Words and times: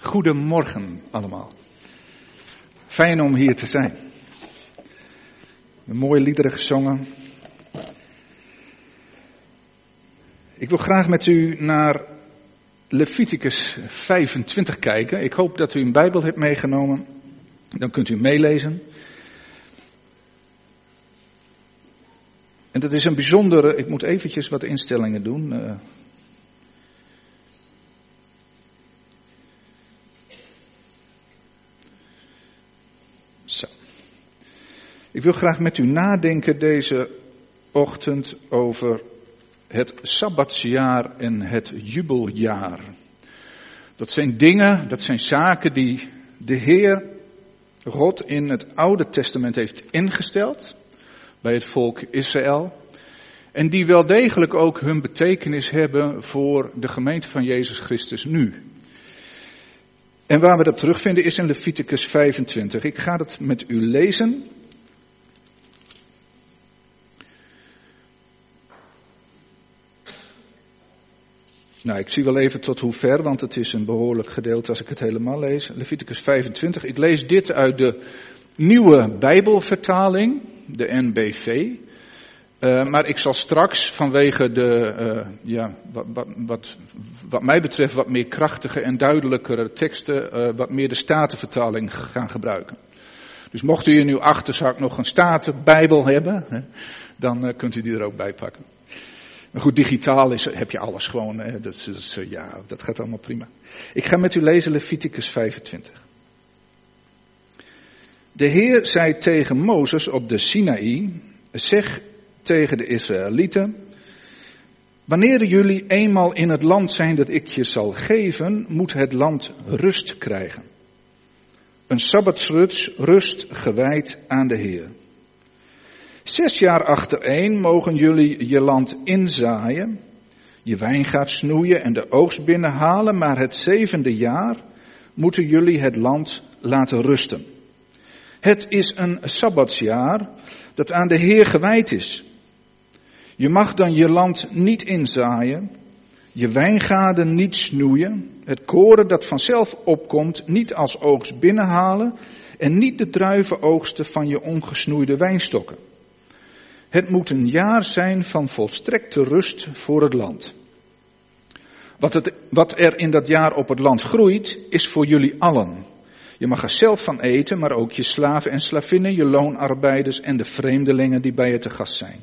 Goedemorgen 0.00 1.02
allemaal. 1.10 1.52
Fijn 2.86 3.20
om 3.20 3.34
hier 3.34 3.56
te 3.56 3.66
zijn. 3.66 3.92
Een 5.86 5.96
mooie 5.96 6.20
liederen 6.20 6.52
gezongen. 6.52 7.06
Ik 10.54 10.68
wil 10.68 10.78
graag 10.78 11.08
met 11.08 11.26
u 11.26 11.56
naar 11.58 12.00
Leviticus 12.88 13.76
25 13.86 14.78
kijken. 14.78 15.22
Ik 15.22 15.32
hoop 15.32 15.58
dat 15.58 15.74
u 15.74 15.80
een 15.80 15.92
Bijbel 15.92 16.22
hebt 16.22 16.36
meegenomen. 16.36 17.06
Dan 17.68 17.90
kunt 17.90 18.08
u 18.08 18.16
meelezen. 18.16 18.82
En 22.70 22.80
dat 22.80 22.92
is 22.92 23.04
een 23.04 23.14
bijzondere, 23.14 23.76
ik 23.76 23.88
moet 23.88 24.02
eventjes 24.02 24.48
wat 24.48 24.62
instellingen 24.62 25.22
doen. 25.22 25.52
Ik 35.12 35.22
wil 35.22 35.32
graag 35.32 35.58
met 35.58 35.78
u 35.78 35.86
nadenken 35.86 36.58
deze 36.58 37.08
ochtend 37.72 38.34
over 38.48 39.00
het 39.66 39.94
Sabbatsjaar 40.02 41.16
en 41.16 41.40
het 41.40 41.72
jubeljaar. 41.82 42.80
Dat 43.96 44.10
zijn 44.10 44.36
dingen, 44.36 44.88
dat 44.88 45.02
zijn 45.02 45.18
zaken 45.18 45.72
die 45.72 46.08
de 46.36 46.54
Heer 46.54 47.04
God 47.84 48.22
in 48.26 48.48
het 48.48 48.76
Oude 48.76 49.08
Testament 49.08 49.54
heeft 49.54 49.84
ingesteld 49.90 50.76
bij 51.40 51.52
het 51.52 51.64
volk 51.64 52.00
Israël. 52.00 52.72
En 53.52 53.68
die 53.68 53.86
wel 53.86 54.06
degelijk 54.06 54.54
ook 54.54 54.80
hun 54.80 55.00
betekenis 55.00 55.70
hebben 55.70 56.22
voor 56.22 56.70
de 56.74 56.88
gemeente 56.88 57.28
van 57.28 57.44
Jezus 57.44 57.78
Christus 57.78 58.24
nu. 58.24 58.54
En 60.26 60.40
waar 60.40 60.56
we 60.56 60.64
dat 60.64 60.78
terugvinden 60.78 61.24
is 61.24 61.34
in 61.34 61.46
Leviticus 61.46 62.06
25. 62.06 62.84
Ik 62.84 62.98
ga 62.98 63.16
het 63.16 63.40
met 63.40 63.64
u 63.66 63.80
lezen. 63.80 64.44
Nou, 71.82 71.98
ik 71.98 72.08
zie 72.08 72.24
wel 72.24 72.38
even 72.38 72.60
tot 72.60 72.80
hoe 72.80 72.92
ver, 72.92 73.22
want 73.22 73.40
het 73.40 73.56
is 73.56 73.72
een 73.72 73.84
behoorlijk 73.84 74.28
gedeelte 74.28 74.68
als 74.68 74.80
ik 74.80 74.88
het 74.88 74.98
helemaal 74.98 75.38
lees. 75.38 75.70
Leviticus 75.74 76.18
25. 76.18 76.84
Ik 76.84 76.98
lees 76.98 77.26
dit 77.26 77.52
uit 77.52 77.78
de 77.78 78.00
nieuwe 78.54 79.12
Bijbelvertaling, 79.18 80.42
de 80.66 80.88
NBV. 80.90 81.68
Uh, 82.60 82.84
maar 82.84 83.06
ik 83.06 83.18
zal 83.18 83.34
straks 83.34 83.90
vanwege 83.90 84.52
de, 84.52 84.94
uh, 85.00 85.26
ja, 85.42 85.74
wat, 85.92 86.26
wat, 86.36 86.76
wat, 87.28 87.42
mij 87.42 87.60
betreft 87.60 87.94
wat 87.94 88.08
meer 88.08 88.26
krachtige 88.26 88.80
en 88.80 88.96
duidelijkere 88.96 89.72
teksten, 89.72 90.38
uh, 90.38 90.56
wat 90.56 90.70
meer 90.70 90.88
de 90.88 90.94
Statenvertaling 90.94 91.94
gaan 91.94 92.30
gebruiken. 92.30 92.76
Dus 93.50 93.62
mocht 93.62 93.86
u 93.86 93.98
in 93.98 94.08
uw 94.08 94.20
achterzak 94.20 94.78
nog 94.78 94.98
een 94.98 95.04
Statenbijbel 95.04 96.06
hebben, 96.06 96.44
hè, 96.48 96.60
dan 97.16 97.54
kunt 97.56 97.74
u 97.74 97.80
die 97.80 97.94
er 97.94 98.02
ook 98.02 98.16
bij 98.16 98.34
pakken. 98.34 98.64
Maar 99.50 99.62
goed, 99.62 99.76
digitaal 99.76 100.32
is, 100.32 100.44
heb 100.44 100.70
je 100.70 100.78
alles 100.78 101.06
gewoon, 101.06 101.36
dat, 101.36 101.62
dat, 101.62 102.18
ja, 102.28 102.60
dat 102.66 102.82
gaat 102.82 102.98
allemaal 102.98 103.18
prima. 103.18 103.48
Ik 103.94 104.04
ga 104.04 104.16
met 104.16 104.34
u 104.34 104.40
lezen 104.40 104.72
Leviticus 104.72 105.28
25. 105.28 106.02
De 108.32 108.46
Heer 108.46 108.86
zei 108.86 109.18
tegen 109.18 109.58
Mozes 109.58 110.08
op 110.08 110.28
de 110.28 110.38
Sinaï, 110.38 111.12
zeg 111.52 112.00
tegen 112.42 112.78
de 112.78 112.86
Israëlieten, 112.86 113.76
wanneer 115.04 115.44
jullie 115.44 115.84
eenmaal 115.86 116.32
in 116.32 116.48
het 116.48 116.62
land 116.62 116.90
zijn 116.90 117.14
dat 117.14 117.28
ik 117.28 117.46
je 117.46 117.64
zal 117.64 117.92
geven, 117.92 118.66
moet 118.68 118.92
het 118.92 119.12
land 119.12 119.50
rust 119.66 120.18
krijgen. 120.18 120.62
Een 121.86 122.00
sabbatsrust 122.00 122.90
rust 122.96 123.46
gewijd 123.50 124.18
aan 124.26 124.48
de 124.48 124.56
Heer. 124.56 124.88
Zes 126.30 126.58
jaar 126.58 126.84
achtereen 126.84 127.60
mogen 127.60 127.94
jullie 127.94 128.48
je 128.48 128.60
land 128.60 128.96
inzaaien, 129.04 130.00
je 130.62 130.76
wijngaard 130.76 131.30
snoeien 131.30 131.82
en 131.82 131.92
de 131.92 132.10
oogst 132.10 132.44
binnenhalen, 132.44 133.18
maar 133.18 133.38
het 133.38 133.54
zevende 133.54 134.16
jaar 134.16 134.56
moeten 135.14 135.46
jullie 135.46 135.80
het 135.80 135.96
land 135.96 136.42
laten 136.60 137.02
rusten. 137.02 137.44
Het 138.40 138.66
is 138.68 138.92
een 138.96 139.18
sabbatsjaar 139.24 140.28
dat 140.74 140.92
aan 140.92 141.08
de 141.08 141.16
Heer 141.16 141.46
gewijd 141.46 141.92
is. 141.92 142.24
Je 143.36 143.48
mag 143.48 143.74
dan 143.74 143.94
je 143.94 144.08
land 144.08 144.46
niet 144.50 144.82
inzaaien, 144.82 145.70
je 146.32 146.48
wijngaarden 146.48 147.34
niet 147.34 147.56
snoeien, 147.56 148.30
het 148.44 148.64
koren 148.64 149.08
dat 149.08 149.26
vanzelf 149.26 149.76
opkomt 149.84 150.42
niet 150.46 150.74
als 150.74 151.00
oogst 151.00 151.40
binnenhalen 151.40 152.14
en 152.58 152.78
niet 152.78 152.98
de 152.98 153.10
druivenoogsten 153.10 154.04
van 154.04 154.28
je 154.28 154.42
ongesnoeide 154.42 155.16
wijnstokken. 155.16 155.88
Het 156.90 157.08
moet 157.08 157.30
een 157.30 157.48
jaar 157.48 157.84
zijn 157.84 158.24
van 158.24 158.48
volstrekte 158.48 159.22
rust 159.22 159.68
voor 159.72 160.02
het 160.02 160.12
land. 160.12 160.54
Wat, 161.98 162.32
wat 162.48 162.78
er 162.78 162.98
in 162.98 163.10
dat 163.10 163.26
jaar 163.26 163.54
op 163.54 163.68
het 163.68 163.78
land 163.78 164.02
groeit, 164.02 164.58
is 164.68 164.88
voor 164.88 165.06
jullie 165.06 165.34
allen. 165.38 165.84
Je 166.38 166.46
mag 166.46 166.62
er 166.62 166.70
zelf 166.70 167.04
van 167.04 167.20
eten, 167.20 167.58
maar 167.58 167.72
ook 167.72 167.92
je 167.92 168.02
slaven 168.02 168.50
en 168.50 168.60
slavinnen, 168.60 169.14
je 169.14 169.24
loonarbeiders 169.24 170.20
en 170.20 170.36
de 170.36 170.44
vreemdelingen 170.44 171.22
die 171.22 171.32
bij 171.32 171.50
je 171.50 171.58
te 171.58 171.70
gast 171.70 171.96
zijn. 171.96 172.20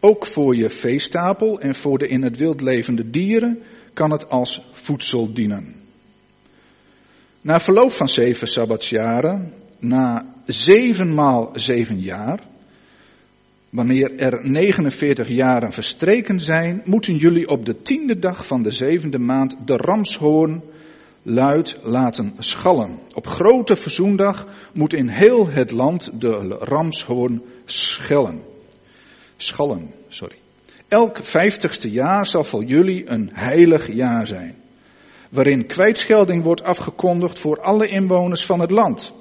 Ook 0.00 0.26
voor 0.26 0.56
je 0.56 0.70
veestapel 0.70 1.60
en 1.60 1.74
voor 1.74 1.98
de 1.98 2.08
in 2.08 2.22
het 2.22 2.36
wild 2.36 2.60
levende 2.60 3.10
dieren 3.10 3.62
kan 3.92 4.10
het 4.10 4.28
als 4.28 4.60
voedsel 4.72 5.32
dienen. 5.32 5.74
Na 7.40 7.60
verloop 7.60 7.90
van 7.90 8.08
zeven 8.08 8.46
sabbatsjaren, 8.46 9.52
na 9.78 10.34
zeven 10.46 11.14
maal 11.14 11.50
zeven 11.54 12.00
jaar, 12.00 12.40
wanneer 13.74 14.16
er 14.16 14.50
49 14.50 15.28
jaren 15.28 15.72
verstreken 15.72 16.40
zijn, 16.40 16.82
moeten 16.84 17.16
jullie 17.16 17.48
op 17.48 17.64
de 17.66 17.82
tiende 17.82 18.18
dag 18.18 18.46
van 18.46 18.62
de 18.62 18.70
zevende 18.70 19.18
maand 19.18 19.56
de 19.64 19.76
ramshoorn 19.76 20.62
luid 21.22 21.76
laten 21.82 22.34
schallen. 22.38 22.98
Op 23.14 23.26
grote 23.26 23.76
verzoendag 23.76 24.46
moet 24.72 24.92
in 24.92 25.08
heel 25.08 25.48
het 25.48 25.70
land 25.70 26.10
de 26.20 26.56
ramshoorn 26.60 27.42
schellen. 27.64 28.42
Schallen, 29.36 29.90
sorry. 30.08 30.36
Elk 30.88 31.18
vijftigste 31.22 31.90
jaar 31.90 32.26
zal 32.26 32.44
voor 32.44 32.64
jullie 32.64 33.10
een 33.10 33.30
heilig 33.32 33.92
jaar 33.92 34.26
zijn. 34.26 34.54
Waarin 35.28 35.66
kwijtschelding 35.66 36.42
wordt 36.42 36.62
afgekondigd 36.62 37.38
voor 37.38 37.60
alle 37.60 37.88
inwoners 37.88 38.44
van 38.44 38.60
het 38.60 38.70
land. 38.70 39.12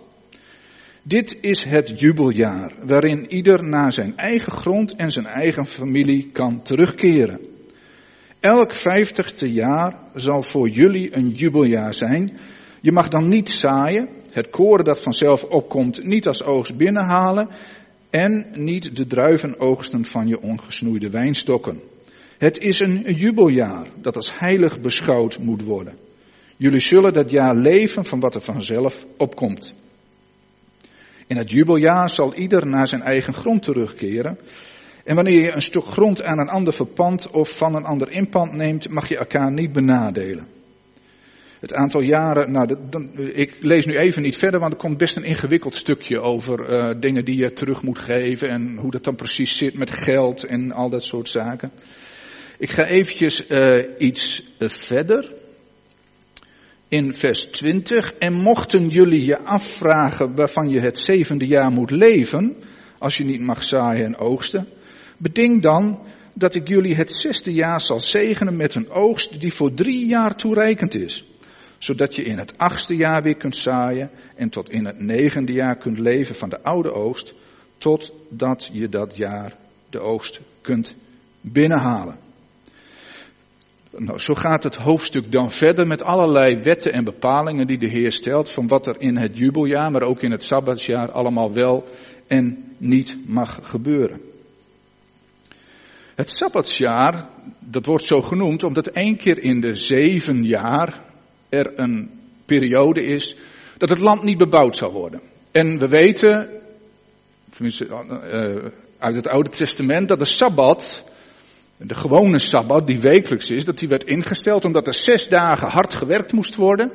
Dit 1.06 1.38
is 1.41 1.64
het 1.64 2.00
jubeljaar, 2.00 2.74
waarin 2.86 3.34
ieder 3.34 3.64
naar 3.64 3.94
zijn 3.94 4.18
eigen 4.18 4.52
grond 4.52 4.96
en 4.96 5.12
zijn 5.12 5.25
eigen 5.25 5.66
familie 5.66 6.30
kan 6.31 6.62
terugkeren. 6.62 7.40
Elk 8.40 8.74
vijftigste 8.74 9.52
jaar 9.52 9.96
zal 10.13 10.42
voor 10.44 10.69
jullie 10.69 11.16
een 11.16 11.30
jubeljaar 11.30 11.94
zijn. 11.94 12.38
Je 12.81 12.92
mag 12.92 13.08
dan 13.08 13.28
niet 13.28 13.50
zaaien, 13.50 14.08
het 14.31 14.50
koren 14.50 14.86
dat 14.86 15.02
vanzelf 15.02 15.44
opkomt 15.44 16.03
niet 16.03 16.28
als 16.28 16.44
oogst 16.44 16.78
binnenhalen 16.78 17.50
en 18.09 18.46
niet 18.53 18.96
de 18.96 19.08
druivenoogsten 19.08 20.06
van 20.06 20.28
je 20.28 20.42
ongesnoeide 20.42 21.09
wijnstokken. 21.09 21.80
Het 22.38 22.58
is 22.58 22.80
een 22.80 23.13
jubeljaar 23.13 23.88
dat 24.02 24.16
als 24.16 24.40
heilig 24.40 24.81
beschouwd 24.81 25.40
moet 25.40 25.63
worden. 25.63 25.96
Jullie 26.58 26.80
zullen 26.80 27.13
dat 27.13 27.30
jaar 27.30 27.56
leven 27.56 28.06
van 28.06 28.19
wat 28.19 28.36
er 28.36 28.42
vanzelf 28.42 29.06
opkomt. 29.18 29.74
In 31.34 31.40
het 31.40 31.52
jubeljaar 31.52 32.10
zal 32.10 32.36
ieder 32.36 32.68
naar 32.68 32.88
zijn 32.88 33.02
eigen 33.02 33.34
grond 33.34 33.64
terugkeren. 33.64 34.38
En 35.04 35.16
wanneer 35.16 35.42
je 35.42 35.52
een 35.52 35.62
stuk 35.62 35.86
grond 35.86 36.24
aan 36.24 36.40
een 36.40 36.50
ander 36.50 36.74
verpand 36.74 37.30
of 37.30 37.58
van 37.58 37.76
een 37.76 37.84
ander 37.84 38.10
inpand 38.10 38.54
neemt, 38.54 38.90
mag 38.90 39.08
je 39.08 39.18
elkaar 39.18 39.52
niet 39.52 39.72
benadelen. 39.72 40.48
Het 41.60 41.74
aantal 41.74 42.02
jaren, 42.02 42.52
nou, 42.52 42.76
dan, 42.90 43.10
ik 43.34 43.56
lees 43.60 43.86
nu 43.86 43.98
even 43.98 44.22
niet 44.22 44.36
verder, 44.36 44.60
want 44.60 44.72
er 44.72 44.78
komt 44.78 44.98
best 44.98 45.16
een 45.16 45.24
ingewikkeld 45.24 45.75
stukje 45.75 46.19
over 46.19 46.69
uh, 46.69 47.00
dingen 47.00 47.25
die 47.25 47.38
je 47.38 47.54
terug 47.54 47.81
moet 47.81 48.00
geven 48.00 48.50
en 48.50 48.78
hoe 48.78 48.92
dat 48.92 49.04
dan 49.04 49.16
precies 49.16 49.57
zit 49.57 49.74
met 49.74 49.90
geld 49.92 50.44
en 50.44 50.72
al 50.72 50.90
dat 50.90 51.04
soort 51.04 51.30
zaken. 51.30 51.72
Ik 52.57 52.69
ga 52.69 52.86
eventjes 52.86 53.50
uh, 53.50 53.84
iets 53.98 54.44
uh, 54.60 54.69
verder. 54.69 55.34
In 56.94 57.13
vers 57.13 57.45
20. 57.45 58.13
En 58.13 58.34
mochten 58.34 58.88
jullie 58.88 59.25
je 59.25 59.40
afvragen 59.40 60.36
waarvan 60.36 60.69
je 60.69 60.80
het 60.80 60.98
zevende 60.98 61.45
jaar 61.45 61.72
moet 61.72 61.92
leven, 61.92 62.56
als 62.98 63.18
je 63.18 63.24
niet 63.24 63.42
mag 63.42 63.63
zaaien 63.63 64.06
en 64.06 64.18
oogsten, 64.18 64.68
Beding 65.18 65.62
dan 65.62 66.00
dat 66.34 66.56
ik 66.56 66.68
jullie 66.68 66.95
het 66.95 67.12
zesde 67.12 67.54
jaar 67.54 67.81
zal 67.81 68.00
zegenen 68.00 68.56
met 68.56 68.75
een 68.75 68.90
oogst 68.90 69.42
die 69.42 69.54
voor 69.54 69.74
drie 69.74 70.07
jaar 70.07 70.36
toereikend 70.36 70.95
is. 70.95 71.25
Zodat 71.78 72.16
je 72.16 72.24
in 72.24 72.38
het 72.38 72.57
achtste 72.57 72.95
jaar 72.95 73.24
weer 73.24 73.38
kunt 73.38 73.56
zaaien 73.56 74.10
en 74.36 74.50
tot 74.50 74.69
in 74.69 74.86
het 74.86 75.00
negende 75.00 75.51
jaar 75.51 75.75
kunt 75.75 76.00
leven 76.00 76.36
van 76.36 76.50
de 76.50 76.62
oude 76.62 76.94
oogst, 76.94 77.34
totdat 77.78 78.69
je 78.72 78.90
dat 78.90 79.18
jaar 79.18 79.56
de 79.90 80.00
oogst 80.00 80.42
kunt 80.62 80.94
binnenhalen. 81.42 82.23
Nou, 83.98 84.19
zo 84.19 84.34
gaat 84.34 84.63
het 84.63 84.75
hoofdstuk 84.75 85.31
dan 85.31 85.51
verder 85.51 85.88
met 85.88 86.04
allerlei 86.04 86.56
wetten 86.62 86.92
en 86.92 87.04
bepalingen 87.04 87.68
die 87.68 87.78
de 87.78 87.88
Heer 87.88 88.12
stelt 88.12 88.50
van 88.51 88.68
wat 88.68 88.88
er 88.88 89.01
in 89.01 89.18
het 89.18 89.38
jubeljaar, 89.38 89.92
maar 89.92 90.01
ook 90.01 90.22
in 90.22 90.31
het 90.31 90.44
sabbatsjaar 90.44 91.12
allemaal 91.12 91.54
wel 91.54 91.88
en 92.28 92.75
niet 92.78 93.18
mag 93.25 93.60
gebeuren. 93.63 94.22
Het 96.16 96.30
sabbatsjaar, 96.30 97.30
dat 97.60 97.86
wordt 97.86 98.06
zo 98.06 98.22
genoemd 98.22 98.63
omdat 98.63 98.88
één 98.88 99.18
keer 99.18 99.38
in 99.38 99.62
de 99.62 99.75
zeven 99.75 100.44
jaar 100.44 101.01
er 101.50 101.72
een 101.75 102.10
periode 102.45 103.01
is 103.01 103.36
dat 103.78 103.90
het 103.90 104.00
land 104.00 104.24
niet 104.24 104.38
bebouwd 104.38 104.78
zal 104.78 104.92
worden. 104.92 105.22
En 105.51 105.80
we 105.80 105.88
weten, 105.88 106.50
tenminste 107.54 107.86
uh, 107.86 108.72
uit 108.98 109.16
het 109.16 109.28
Oude 109.28 109.50
Testament, 109.50 110.07
dat 110.07 110.19
de 110.19 110.25
Sabbat, 110.25 111.12
de 111.85 111.95
gewone 111.95 112.39
Sabbat 112.39 112.88
die 112.88 113.00
wekelijks 113.00 113.50
is, 113.50 113.65
dat 113.65 113.77
die 113.77 113.88
werd 113.88 114.03
ingesteld 114.03 114.65
omdat 114.65 114.88
er 114.88 114.94
zes 114.94 115.27
dagen 115.27 115.68
hard 115.68 115.94
gewerkt 115.94 116.31
moest 116.31 116.56
worden. 116.56 116.91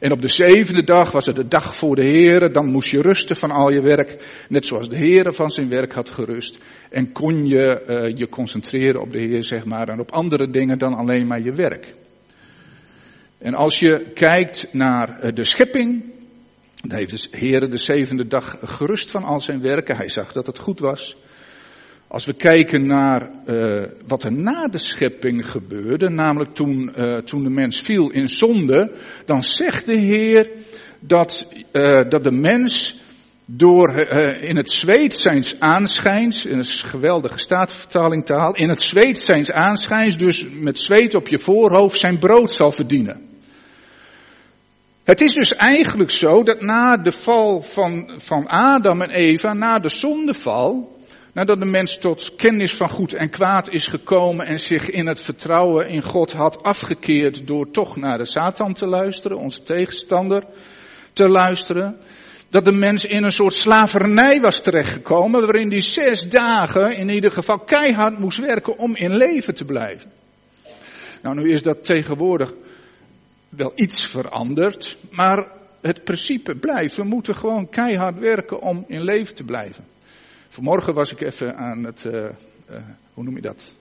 En 0.00 0.12
op 0.12 0.22
de 0.22 0.28
zevende 0.28 0.84
dag 0.84 1.12
was 1.12 1.26
het 1.26 1.36
de 1.36 1.48
dag 1.48 1.74
voor 1.76 1.96
de 1.96 2.02
Heer, 2.02 2.52
dan 2.52 2.70
moest 2.70 2.90
je 2.90 3.02
rusten 3.02 3.36
van 3.36 3.50
al 3.50 3.70
je 3.70 3.80
werk, 3.80 4.44
net 4.48 4.66
zoals 4.66 4.88
de 4.88 4.96
Heer 4.96 5.32
van 5.32 5.50
zijn 5.50 5.68
werk 5.68 5.92
had 5.92 6.10
gerust. 6.10 6.58
En 6.90 7.12
kon 7.12 7.46
je 7.46 7.82
uh, 7.86 8.16
je 8.18 8.28
concentreren 8.28 9.00
op 9.00 9.12
de 9.12 9.20
Heer, 9.20 9.44
zeg 9.44 9.64
maar, 9.64 9.88
en 9.88 10.00
op 10.00 10.12
andere 10.12 10.50
dingen 10.50 10.78
dan 10.78 10.94
alleen 10.94 11.26
maar 11.26 11.40
je 11.40 11.52
werk. 11.52 11.94
En 13.38 13.54
als 13.54 13.78
je 13.78 14.10
kijkt 14.14 14.68
naar 14.72 15.18
eh, 15.18 15.34
de 15.34 15.44
schepping, 15.44 16.04
dan 16.82 16.98
heeft 16.98 17.30
de 17.30 17.38
Heer 17.38 17.70
de 17.70 17.76
zevende 17.76 18.26
dag 18.26 18.56
gerust 18.62 19.10
van 19.10 19.24
al 19.24 19.40
zijn 19.40 19.62
werken. 19.62 19.96
Hij 19.96 20.08
zag 20.08 20.32
dat 20.32 20.46
het 20.46 20.58
goed 20.58 20.80
was. 20.80 21.16
Als 22.12 22.24
we 22.24 22.32
kijken 22.32 22.86
naar 22.86 23.30
uh, 23.46 23.82
wat 24.06 24.22
er 24.22 24.32
na 24.32 24.68
de 24.68 24.78
schepping 24.78 25.50
gebeurde, 25.50 26.08
namelijk 26.08 26.54
toen, 26.54 26.92
uh, 26.96 27.16
toen 27.18 27.42
de 27.42 27.50
mens 27.50 27.80
viel 27.80 28.10
in 28.10 28.28
zonde, 28.28 28.92
dan 29.24 29.44
zegt 29.44 29.86
de 29.86 29.96
Heer 29.96 30.50
dat, 31.00 31.46
uh, 31.72 32.00
dat 32.08 32.24
de 32.24 32.30
mens 32.30 33.00
door 33.44 33.94
in 34.40 34.56
het 34.56 34.70
zweet 34.70 35.14
zijns 35.14 35.60
aanschijns, 35.60 36.44
in 36.44 36.58
een 36.58 36.64
geweldige 36.64 37.38
staatvertaling 37.38 38.24
taal, 38.24 38.54
in 38.54 38.68
het 38.68 38.82
zweet 38.82 39.18
zijns 39.18 39.52
aanschijns, 39.52 40.16
dus 40.16 40.46
met 40.52 40.78
zweet 40.78 41.14
op 41.14 41.28
je 41.28 41.38
voorhoofd, 41.38 41.98
zijn 41.98 42.18
brood 42.18 42.50
zal 42.50 42.72
verdienen. 42.72 43.28
Het 45.04 45.20
is 45.20 45.34
dus 45.34 45.54
eigenlijk 45.54 46.10
zo 46.10 46.42
dat 46.42 46.60
na 46.60 46.96
de 46.96 47.12
val 47.12 47.62
van, 47.62 48.10
van 48.16 48.46
Adam 48.46 49.02
en 49.02 49.10
Eva, 49.10 49.52
na 49.52 49.78
de 49.78 49.88
zondeval, 49.88 50.98
nadat 51.40 51.58
de 51.58 51.64
mens 51.64 51.98
tot 51.98 52.34
kennis 52.36 52.74
van 52.74 52.90
goed 52.90 53.12
en 53.12 53.30
kwaad 53.30 53.68
is 53.68 53.86
gekomen 53.86 54.46
en 54.46 54.60
zich 54.60 54.90
in 54.90 55.06
het 55.06 55.20
vertrouwen 55.20 55.88
in 55.88 56.02
God 56.02 56.32
had 56.32 56.62
afgekeerd 56.62 57.46
door 57.46 57.70
toch 57.70 57.96
naar 57.96 58.18
de 58.18 58.24
Satan 58.24 58.72
te 58.72 58.86
luisteren, 58.86 59.38
onze 59.38 59.62
tegenstander 59.62 60.44
te 61.12 61.28
luisteren, 61.28 61.96
dat 62.48 62.64
de 62.64 62.72
mens 62.72 63.04
in 63.04 63.22
een 63.22 63.32
soort 63.32 63.54
slavernij 63.54 64.40
was 64.40 64.60
terechtgekomen, 64.60 65.40
waarin 65.40 65.68
die 65.68 65.80
zes 65.80 66.28
dagen 66.28 66.96
in 66.96 67.08
ieder 67.08 67.32
geval 67.32 67.58
keihard 67.58 68.18
moest 68.18 68.38
werken 68.38 68.78
om 68.78 68.96
in 68.96 69.16
leven 69.16 69.54
te 69.54 69.64
blijven. 69.64 70.10
Nou, 71.22 71.36
nu 71.36 71.52
is 71.52 71.62
dat 71.62 71.84
tegenwoordig 71.84 72.54
wel 73.48 73.72
iets 73.74 74.06
veranderd, 74.06 74.96
maar 75.10 75.46
het 75.80 76.04
principe 76.04 76.56
blijft. 76.56 76.96
We 76.96 77.04
moeten 77.04 77.34
gewoon 77.34 77.68
keihard 77.68 78.18
werken 78.18 78.60
om 78.60 78.84
in 78.86 79.02
leven 79.02 79.34
te 79.34 79.44
blijven. 79.44 79.84
Vanmorgen 80.52 80.94
was 80.94 81.12
ik 81.12 81.20
even 81.20 81.56
aan 81.56 81.84
het, 81.84 82.04
uh, 82.04 82.30
hoe 83.14 83.24
noem 83.24 83.34
je 83.34 83.40
dat? 83.40 83.74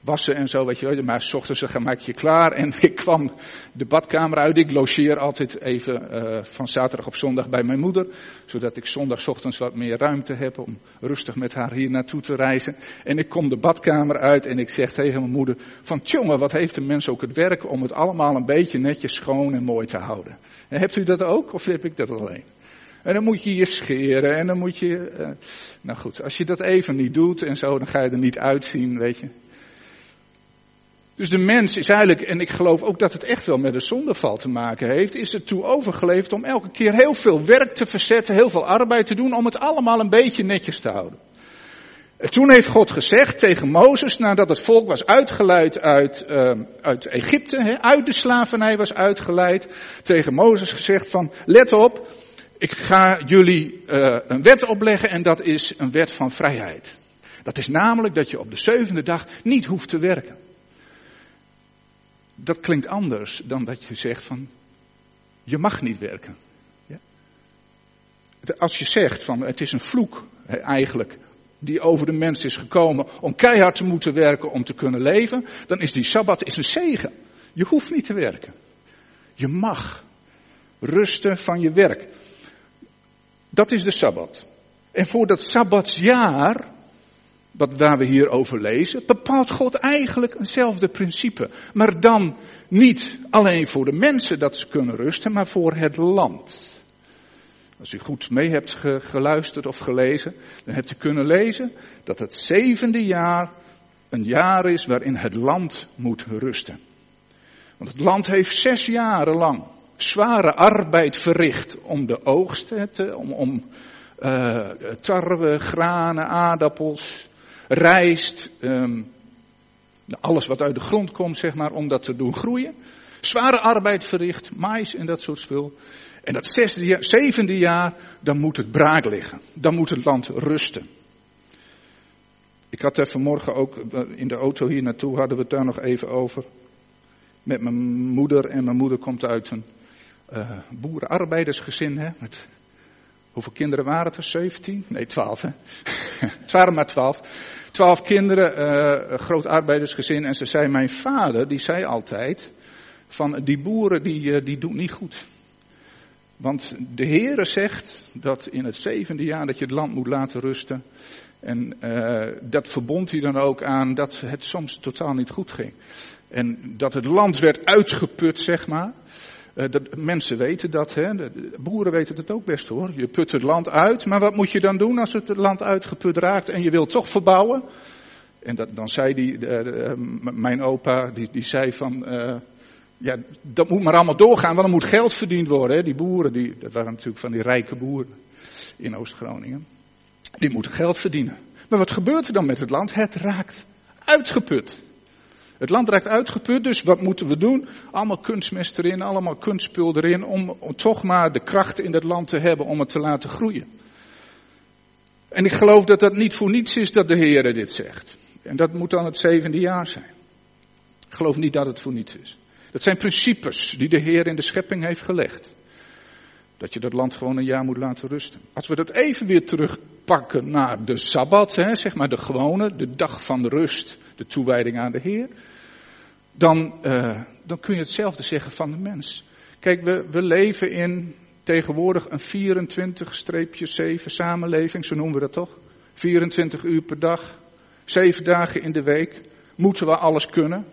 Wassen 0.00 0.34
en 0.34 0.48
zo, 0.48 0.64
weet 0.64 0.78
je 0.78 0.86
wel. 0.86 1.02
Maar 1.02 1.22
s 1.22 1.34
ochtends 1.34 1.78
maak 1.78 1.98
je 1.98 2.12
klaar 2.12 2.52
en 2.52 2.72
ik 2.80 2.94
kwam 2.94 3.30
de 3.72 3.84
badkamer 3.84 4.38
uit. 4.38 4.58
Ik 4.58 4.70
logeer 4.70 5.18
altijd 5.18 5.60
even 5.60 6.08
uh, 6.10 6.42
van 6.42 6.68
zaterdag 6.68 7.06
op 7.06 7.14
zondag 7.14 7.48
bij 7.48 7.62
mijn 7.62 7.78
moeder. 7.78 8.06
Zodat 8.44 8.76
ik 8.76 8.86
zondagochtends 8.86 9.58
wat 9.58 9.74
meer 9.74 9.98
ruimte 9.98 10.34
heb 10.34 10.58
om 10.58 10.78
rustig 11.00 11.36
met 11.36 11.54
haar 11.54 11.72
hier 11.72 11.90
naartoe 11.90 12.20
te 12.20 12.34
reizen. 12.34 12.76
En 13.04 13.18
ik 13.18 13.28
kom 13.28 13.48
de 13.48 13.56
badkamer 13.56 14.18
uit 14.18 14.46
en 14.46 14.58
ik 14.58 14.68
zeg 14.68 14.92
tegen 14.92 15.20
mijn 15.20 15.32
moeder 15.32 15.56
van 15.82 16.02
tjonge, 16.02 16.38
wat 16.38 16.52
heeft 16.52 16.74
de 16.74 16.80
mens 16.80 17.08
ook 17.08 17.20
het 17.20 17.32
werk 17.32 17.70
om 17.70 17.82
het 17.82 17.92
allemaal 17.92 18.36
een 18.36 18.46
beetje 18.46 18.78
netjes 18.78 19.14
schoon 19.14 19.54
en 19.54 19.64
mooi 19.64 19.86
te 19.86 19.98
houden. 19.98 20.38
En 20.68 20.78
hebt 20.78 20.96
u 20.96 21.02
dat 21.02 21.22
ook 21.22 21.52
of 21.52 21.64
heb 21.64 21.84
ik 21.84 21.96
dat 21.96 22.10
alleen? 22.10 22.44
En 23.02 23.14
dan 23.14 23.24
moet 23.24 23.42
je 23.42 23.54
je 23.54 23.70
scheren 23.70 24.36
en 24.36 24.46
dan 24.46 24.58
moet 24.58 24.78
je, 24.78 25.12
uh, 25.18 25.28
nou 25.80 25.98
goed, 25.98 26.22
als 26.22 26.36
je 26.36 26.44
dat 26.44 26.60
even 26.60 26.96
niet 26.96 27.14
doet 27.14 27.42
en 27.42 27.56
zo, 27.56 27.78
dan 27.78 27.86
ga 27.86 28.02
je 28.02 28.10
er 28.10 28.18
niet 28.18 28.38
uitzien, 28.38 28.98
weet 28.98 29.18
je. 29.18 29.28
Dus 31.14 31.28
de 31.28 31.38
mens 31.38 31.76
is 31.76 31.88
eigenlijk, 31.88 32.20
en 32.20 32.40
ik 32.40 32.50
geloof 32.50 32.82
ook 32.82 32.98
dat 32.98 33.12
het 33.12 33.24
echt 33.24 33.46
wel 33.46 33.56
met 33.56 33.72
de 33.72 33.80
zondeval 33.80 34.36
te 34.36 34.48
maken 34.48 34.90
heeft, 34.90 35.14
is 35.14 35.34
er 35.34 35.44
toe 35.44 35.64
overgeleefd 35.64 36.32
om 36.32 36.44
elke 36.44 36.70
keer 36.70 36.94
heel 36.94 37.14
veel 37.14 37.44
werk 37.44 37.74
te 37.74 37.86
verzetten, 37.86 38.34
heel 38.34 38.50
veel 38.50 38.66
arbeid 38.66 39.06
te 39.06 39.14
doen, 39.14 39.34
om 39.34 39.44
het 39.44 39.58
allemaal 39.58 40.00
een 40.00 40.10
beetje 40.10 40.44
netjes 40.44 40.80
te 40.80 40.88
houden. 40.88 41.18
En 42.16 42.30
toen 42.30 42.52
heeft 42.52 42.68
God 42.68 42.90
gezegd 42.90 43.38
tegen 43.38 43.68
Mozes, 43.68 44.18
nadat 44.18 44.48
het 44.48 44.60
volk 44.60 44.88
was 44.88 45.06
uitgeleid 45.06 45.80
uit, 45.80 46.24
uh, 46.28 46.52
uit 46.80 47.06
Egypte, 47.06 47.78
uit 47.80 48.06
de 48.06 48.12
slavernij 48.12 48.76
was 48.76 48.94
uitgeleid, 48.94 49.66
tegen 50.02 50.34
Mozes 50.34 50.72
gezegd 50.72 51.10
van, 51.10 51.32
let 51.44 51.72
op, 51.72 52.08
ik 52.62 52.72
ga 52.72 53.20
jullie 53.24 53.82
uh, 53.86 54.18
een 54.26 54.42
wet 54.42 54.64
opleggen 54.64 55.10
en 55.10 55.22
dat 55.22 55.42
is 55.42 55.74
een 55.78 55.90
wet 55.90 56.12
van 56.12 56.30
vrijheid. 56.30 56.96
Dat 57.42 57.58
is 57.58 57.68
namelijk 57.68 58.14
dat 58.14 58.30
je 58.30 58.40
op 58.40 58.50
de 58.50 58.56
zevende 58.56 59.02
dag 59.02 59.26
niet 59.44 59.64
hoeft 59.64 59.88
te 59.88 59.98
werken. 59.98 60.36
Dat 62.34 62.60
klinkt 62.60 62.86
anders 62.86 63.42
dan 63.44 63.64
dat 63.64 63.84
je 63.84 63.94
zegt 63.94 64.22
van, 64.22 64.48
je 65.44 65.58
mag 65.58 65.82
niet 65.82 65.98
werken. 65.98 66.36
Ja? 66.86 66.98
Als 68.58 68.78
je 68.78 68.84
zegt 68.84 69.22
van, 69.22 69.40
het 69.40 69.60
is 69.60 69.72
een 69.72 69.80
vloek 69.80 70.26
eigenlijk, 70.46 71.18
die 71.58 71.80
over 71.80 72.06
de 72.06 72.12
mens 72.12 72.44
is 72.44 72.56
gekomen 72.56 73.06
om 73.20 73.34
keihard 73.34 73.74
te 73.74 73.84
moeten 73.84 74.14
werken 74.14 74.50
om 74.50 74.64
te 74.64 74.74
kunnen 74.74 75.00
leven, 75.00 75.46
dan 75.66 75.80
is 75.80 75.92
die 75.92 76.02
Sabbat 76.02 76.44
is 76.44 76.56
een 76.56 76.64
zegen. 76.64 77.12
Je 77.52 77.64
hoeft 77.64 77.90
niet 77.90 78.04
te 78.04 78.14
werken. 78.14 78.54
Je 79.34 79.48
mag 79.48 80.04
rusten 80.80 81.36
van 81.38 81.60
je 81.60 81.70
werk. 81.70 82.08
Dat 83.54 83.72
is 83.72 83.84
de 83.84 83.90
Sabbat. 83.90 84.46
En 84.90 85.06
voor 85.06 85.26
dat 85.26 85.46
Sabbatsjaar, 85.46 86.68
wat 87.50 87.74
waar 87.74 87.98
we 87.98 88.04
hier 88.04 88.28
over 88.28 88.60
lezen, 88.60 89.02
bepaalt 89.06 89.50
God 89.50 89.74
eigenlijk 89.74 90.34
eenzelfde 90.38 90.88
principe. 90.88 91.50
Maar 91.74 92.00
dan 92.00 92.36
niet 92.68 93.18
alleen 93.30 93.66
voor 93.66 93.84
de 93.84 93.92
mensen 93.92 94.38
dat 94.38 94.56
ze 94.56 94.66
kunnen 94.66 94.96
rusten, 94.96 95.32
maar 95.32 95.46
voor 95.46 95.74
het 95.74 95.96
land. 95.96 96.72
Als 97.78 97.92
u 97.92 97.98
goed 97.98 98.30
mee 98.30 98.50
hebt 98.50 98.76
geluisterd 98.98 99.66
of 99.66 99.78
gelezen, 99.78 100.34
dan 100.64 100.74
hebt 100.74 100.90
u 100.90 100.94
kunnen 100.94 101.26
lezen 101.26 101.72
dat 102.04 102.18
het 102.18 102.34
zevende 102.34 103.04
jaar 103.04 103.50
een 104.08 104.24
jaar 104.24 104.70
is 104.70 104.86
waarin 104.86 105.16
het 105.16 105.34
land 105.34 105.86
moet 105.94 106.24
rusten. 106.38 106.80
Want 107.76 107.92
het 107.92 108.00
land 108.00 108.26
heeft 108.26 108.56
zes 108.56 108.84
jaren 108.86 109.36
lang 109.36 109.64
zware 109.96 110.52
arbeid 110.52 111.16
verricht 111.16 111.76
om 111.82 112.06
de 112.06 112.26
oogst, 112.26 112.66
te, 112.92 113.16
om, 113.16 113.32
om 113.32 113.64
uh, 114.20 114.70
tarwe, 115.00 115.58
granen, 115.58 116.28
aardappels, 116.28 117.28
rijst, 117.68 118.48
um, 118.60 119.10
alles 120.20 120.46
wat 120.46 120.62
uit 120.62 120.74
de 120.74 120.80
grond 120.80 121.10
komt, 121.10 121.36
zeg 121.36 121.54
maar, 121.54 121.72
om 121.72 121.88
dat 121.88 122.02
te 122.02 122.16
doen 122.16 122.34
groeien. 122.34 122.74
Zware 123.20 123.60
arbeid 123.60 124.06
verricht, 124.06 124.56
mais 124.56 124.94
en 124.94 125.06
dat 125.06 125.20
soort 125.20 125.38
spul. 125.38 125.76
En 126.24 126.32
dat 126.32 126.46
zesde, 126.46 126.96
zevende 127.00 127.58
jaar, 127.58 127.94
dan 128.20 128.38
moet 128.38 128.56
het 128.56 128.70
braak 128.70 129.04
liggen. 129.04 129.40
Dan 129.52 129.74
moet 129.74 129.90
het 129.90 130.04
land 130.04 130.26
rusten. 130.26 130.86
Ik 132.70 132.82
had 132.82 132.98
er 132.98 133.06
vanmorgen 133.06 133.54
ook 133.54 133.76
in 134.14 134.28
de 134.28 134.34
auto 134.34 134.68
hier 134.68 134.82
naartoe, 134.82 135.18
hadden 135.18 135.36
we 135.36 135.42
het 135.42 135.52
daar 135.52 135.64
nog 135.64 135.80
even 135.80 136.08
over. 136.08 136.44
Met 137.42 137.60
mijn 137.60 137.74
moeder. 137.94 138.44
En 138.44 138.64
mijn 138.64 138.76
moeder 138.76 138.98
komt 138.98 139.24
uit 139.24 139.50
een 139.50 139.64
uh, 140.32 140.50
boerenarbeidersgezin. 140.68 141.98
Hè, 141.98 142.08
met, 142.18 142.46
hoeveel 143.32 143.52
kinderen 143.52 143.84
waren 143.84 144.06
het 144.06 144.16
er? 144.16 144.22
17? 144.22 144.84
Nee, 144.88 145.06
12. 145.06 145.42
Hè? 145.42 145.48
het 146.42 146.52
waren 146.52 146.74
maar 146.74 146.86
12. 146.86 147.20
12 147.70 148.02
kinderen, 148.02 148.58
uh, 148.58 149.18
groot 149.18 149.46
arbeidersgezin. 149.46 150.24
En 150.24 150.34
ze 150.34 150.44
zei, 150.44 150.68
mijn 150.68 150.90
vader, 150.90 151.48
die 151.48 151.58
zei 151.58 151.84
altijd, 151.84 152.52
van 153.06 153.40
die 153.44 153.58
boeren 153.58 154.02
die, 154.02 154.22
uh, 154.22 154.44
die 154.44 154.58
doen 154.58 154.76
niet 154.76 154.92
goed. 154.92 155.26
Want 156.36 156.74
de 156.94 157.06
Heere 157.06 157.44
zegt 157.44 158.04
dat 158.12 158.46
in 158.46 158.64
het 158.64 158.76
zevende 158.76 159.24
jaar 159.24 159.46
dat 159.46 159.58
je 159.58 159.64
het 159.64 159.74
land 159.74 159.94
moet 159.94 160.06
laten 160.06 160.40
rusten. 160.40 160.82
En 161.40 161.76
uh, 161.80 162.28
dat 162.40 162.68
verbond 162.68 163.10
hij 163.10 163.20
dan 163.20 163.36
ook 163.36 163.62
aan 163.62 163.94
dat 163.94 164.20
het 164.20 164.44
soms 164.44 164.78
totaal 164.78 165.12
niet 165.12 165.30
goed 165.30 165.50
ging. 165.50 165.72
En 166.28 166.74
dat 166.76 166.94
het 166.94 167.04
land 167.04 167.38
werd 167.38 167.64
uitgeput, 167.64 168.38
zeg 168.38 168.66
maar. 168.66 168.92
Uh, 169.54 169.64
dat, 169.70 169.96
mensen 169.96 170.38
weten 170.38 170.70
dat, 170.70 170.94
hè? 170.94 171.14
De 171.14 171.52
boeren 171.58 171.92
weten 171.92 172.16
het 172.16 172.30
ook 172.30 172.44
best 172.44 172.68
hoor. 172.68 172.90
Je 172.96 173.06
put 173.06 173.32
het 173.32 173.42
land 173.42 173.70
uit, 173.70 174.06
maar 174.06 174.20
wat 174.20 174.36
moet 174.36 174.50
je 174.50 174.60
dan 174.60 174.76
doen 174.76 174.98
als 174.98 175.12
het 175.12 175.36
land 175.36 175.62
uitgeput 175.62 176.16
raakt 176.16 176.48
en 176.48 176.62
je 176.62 176.70
wilt 176.70 176.90
toch 176.90 177.08
verbouwen? 177.08 177.62
En 178.42 178.56
dat, 178.56 178.68
dan 178.70 178.88
zei 178.88 179.14
die, 179.14 179.38
uh, 179.38 179.92
mijn 180.32 180.62
opa, 180.62 181.10
die, 181.10 181.28
die 181.32 181.44
zei 181.44 181.72
van, 181.72 182.04
uh, 182.08 182.36
ja, 182.98 183.16
dat 183.40 183.68
moet 183.68 183.82
maar 183.82 183.94
allemaal 183.94 184.16
doorgaan, 184.16 184.54
want 184.54 184.66
er 184.66 184.72
moet 184.72 184.84
geld 184.84 185.14
verdiend 185.14 185.48
worden. 185.48 185.76
Hè? 185.76 185.82
Die 185.82 185.94
boeren, 185.94 186.32
die, 186.32 186.54
dat 186.58 186.72
waren 186.72 186.90
natuurlijk 186.90 187.18
van 187.18 187.32
die 187.32 187.42
rijke 187.42 187.76
boeren 187.76 188.14
in 188.76 188.96
Oost-Groningen. 188.96 189.66
Die 190.38 190.50
moeten 190.50 190.72
geld 190.72 190.98
verdienen. 190.98 191.36
Maar 191.68 191.78
wat 191.78 191.90
gebeurt 191.90 192.26
er 192.26 192.32
dan 192.32 192.46
met 192.46 192.58
het 192.58 192.70
land? 192.70 192.94
Het 192.94 193.14
raakt 193.14 193.64
uitgeput. 194.04 194.82
Het 195.62 195.70
land 195.70 195.88
raakt 195.88 196.06
uitgeput, 196.06 196.64
dus 196.64 196.82
wat 196.82 197.00
moeten 197.00 197.26
we 197.26 197.36
doen? 197.36 197.68
Allemaal 197.90 198.18
kunstmest 198.18 198.78
erin, 198.78 199.02
allemaal 199.02 199.36
kunstspul 199.36 199.96
erin, 199.96 200.24
om, 200.24 200.56
toch 200.76 201.02
maar 201.02 201.32
de 201.32 201.40
kracht 201.40 201.80
in 201.80 201.92
het 201.92 202.02
land 202.02 202.28
te 202.28 202.38
hebben 202.38 202.66
om 202.66 202.80
het 202.80 202.88
te 202.88 202.98
laten 202.98 203.30
groeien. 203.30 203.66
En 205.28 205.44
ik 205.44 205.52
geloof 205.52 205.84
dat 205.84 206.00
dat 206.00 206.16
niet 206.16 206.34
voor 206.34 206.50
niets 206.50 206.76
is 206.76 206.92
dat 206.92 207.08
de 207.08 207.16
Heer 207.16 207.52
dit 207.52 207.72
zegt. 207.72 208.16
En 208.42 208.56
dat 208.56 208.72
moet 208.72 208.90
dan 208.90 209.04
het 209.04 209.16
zevende 209.16 209.58
jaar 209.58 209.86
zijn. 209.86 210.10
Ik 211.08 211.14
geloof 211.14 211.36
niet 211.36 211.52
dat 211.52 211.66
het 211.66 211.80
voor 211.80 211.92
niets 211.92 212.16
is. 212.16 212.38
Dat 212.70 212.82
zijn 212.82 212.96
principes 212.96 213.74
die 213.78 213.88
de 213.88 214.00
Heer 214.00 214.26
in 214.26 214.36
de 214.36 214.42
schepping 214.42 214.84
heeft 214.86 215.02
gelegd. 215.02 215.54
Dat 216.56 216.72
je 216.72 216.80
dat 216.80 216.92
land 216.92 217.14
gewoon 217.14 217.36
een 217.36 217.44
jaar 217.44 217.64
moet 217.64 217.76
laten 217.76 218.08
rusten. 218.08 218.40
Als 218.52 218.66
we 218.66 218.74
dat 218.74 218.90
even 218.90 219.26
weer 219.26 219.46
terugpakken 219.46 220.50
naar 220.50 220.84
de 220.84 220.96
Sabbat, 220.96 221.54
hè, 221.54 221.76
zeg 221.76 221.94
maar 221.94 222.08
de 222.08 222.16
gewone, 222.16 222.76
de 222.76 222.90
dag 222.90 223.24
van 223.24 223.46
rust, 223.46 223.96
de 224.16 224.26
toewijding 224.26 224.78
aan 224.78 224.92
de 224.92 225.00
Heer. 225.02 225.28
Dan, 226.32 226.74
uh, 226.86 227.20
dan 227.42 227.60
kun 227.60 227.74
je 227.74 227.80
hetzelfde 227.80 228.22
zeggen 228.22 228.52
van 228.52 228.70
de 228.70 228.76
mens. 228.76 229.24
Kijk, 229.58 229.82
we, 229.82 230.04
we 230.10 230.22
leven 230.22 230.70
in 230.70 231.14
tegenwoordig 231.42 232.06
een 232.08 232.66
24-7 234.00 234.04
samenleving, 234.04 234.84
zo 234.84 234.94
noemen 234.94 235.14
we 235.14 235.20
dat 235.20 235.32
toch? 235.32 235.58
24 235.94 236.62
uur 236.62 236.82
per 236.82 236.98
dag, 236.98 237.38
7 237.84 238.24
dagen 238.24 238.62
in 238.62 238.72
de 238.72 238.82
week. 238.82 239.20
Moeten 239.54 239.86
we 239.86 239.96
alles 239.96 240.26
kunnen? 240.26 240.64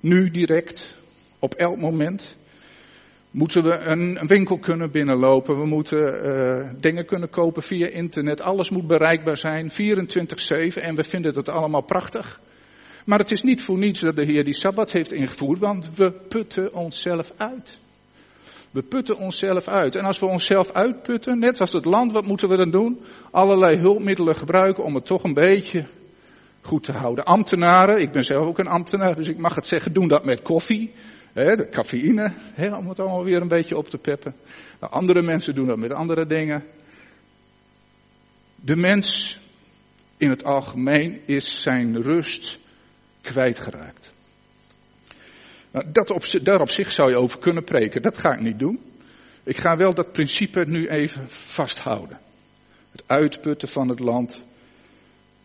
Nu 0.00 0.30
direct, 0.30 0.96
op 1.38 1.54
elk 1.54 1.80
moment. 1.80 2.36
Moeten 3.30 3.62
we 3.62 3.78
een, 3.78 4.18
winkel 4.26 4.58
kunnen 4.58 4.90
binnenlopen? 4.90 5.58
We 5.58 5.66
moeten 5.66 6.26
uh, 6.26 6.70
dingen 6.80 7.06
kunnen 7.06 7.30
kopen 7.30 7.62
via 7.62 7.86
internet. 7.86 8.40
Alles 8.40 8.70
moet 8.70 8.86
bereikbaar 8.86 9.36
zijn, 9.36 9.70
24-7. 9.70 9.74
En 10.74 10.94
we 10.94 11.04
vinden 11.04 11.32
dat 11.32 11.48
allemaal 11.48 11.80
prachtig. 11.80 12.40
Maar 13.04 13.18
het 13.18 13.30
is 13.30 13.42
niet 13.42 13.62
voor 13.64 13.78
niets 13.78 14.00
dat 14.00 14.16
de 14.16 14.24
Heer 14.24 14.44
die 14.44 14.54
Sabbat 14.54 14.92
heeft 14.92 15.12
ingevoerd, 15.12 15.58
want 15.58 15.90
we 15.94 16.10
putten 16.10 16.74
onszelf 16.74 17.32
uit. 17.36 17.78
We 18.70 18.82
putten 18.82 19.18
onszelf 19.18 19.68
uit. 19.68 19.96
En 19.96 20.04
als 20.04 20.18
we 20.18 20.26
onszelf 20.26 20.72
uitputten, 20.72 21.38
net 21.38 21.60
als 21.60 21.72
het 21.72 21.84
land, 21.84 22.12
wat 22.12 22.26
moeten 22.26 22.48
we 22.48 22.56
dan 22.56 22.70
doen? 22.70 23.00
Allerlei 23.30 23.76
hulpmiddelen 23.76 24.36
gebruiken 24.36 24.84
om 24.84 24.94
het 24.94 25.04
toch 25.04 25.24
een 25.24 25.34
beetje 25.34 25.84
goed 26.60 26.82
te 26.82 26.92
houden. 26.92 27.24
Ambtenaren, 27.24 28.00
ik 28.00 28.12
ben 28.12 28.24
zelf 28.24 28.46
ook 28.46 28.58
een 28.58 28.66
ambtenaar, 28.66 29.14
dus 29.14 29.28
ik 29.28 29.38
mag 29.38 29.54
het 29.54 29.66
zeggen, 29.66 29.92
doen 29.92 30.08
dat 30.08 30.24
met 30.24 30.42
koffie. 30.42 30.92
De 31.32 31.68
cafeïne, 31.70 32.32
om 32.78 32.88
het 32.88 33.00
allemaal 33.00 33.24
weer 33.24 33.40
een 33.40 33.48
beetje 33.48 33.76
op 33.76 33.88
te 33.88 33.98
peppen. 33.98 34.34
Nou, 34.80 34.92
andere 34.92 35.22
mensen 35.22 35.54
doen 35.54 35.66
dat 35.66 35.78
met 35.78 35.92
andere 35.92 36.26
dingen. 36.26 36.64
De 38.56 38.76
mens 38.76 39.38
in 40.16 40.30
het 40.30 40.44
algemeen 40.44 41.20
is 41.24 41.62
zijn 41.62 42.02
rust 42.02 42.58
kwijtgeraakt. 43.24 44.12
Nou, 45.70 45.84
dat 45.92 46.10
op, 46.10 46.24
daar 46.42 46.60
op 46.60 46.70
zich 46.70 46.92
zou 46.92 47.10
je 47.10 47.16
over 47.16 47.38
kunnen 47.38 47.64
preken. 47.64 48.02
Dat 48.02 48.18
ga 48.18 48.32
ik 48.32 48.40
niet 48.40 48.58
doen. 48.58 48.80
Ik 49.42 49.56
ga 49.56 49.76
wel 49.76 49.94
dat 49.94 50.12
principe 50.12 50.64
nu 50.66 50.88
even 50.88 51.26
vasthouden. 51.28 52.18
Het 52.92 53.02
uitputten 53.06 53.68
van 53.68 53.88
het 53.88 53.98
land. 53.98 54.44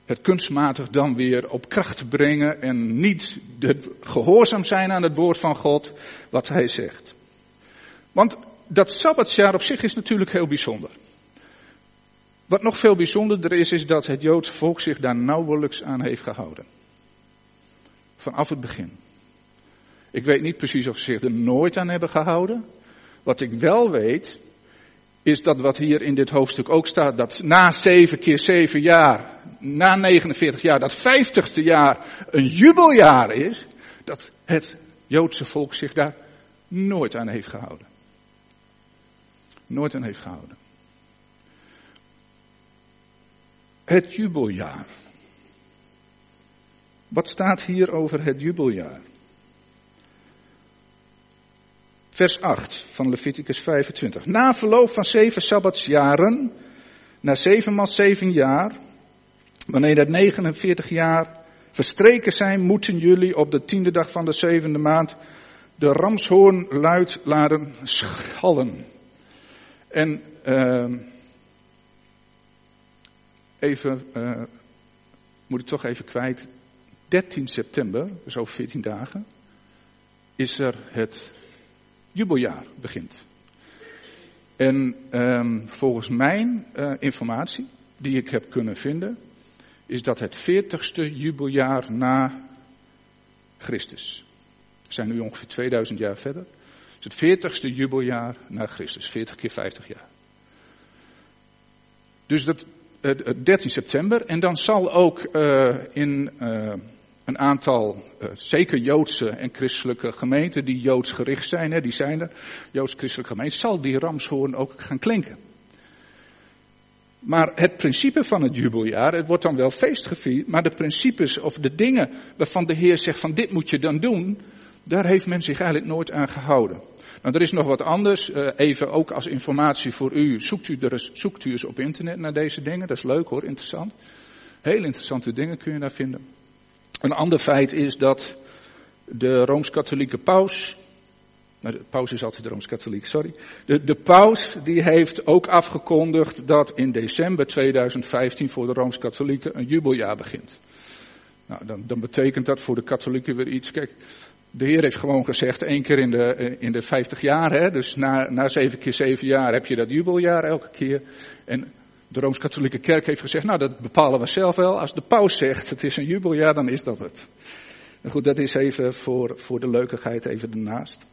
Het 0.05 0.21
kunstmatig 0.21 0.89
dan 0.89 1.15
weer 1.15 1.50
op 1.50 1.69
kracht 1.69 2.09
brengen 2.09 2.62
en 2.62 3.00
niet 3.00 3.39
de, 3.59 3.95
gehoorzaam 4.01 4.63
zijn 4.63 4.91
aan 4.91 5.03
het 5.03 5.15
woord 5.15 5.38
van 5.38 5.55
God, 5.55 5.91
wat 6.29 6.48
hij 6.48 6.67
zegt. 6.67 7.13
Want 8.12 8.38
dat 8.67 8.91
Sabbatsjaar 8.91 9.53
op 9.53 9.62
zich 9.62 9.83
is 9.83 9.95
natuurlijk 9.95 10.31
heel 10.31 10.48
bijzonder. 10.48 10.89
Wat 12.45 12.63
nog 12.63 12.77
veel 12.77 12.95
bijzonderder 12.95 13.51
is, 13.51 13.71
is 13.71 13.86
dat 13.86 14.05
het 14.05 14.21
Joodse 14.21 14.53
volk 14.53 14.79
zich 14.79 15.00
daar 15.00 15.15
nauwelijks 15.15 15.83
aan 15.83 16.01
heeft 16.01 16.24
gehouden. 16.24 16.65
Vanaf 18.29 18.50
het 18.50 18.59
begin. 18.59 18.98
Ik 20.12 20.24
weet 20.24 20.41
niet 20.41 20.57
precies 20.57 20.88
of 20.88 20.98
ze 20.98 21.03
zich 21.03 21.21
er 21.21 21.31
nooit 21.31 21.77
aan 21.77 21.89
hebben 21.89 22.09
gehouden. 22.09 22.65
Wat 23.24 23.41
ik 23.41 23.51
wel 23.51 23.91
weet, 23.91 24.39
is 25.24 25.41
dat 25.41 25.62
wat 25.62 25.77
hier 25.77 26.01
in 26.01 26.15
dit 26.15 26.29
hoofdstuk 26.29 26.69
ook 26.69 26.88
staat, 26.88 27.17
dat 27.17 27.41
na 27.43 27.71
zeven 27.71 28.19
keer 28.19 28.39
zeven 28.39 28.81
jaar, 28.81 29.39
na 29.59 29.95
49 29.95 30.62
jaar, 30.62 30.79
dat 30.79 30.95
vijftigste 30.95 31.63
jaar 31.63 32.25
een 32.29 32.45
jubeljaar 32.45 33.31
is, 33.31 33.67
dat 34.03 34.31
het 34.45 34.75
Joodse 35.07 35.45
volk 35.45 35.74
zich 35.74 35.93
daar 35.93 36.15
nooit 36.67 37.15
aan 37.15 37.27
heeft 37.27 37.48
gehouden. 37.48 37.88
Nooit 39.67 39.95
aan 39.95 40.03
heeft 40.03 40.19
gehouden. 40.19 40.57
Het 43.86 44.13
jubeljaar. 44.13 44.86
Wat 47.10 47.30
staat 47.30 47.63
hier 47.63 47.92
over 47.92 48.24
het 48.24 48.42
jubeljaar? 48.42 49.00
Vers 52.10 52.42
8 52.42 52.86
van 52.92 53.10
Leviticus 53.10 53.60
25. 53.60 54.25
Na 54.25 54.54
verloop 54.54 54.89
van 54.89 55.06
zeven 55.06 55.42
sabbatsjaren, 55.42 56.51
na 57.20 57.36
zevenmaal 57.36 57.88
zeven 57.88 58.32
jaar, 58.32 58.75
wanneer 59.66 59.96
dat 59.96 60.08
49 60.08 60.89
jaar 60.89 61.38
verstreken 61.72 62.32
zijn, 62.32 62.62
moeten 62.62 62.98
jullie 62.98 63.38
op 63.38 63.51
de 63.51 63.66
tiende 63.66 63.92
dag 63.92 64.12
van 64.12 64.25
de 64.25 64.32
zevende 64.32 64.80
maand 64.80 65.16
de 65.75 65.92
ramshoorn 65.92 66.66
luid 66.70 67.20
laten 67.24 67.74
schallen. 67.84 68.86
En 69.88 70.22
uh, 70.46 70.96
even, 73.60 74.04
uh, 74.16 74.42
moet 75.48 75.62
ik 75.62 75.68
toch 75.68 75.86
even 75.86 76.06
kwijt, 76.06 76.48
13 77.10 77.48
september, 77.48 78.10
dus 78.24 78.38
over 78.38 78.54
14 78.54 78.82
dagen, 78.82 79.25
is 80.36 80.60
er 80.60 80.75
het 80.92 81.32
jubeljaar 82.12 82.66
begint. 82.80 83.25
En 84.56 84.96
um, 85.12 85.68
volgens 85.68 86.08
mijn 86.08 86.66
uh, 86.75 86.94
informatie, 87.00 87.68
die 87.98 88.18
ik 88.18 88.30
heb 88.30 88.50
kunnen 88.50 88.75
vinden, 88.75 89.18
is 89.86 90.01
dat 90.01 90.20
het 90.20 90.36
veertigste 90.36 91.16
jubeljaar 91.16 91.92
na 91.92 92.48
Christus. 93.58 94.24
We 94.88 94.94
zijn 94.94 95.08
nu 95.08 95.20
ongeveer 95.20 95.48
2000 95.48 96.00
jaar 96.00 96.18
verder. 96.18 96.42
Het 96.42 96.98
is 97.00 97.04
het 97.04 97.13
veertigste 97.13 97.74
jubeljaar 97.74 98.36
na 98.48 98.66
Christus, 98.66 99.10
40 99.10 99.36
keer 99.36 99.50
50 99.50 99.88
jaar. 99.88 100.08
Dus 102.25 102.46
dat, 102.46 102.66
uh, 103.01 103.12
13 103.44 103.70
september, 103.70 104.25
en 104.25 104.39
dan 104.39 104.58
zal 104.58 104.94
ook 104.94 105.28
uh, 105.32 105.75
in 105.94 106.30
uh, 106.42 106.74
een 107.29 107.39
aantal, 107.39 108.03
uh, 108.21 108.29
zeker 108.33 108.77
Joodse 108.77 109.29
en 109.29 109.50
christelijke 109.51 110.12
gemeenten 110.12 110.65
die 110.65 110.79
Joods 110.79 111.12
gericht 111.12 111.50
zijn, 111.50 111.81
die 111.81 111.91
zijn 111.91 112.21
er, 112.21 112.31
Joods-christelijke 112.71 113.31
gemeenten, 113.31 113.57
zal 113.57 113.81
die 113.81 114.00
ramshoorn 114.00 114.55
ook 114.55 114.74
gaan 114.77 115.00
klinken. 115.00 115.38
Maar 117.19 117.51
het 117.55 117.77
principe 117.77 118.24
van 118.24 118.41
het 118.41 118.55
jubeljaar, 118.55 119.13
het 119.13 119.27
wordt 119.27 119.43
dan 119.43 119.55
wel 119.55 119.71
feest 119.71 120.07
gevierd, 120.07 120.48
maar 120.48 120.63
de 120.63 120.69
principes 120.69 121.39
of 121.39 121.53
de 121.53 121.75
dingen 121.75 122.09
waarvan 122.38 122.65
de 122.65 122.75
Heer 122.75 122.98
zegt 122.98 123.19
van 123.19 123.33
dit 123.33 123.51
moet 123.51 123.69
je 123.69 123.79
dan 123.79 124.00
doen, 124.00 124.39
daar 124.83 125.05
heeft 125.05 125.27
men 125.27 125.41
zich 125.41 125.59
eigenlijk 125.59 125.91
nooit 125.91 126.12
aan 126.12 126.29
gehouden. 126.29 126.81
Nou, 127.21 127.36
er 127.36 127.41
is 127.41 127.51
nog 127.51 127.65
wat 127.65 127.81
anders, 127.81 128.29
uh, 128.29 128.50
even 128.55 128.91
ook 128.91 129.12
als 129.12 129.25
informatie 129.25 129.91
voor 129.91 130.12
u, 130.12 130.41
zoekt 130.41 130.67
u, 130.67 130.77
er, 130.79 131.09
zoekt 131.13 131.45
u 131.45 131.51
eens 131.51 131.63
op 131.63 131.79
internet 131.79 132.17
naar 132.17 132.33
deze 132.33 132.62
dingen, 132.62 132.88
dat 132.88 132.98
is 132.98 133.03
leuk 133.03 133.27
hoor, 133.27 133.43
interessant. 133.43 133.93
Heel 134.62 134.83
interessante 134.83 135.33
dingen 135.33 135.57
kun 135.57 135.74
je 135.74 135.79
daar 135.79 135.91
vinden. 135.91 136.38
Een 137.00 137.12
ander 137.12 137.39
feit 137.39 137.74
is 137.74 137.98
dat 137.98 138.36
de 139.06 139.46
Rooms-Katholieke 139.46 140.18
paus, 140.18 140.77
nou, 141.60 141.75
de 141.75 141.84
paus 141.89 142.12
is 142.12 142.24
altijd 142.24 142.46
Rooms-Katholiek, 142.46 143.06
sorry. 143.06 143.34
De, 143.65 143.84
de 143.84 143.96
paus 143.96 144.58
die 144.63 144.84
heeft 144.84 145.27
ook 145.27 145.48
afgekondigd 145.48 146.48
dat 146.48 146.72
in 146.75 146.91
december 146.91 147.46
2015 147.48 148.50
voor 148.50 148.65
de 148.65 148.74
Rooms-Katholieken 148.74 149.58
een 149.58 149.65
jubeljaar 149.65 150.15
begint. 150.15 150.60
Nou, 151.46 151.65
dan, 151.65 151.84
dan 151.88 152.00
betekent 152.00 152.46
dat 152.46 152.62
voor 152.62 152.75
de 152.75 152.84
katholieken 152.84 153.36
weer 153.36 153.48
iets. 153.48 153.72
Kijk, 153.72 153.94
de 154.51 154.65
Heer 154.65 154.82
heeft 154.82 154.96
gewoon 154.96 155.25
gezegd, 155.25 155.63
één 155.63 155.82
keer 155.82 156.00
in 156.00 156.12
de, 156.12 156.56
in 156.60 156.72
de 156.72 156.82
50 156.82 157.22
jaar, 157.22 157.51
hè, 157.51 157.72
dus 157.72 157.96
na, 157.96 158.29
na 158.29 158.48
zeven 158.48 158.79
keer 158.79 158.94
zeven 158.94 159.27
jaar 159.27 159.53
heb 159.53 159.65
je 159.65 159.75
dat 159.75 159.89
jubeljaar 159.89 160.44
elke 160.44 160.70
keer. 160.72 161.01
En 161.46 161.72
de 162.12 162.20
Rooms-Katholieke 162.20 162.78
Kerk 162.78 163.06
heeft 163.06 163.22
gezegd, 163.22 163.46
nou 163.46 163.60
dat 163.60 163.80
bepalen 163.80 164.20
we 164.20 164.25
zelf 164.25 164.56
wel. 164.56 164.80
Als 164.80 164.94
de 164.94 165.01
paus 165.01 165.38
zegt 165.38 165.70
het 165.70 165.84
is 165.84 165.98
een 165.98 166.06
jubeljaar, 166.06 166.54
dan 166.54 166.70
is 166.70 166.84
dat 166.84 167.00
het. 167.00 167.28
Nou 168.01 168.13
goed, 168.13 168.24
dat 168.24 168.38
is 168.38 168.54
even 168.54 168.94
voor, 168.94 169.34
voor 169.36 169.60
de 169.60 169.70
leukigheid 169.70 170.25
even 170.25 170.51
ernaast. 170.51 171.06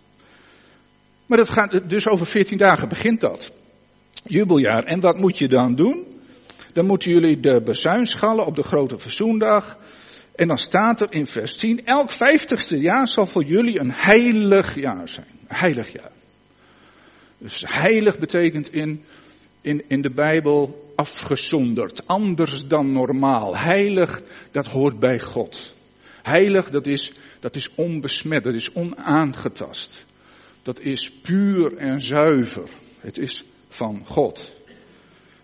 Maar 1.26 1.38
dat 1.38 1.50
gaat, 1.50 1.88
dus 1.88 2.06
over 2.06 2.26
14 2.26 2.58
dagen 2.58 2.88
begint 2.88 3.20
dat. 3.20 3.52
Jubeljaar. 4.24 4.84
En 4.84 5.00
wat 5.00 5.18
moet 5.18 5.38
je 5.38 5.48
dan 5.48 5.74
doen? 5.74 6.06
Dan 6.72 6.86
moeten 6.86 7.10
jullie 7.10 7.40
de 7.40 7.60
bezuinschallen 7.64 8.46
op 8.46 8.56
de 8.56 8.62
grote 8.62 8.98
verzoendag. 8.98 9.78
En 10.34 10.48
dan 10.48 10.58
staat 10.58 11.00
er 11.00 11.12
in 11.12 11.26
vers 11.26 11.56
10, 11.56 11.84
elk 11.84 12.10
vijftigste 12.10 12.78
jaar 12.78 13.08
zal 13.08 13.26
voor 13.26 13.44
jullie 13.44 13.80
een 13.80 13.92
heilig 13.92 14.74
jaar 14.74 15.08
zijn. 15.08 15.26
Heilig 15.46 15.92
jaar. 15.92 16.10
Dus 17.38 17.64
heilig 17.66 18.18
betekent 18.18 18.72
in, 18.72 19.04
in, 19.60 19.84
in 19.88 20.02
de 20.02 20.10
Bijbel 20.10 20.85
afgezonderd, 20.96 22.06
anders 22.06 22.66
dan 22.66 22.92
normaal. 22.92 23.56
Heilig, 23.56 24.22
dat 24.50 24.66
hoort 24.66 24.98
bij 24.98 25.20
God. 25.20 25.74
Heilig, 26.22 26.70
dat 26.70 26.86
is, 26.86 27.12
dat 27.40 27.56
is 27.56 27.74
onbesmet, 27.74 28.44
dat 28.44 28.54
is 28.54 28.72
onaangetast. 28.72 30.04
Dat 30.62 30.80
is 30.80 31.10
puur 31.10 31.74
en 31.76 32.02
zuiver. 32.02 32.68
Het 33.00 33.18
is 33.18 33.44
van 33.68 34.02
God. 34.04 34.54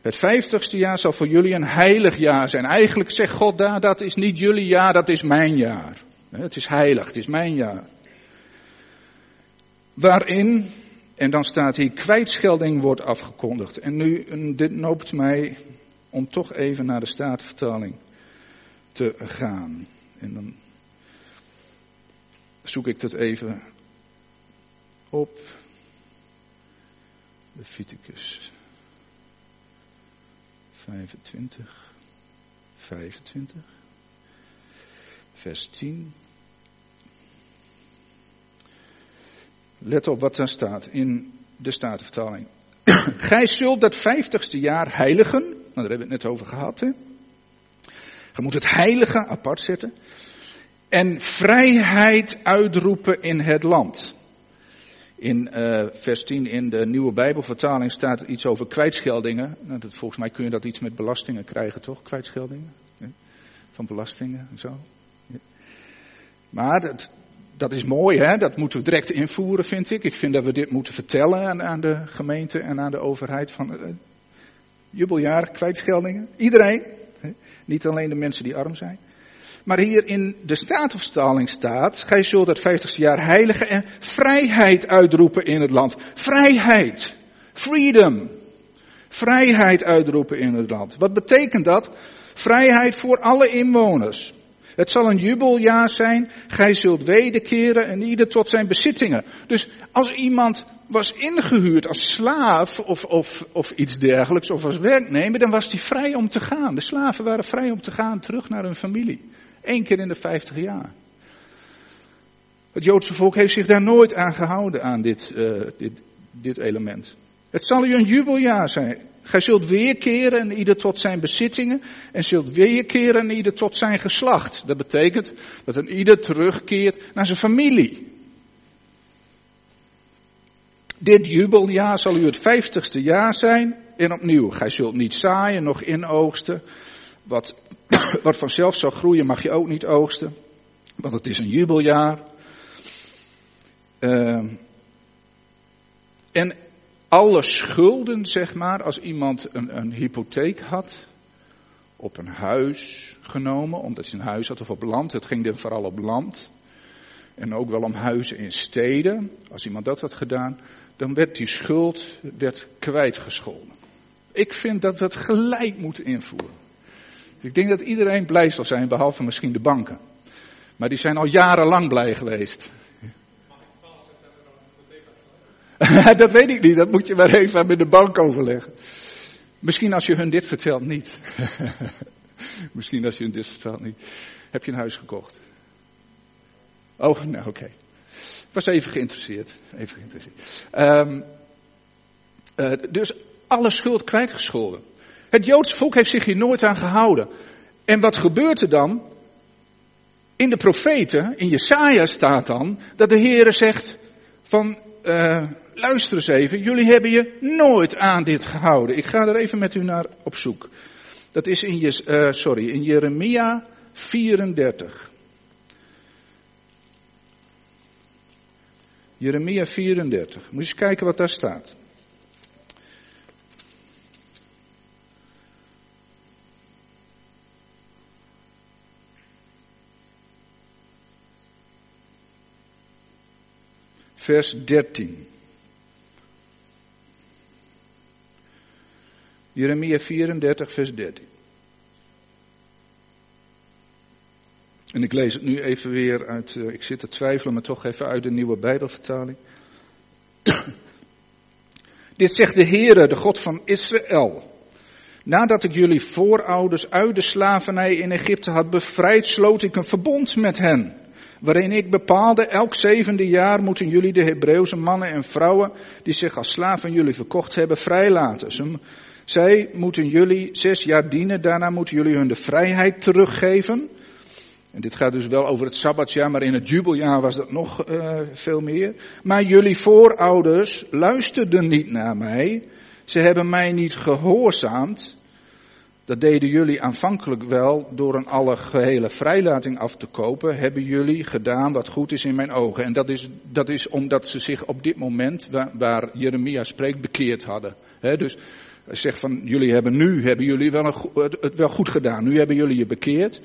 Het 0.01 0.17
vijftigste 0.17 0.77
jaar 0.77 0.99
zal 0.99 1.13
voor 1.13 1.29
jullie 1.29 1.55
een 1.55 1.67
heilig 1.67 2.17
jaar 2.17 2.49
zijn. 2.49 2.65
Eigenlijk 2.65 3.11
zegt 3.11 3.33
God 3.33 3.59
daar, 3.59 3.81
dat 3.81 4.01
is 4.01 4.15
niet 4.15 4.39
jullie 4.39 4.67
jaar, 4.67 4.93
dat 4.93 5.09
is 5.09 5.23
mijn 5.23 5.57
jaar. 5.57 5.97
Het 6.31 6.57
is 6.57 6.67
heilig, 6.67 7.07
het 7.07 7.17
is 7.17 7.27
mijn 7.27 7.55
jaar. 7.55 7.85
Waarin, 9.95 10.71
en 11.15 11.31
dan 11.31 11.45
staat 11.45 11.77
hier, 11.77 11.93
kwijtschelding 11.93 12.81
wordt 12.81 13.03
afgekondigd. 13.03 13.79
En 13.79 13.97
nu, 13.97 14.25
dit 14.55 14.71
noopt 14.71 15.13
mij 15.13 15.57
om 16.11 16.29
toch 16.29 16.53
even 16.53 16.87
naar 16.87 17.01
de 17.01 17.07
Statenvertaling 17.07 17.95
te 18.93 19.15
gaan. 19.19 19.87
En 20.19 20.35
dan 20.35 20.55
zoek 22.63 22.87
ik 22.87 23.01
dat 23.01 23.13
even 23.13 23.63
op. 25.11 25.39
Leviticus 27.53 28.51
25, 30.73 31.93
25, 32.77 33.57
vers 35.35 35.69
10. 35.71 36.13
Let 39.85 40.09
op 40.09 40.21
wat 40.21 40.37
daar 40.37 40.49
staat 40.49 40.87
in 40.87 41.33
de 41.57 41.71
Statenvertaling. 41.71 42.47
Gij 43.31 43.47
zult 43.47 43.81
dat 43.81 43.97
vijftigste 43.97 44.61
jaar 44.61 44.97
heiligen. 44.97 45.43
Nou, 45.43 45.55
daar 45.75 45.89
hebben 45.89 46.09
we 46.09 46.13
het 46.13 46.23
net 46.23 46.27
over 46.33 46.47
gehad. 46.47 46.81
Hè? 46.81 46.87
Je 48.37 48.43
moet 48.43 48.55
het 48.55 48.71
heilige 48.71 49.27
apart 49.27 49.61
zetten. 49.61 49.93
En 50.89 51.21
vrijheid 51.21 52.39
uitroepen 52.43 53.23
in 53.23 53.41
het 53.41 53.63
land. 53.63 54.15
In 55.15 55.51
uh, 55.55 55.87
vers 55.93 56.25
10 56.25 56.47
in 56.47 56.71
de 56.71 56.87
nieuwe 56.87 57.13
Bijbelvertaling 57.13 57.93
staat 57.93 58.21
iets 58.21 58.47
over 58.47 58.67
kwijtscheldingen. 58.67 59.57
Nou, 59.61 59.81
dat, 59.81 59.95
volgens 59.95 60.21
mij 60.21 60.31
kun 60.31 60.45
je 60.45 60.51
dat 60.51 60.65
iets 60.65 60.79
met 60.79 60.95
belastingen 60.95 61.45
krijgen, 61.45 61.81
toch? 61.81 62.03
Kwijtscheldingen? 62.03 62.73
Van 63.73 63.87
belastingen 63.87 64.49
en 64.51 64.59
zo. 64.59 64.79
Maar 66.51 66.81
dat, 66.81 67.11
dat 67.63 67.73
is 67.73 67.85
mooi, 67.85 68.19
hè? 68.19 68.37
Dat 68.37 68.57
moeten 68.57 68.79
we 68.79 68.85
direct 68.85 69.11
invoeren, 69.11 69.65
vind 69.65 69.91
ik. 69.91 70.05
Ik 70.05 70.15
vind 70.15 70.33
dat 70.33 70.45
we 70.45 70.53
dit 70.53 70.71
moeten 70.71 70.93
vertellen 70.93 71.49
aan, 71.49 71.63
aan 71.63 71.81
de 71.81 72.03
gemeente 72.05 72.59
en 72.59 72.81
aan 72.81 72.91
de 72.91 72.99
overheid. 72.99 73.53
Van 73.53 73.73
uh, 73.73 73.79
jubeljaar, 74.91 75.51
kwijtscheldingen. 75.51 76.29
Iedereen. 76.37 76.83
Hè? 77.21 77.33
Niet 77.65 77.87
alleen 77.87 78.09
de 78.09 78.15
mensen 78.15 78.45
die 78.45 78.57
arm 78.57 78.75
zijn. 78.75 78.99
Maar 79.65 79.79
hier 79.79 80.07
in 80.07 80.37
de 80.45 80.55
Statenvertaling 80.55 81.49
staat, 81.49 82.03
gij 82.03 82.23
zult 82.23 82.47
het 82.47 82.61
vijftigste 82.61 83.01
jaar 83.01 83.25
heilige 83.25 83.67
en 83.67 83.85
vrijheid 83.99 84.87
uitroepen 84.87 85.45
in 85.45 85.61
het 85.61 85.71
land. 85.71 85.95
Vrijheid. 86.15 87.15
Freedom. 87.53 88.31
Vrijheid 89.09 89.85
uitroepen 89.85 90.39
in 90.39 90.55
het 90.55 90.71
land. 90.71 90.97
Wat 90.99 91.13
betekent 91.13 91.65
dat? 91.65 91.91
Vrijheid 92.35 92.97
voor 92.97 93.19
alle 93.19 93.49
inwoners. 93.49 94.35
Het 94.75 94.91
zal 94.91 95.11
een 95.11 95.17
jubeljaar 95.17 95.91
zijn. 95.91 96.31
Gij 96.49 96.75
zult 96.75 97.05
wederkeren 97.05 97.89
en 97.89 98.03
ieder 98.03 98.29
tot 98.29 98.49
zijn 98.49 98.67
bezittingen. 98.67 99.25
Dus 99.47 99.69
als 99.93 100.09
iemand 100.09 100.65
was 100.87 101.13
ingehuurd 101.13 101.89
als 101.89 102.13
slaaf 102.15 102.81
of, 102.81 103.05
of, 103.05 103.47
of 103.53 103.71
iets 103.71 103.99
dergelijks, 103.99 104.51
of 104.51 104.65
als 104.65 104.77
werknemer, 104.77 105.39
dan 105.39 105.51
was 105.51 105.71
hij 105.71 105.81
vrij 105.81 106.15
om 106.15 106.29
te 106.29 106.41
gaan. 106.41 106.75
De 106.75 106.81
slaven 106.81 107.25
waren 107.25 107.45
vrij 107.45 107.71
om 107.71 107.81
te 107.81 107.91
gaan 107.91 108.21
terug 108.21 108.49
naar 108.49 108.65
hun 108.65 108.77
familie. 108.77 109.31
Eén 109.63 109.83
keer 109.83 109.99
in 109.99 110.09
de 110.09 110.15
vijftig 110.15 110.57
jaar. 110.57 110.93
Het 112.73 112.85
Joodse 112.85 113.15
volk 113.15 113.35
heeft 113.35 113.53
zich 113.53 113.67
daar 113.67 113.83
nooit 113.83 114.15
aan 114.15 114.35
gehouden, 114.35 114.83
aan 114.83 115.03
dit, 115.03 115.33
uh, 115.37 115.61
dit, 115.79 115.93
dit 116.31 116.59
element. 116.59 117.17
Het 117.51 117.65
zal 117.67 117.85
u 117.85 117.95
een 117.95 118.05
jubeljaar 118.05 118.69
zijn. 118.69 118.99
Gij 119.23 119.41
zult 119.41 119.67
weerkeren 119.67 120.41
en 120.41 120.53
ieder 120.53 120.77
tot 120.77 120.99
zijn 120.99 121.21
bezittingen 121.21 121.83
en 122.13 122.25
zult 122.25 122.51
weerkeren 122.51 123.21
en 123.21 123.31
ieder 123.31 123.55
tot 123.55 123.77
zijn 123.77 123.99
geslacht. 123.99 124.63
Dat 124.67 124.77
betekent 124.77 125.33
dat 125.65 125.77
een 125.77 125.97
ieder 125.97 126.21
terugkeert 126.21 127.15
naar 127.15 127.27
zijn 127.27 127.39
familie. 127.39 128.11
Dit 130.99 131.27
jubeljaar 131.29 131.99
zal 131.99 132.17
u 132.17 132.25
het 132.25 132.39
vijftigste 132.39 133.03
jaar 133.03 133.35
zijn 133.35 133.77
en 133.97 134.13
opnieuw. 134.13 134.51
Gij 134.51 134.69
zult 134.69 134.95
niet 134.95 135.15
zaaien, 135.15 135.63
nog 135.63 135.83
inoogsten. 135.83 136.63
Wat 137.23 137.55
wat 138.23 138.37
vanzelf 138.37 138.77
zal 138.77 138.91
groeien 138.91 139.27
mag 139.27 139.43
je 139.43 139.51
ook 139.51 139.69
niet 139.69 139.87
oogsten. 139.87 140.35
Want 140.97 141.15
het 141.15 141.27
is 141.27 141.39
een 141.39 141.49
jubeljaar. 141.49 142.19
Uh, 144.01 144.45
en 146.33 146.57
alle 147.13 147.43
schulden, 147.43 148.27
zeg 148.27 148.55
maar, 148.55 148.83
als 148.83 148.99
iemand 148.99 149.47
een, 149.53 149.77
een 149.77 149.93
hypotheek 149.93 150.61
had 150.61 151.07
op 151.97 152.19
een 152.19 152.29
huis 152.29 153.17
genomen, 153.21 153.81
omdat 153.81 154.11
hij 154.11 154.21
een 154.21 154.27
huis 154.27 154.49
had 154.49 154.61
of 154.61 154.71
op 154.71 154.83
land, 154.83 155.13
het 155.13 155.27
ging 155.27 155.45
dan 155.45 155.57
vooral 155.57 155.83
op 155.83 155.99
land. 155.99 156.51
En 157.35 157.55
ook 157.55 157.71
wel 157.71 157.81
om 157.81 157.93
huizen 157.93 158.37
in 158.37 158.53
steden. 158.53 159.31
Als 159.51 159.65
iemand 159.65 159.85
dat 159.85 160.01
had 160.01 160.15
gedaan, 160.15 160.61
dan 160.97 161.15
werd 161.15 161.37
die 161.37 161.47
schuld 161.47 162.19
werd 162.39 162.67
kwijtgescholden. 162.79 163.73
Ik 164.33 164.53
vind 164.53 164.83
dat 164.83 164.99
we 164.99 165.05
het 165.05 165.17
gelijk 165.17 165.79
moeten 165.79 166.05
invoeren. 166.05 166.57
Ik 167.41 167.55
denk 167.55 167.69
dat 167.69 167.81
iedereen 167.81 168.27
blij 168.27 168.51
zal 168.51 168.65
zijn, 168.65 168.89
behalve 168.89 169.23
misschien 169.23 169.53
de 169.53 169.61
banken. 169.61 169.99
Maar 170.77 170.89
die 170.89 170.99
zijn 170.99 171.17
al 171.17 171.27
jarenlang 171.27 171.89
blij 171.89 172.15
geweest. 172.15 172.71
dat 176.17 176.33
weet 176.33 176.51
ik 176.51 176.63
niet, 176.63 176.77
dat 176.77 176.91
moet 176.91 177.07
je 177.07 177.15
maar 177.15 177.35
even 177.35 177.67
met 177.67 177.79
de 177.79 177.87
bank 177.87 178.19
overleggen. 178.19 178.73
Misschien 179.59 179.93
als 179.93 180.07
je 180.07 180.15
hun 180.15 180.31
dit 180.31 180.47
vertelt 180.47 180.83
niet. 180.83 181.11
Misschien 182.73 183.05
als 183.05 183.17
je 183.17 183.25
hun 183.25 183.33
dit 183.33 183.47
vertelt 183.47 183.81
niet. 183.81 183.97
Heb 184.51 184.65
je 184.65 184.73
een 184.73 184.79
huis 184.79 184.97
gekocht? 184.97 185.41
Oh, 186.97 187.23
nou 187.23 187.39
oké. 187.39 187.49
Okay. 187.49 187.73
Was 188.53 188.67
even 188.67 188.93
geïnteresseerd. 188.93 189.55
Even 189.77 189.97
geïnteresseerd. 189.97 190.37
Um, 190.79 191.25
dus 192.91 193.13
alle 193.47 193.71
schuld 193.71 194.05
kwijtgescholden. 194.05 194.83
Het 195.31 195.45
Joodse 195.45 195.77
volk 195.77 195.95
heeft 195.95 196.11
zich 196.11 196.25
hier 196.25 196.37
nooit 196.37 196.63
aan 196.63 196.77
gehouden. 196.77 197.29
En 197.85 198.01
wat 198.01 198.17
gebeurt 198.17 198.61
er 198.61 198.69
dan? 198.69 199.03
In 200.37 200.51
de 200.51 200.57
profeten, 200.57 201.39
in 201.39 201.49
Jesaja 201.49 202.07
staat 202.07 202.47
dan, 202.47 202.79
dat 202.97 203.09
de 203.09 203.21
Heere 203.21 203.53
zegt 203.53 203.99
van, 204.43 204.79
uh, 205.05 205.47
luister 205.75 206.17
eens 206.17 206.29
even, 206.29 206.63
jullie 206.63 206.91
hebben 206.93 207.11
je 207.11 207.39
nooit 207.41 207.97
aan 207.97 208.25
dit 208.25 208.45
gehouden. 208.45 208.97
Ik 208.97 209.05
ga 209.05 209.19
er 209.19 209.37
even 209.37 209.59
met 209.59 209.75
u 209.75 209.83
naar 209.83 210.07
op 210.23 210.37
zoek. 210.37 210.69
Dat 211.31 211.47
is 211.47 211.63
in, 211.63 211.83
uh, 211.83 212.31
sorry, 212.31 212.69
in 212.69 212.83
Jeremia 212.83 213.67
34. 213.93 215.11
Jeremia 219.17 219.67
34. 219.67 220.43
Moet 220.43 220.51
je 220.51 220.59
eens 220.59 220.75
kijken 220.75 221.07
wat 221.07 221.17
daar 221.17 221.29
staat. 221.29 221.77
vers 234.23 234.55
13. 234.65 235.32
Jeremia 239.53 239.99
34, 239.99 240.73
vers 240.73 240.95
13. 240.95 241.25
En 244.93 245.03
ik 245.03 245.13
lees 245.13 245.35
het 245.35 245.43
nu 245.43 245.61
even 245.61 245.91
weer 245.91 246.27
uit, 246.27 246.55
uh, 246.55 246.73
ik 246.73 246.83
zit 246.83 246.99
te 246.99 247.09
twijfelen, 247.09 247.55
maar 247.55 247.63
toch 247.63 247.85
even 247.85 248.07
uit 248.07 248.23
de 248.23 248.31
nieuwe 248.31 248.57
Bijbelvertaling. 248.57 249.37
Dit 252.17 252.33
zegt 252.33 252.57
de 252.57 252.65
Heere, 252.65 253.07
de 253.07 253.17
God 253.17 253.39
van 253.39 253.61
Israël. 253.65 254.51
Nadat 255.25 255.65
ik 255.65 255.75
jullie 255.75 256.03
voorouders 256.03 256.91
uit 256.91 257.15
de 257.15 257.21
slavernij 257.21 257.95
in 257.95 258.13
Egypte 258.13 258.51
had 258.51 258.71
bevrijd, 258.71 259.27
sloot 259.27 259.63
ik 259.63 259.77
een 259.77 259.85
verbond 259.85 260.37
met 260.37 260.59
hen 260.59 261.03
waarin 261.43 261.73
ik 261.73 261.91
bepaalde, 261.91 262.47
elk 262.47 262.75
zevende 262.75 263.29
jaar 263.29 263.63
moeten 263.63 263.89
jullie 263.89 264.13
de 264.13 264.23
Hebreeuwse 264.23 264.77
mannen 264.77 265.09
en 265.09 265.25
vrouwen 265.25 265.73
die 266.03 266.13
zich 266.13 266.37
als 266.37 266.51
slaven 266.51 266.93
jullie 266.93 267.15
verkocht 267.15 267.55
hebben 267.55 267.77
vrijlaten. 267.77 268.81
Zij 269.33 269.69
moeten 269.73 270.09
jullie 270.09 270.49
zes 270.53 270.83
jaar 270.83 271.09
dienen, 271.09 271.41
daarna 271.41 271.71
moeten 271.71 271.97
jullie 271.97 272.17
hun 272.17 272.29
de 272.29 272.35
vrijheid 272.35 273.03
teruggeven. 273.03 273.89
En 274.71 274.81
dit 274.81 274.95
gaat 274.95 275.13
dus 275.13 275.27
wel 275.27 275.47
over 275.47 275.65
het 275.65 275.75
Sabbatjaar, 275.75 276.31
maar 276.31 276.43
in 276.43 276.53
het 276.53 276.69
jubeljaar 276.69 277.21
was 277.21 277.37
dat 277.37 277.53
nog 277.53 277.89
uh, 277.89 278.21
veel 278.33 278.61
meer. 278.61 278.95
Maar 279.23 279.43
jullie 279.43 279.77
voorouders 279.79 280.85
luisterden 280.91 281.69
niet 281.69 281.91
naar 281.91 282.17
mij. 282.17 282.63
Ze 283.05 283.19
hebben 283.19 283.49
mij 283.49 283.73
niet 283.73 283.95
gehoorzaamd. 283.95 285.17
Dat 286.05 286.21
deden 286.21 286.49
jullie 286.49 286.83
aanvankelijk 286.83 287.43
wel 287.43 287.89
door 287.95 288.15
een 288.15 288.27
algehele 288.27 289.11
vrijlating 289.11 289.79
af 289.79 289.97
te 289.97 290.07
kopen. 290.07 290.59
Hebben 290.59 290.85
jullie 290.85 291.25
gedaan 291.25 291.73
wat 291.73 291.89
goed 291.89 292.13
is 292.13 292.25
in 292.25 292.35
mijn 292.35 292.53
ogen. 292.53 292.85
En 292.85 292.93
dat 292.93 293.09
is, 293.09 293.29
dat 293.43 293.69
is 293.69 293.89
omdat 293.89 294.27
ze 294.27 294.39
zich 294.39 294.65
op 294.65 294.83
dit 294.83 294.97
moment, 294.97 295.49
waar, 295.51 295.71
waar 295.73 296.11
Jeremia 296.13 296.63
spreekt, 296.63 297.01
bekeerd 297.01 297.45
hadden. 297.45 297.75
dus 298.01 298.37
hij 298.85 298.97
zegt 298.97 299.19
van, 299.19 299.41
jullie 299.45 299.73
hebben 299.73 299.97
nu, 299.97 300.23
hebben 300.23 300.47
jullie 300.47 300.71
wel 300.71 300.85
een, 300.85 301.35
het 301.41 301.55
wel 301.55 301.69
goed 301.69 301.89
gedaan. 301.89 302.25
Nu 302.25 302.39
hebben 302.39 302.57
jullie 302.57 302.77
je 302.77 302.87
bekeerd. 302.87 303.41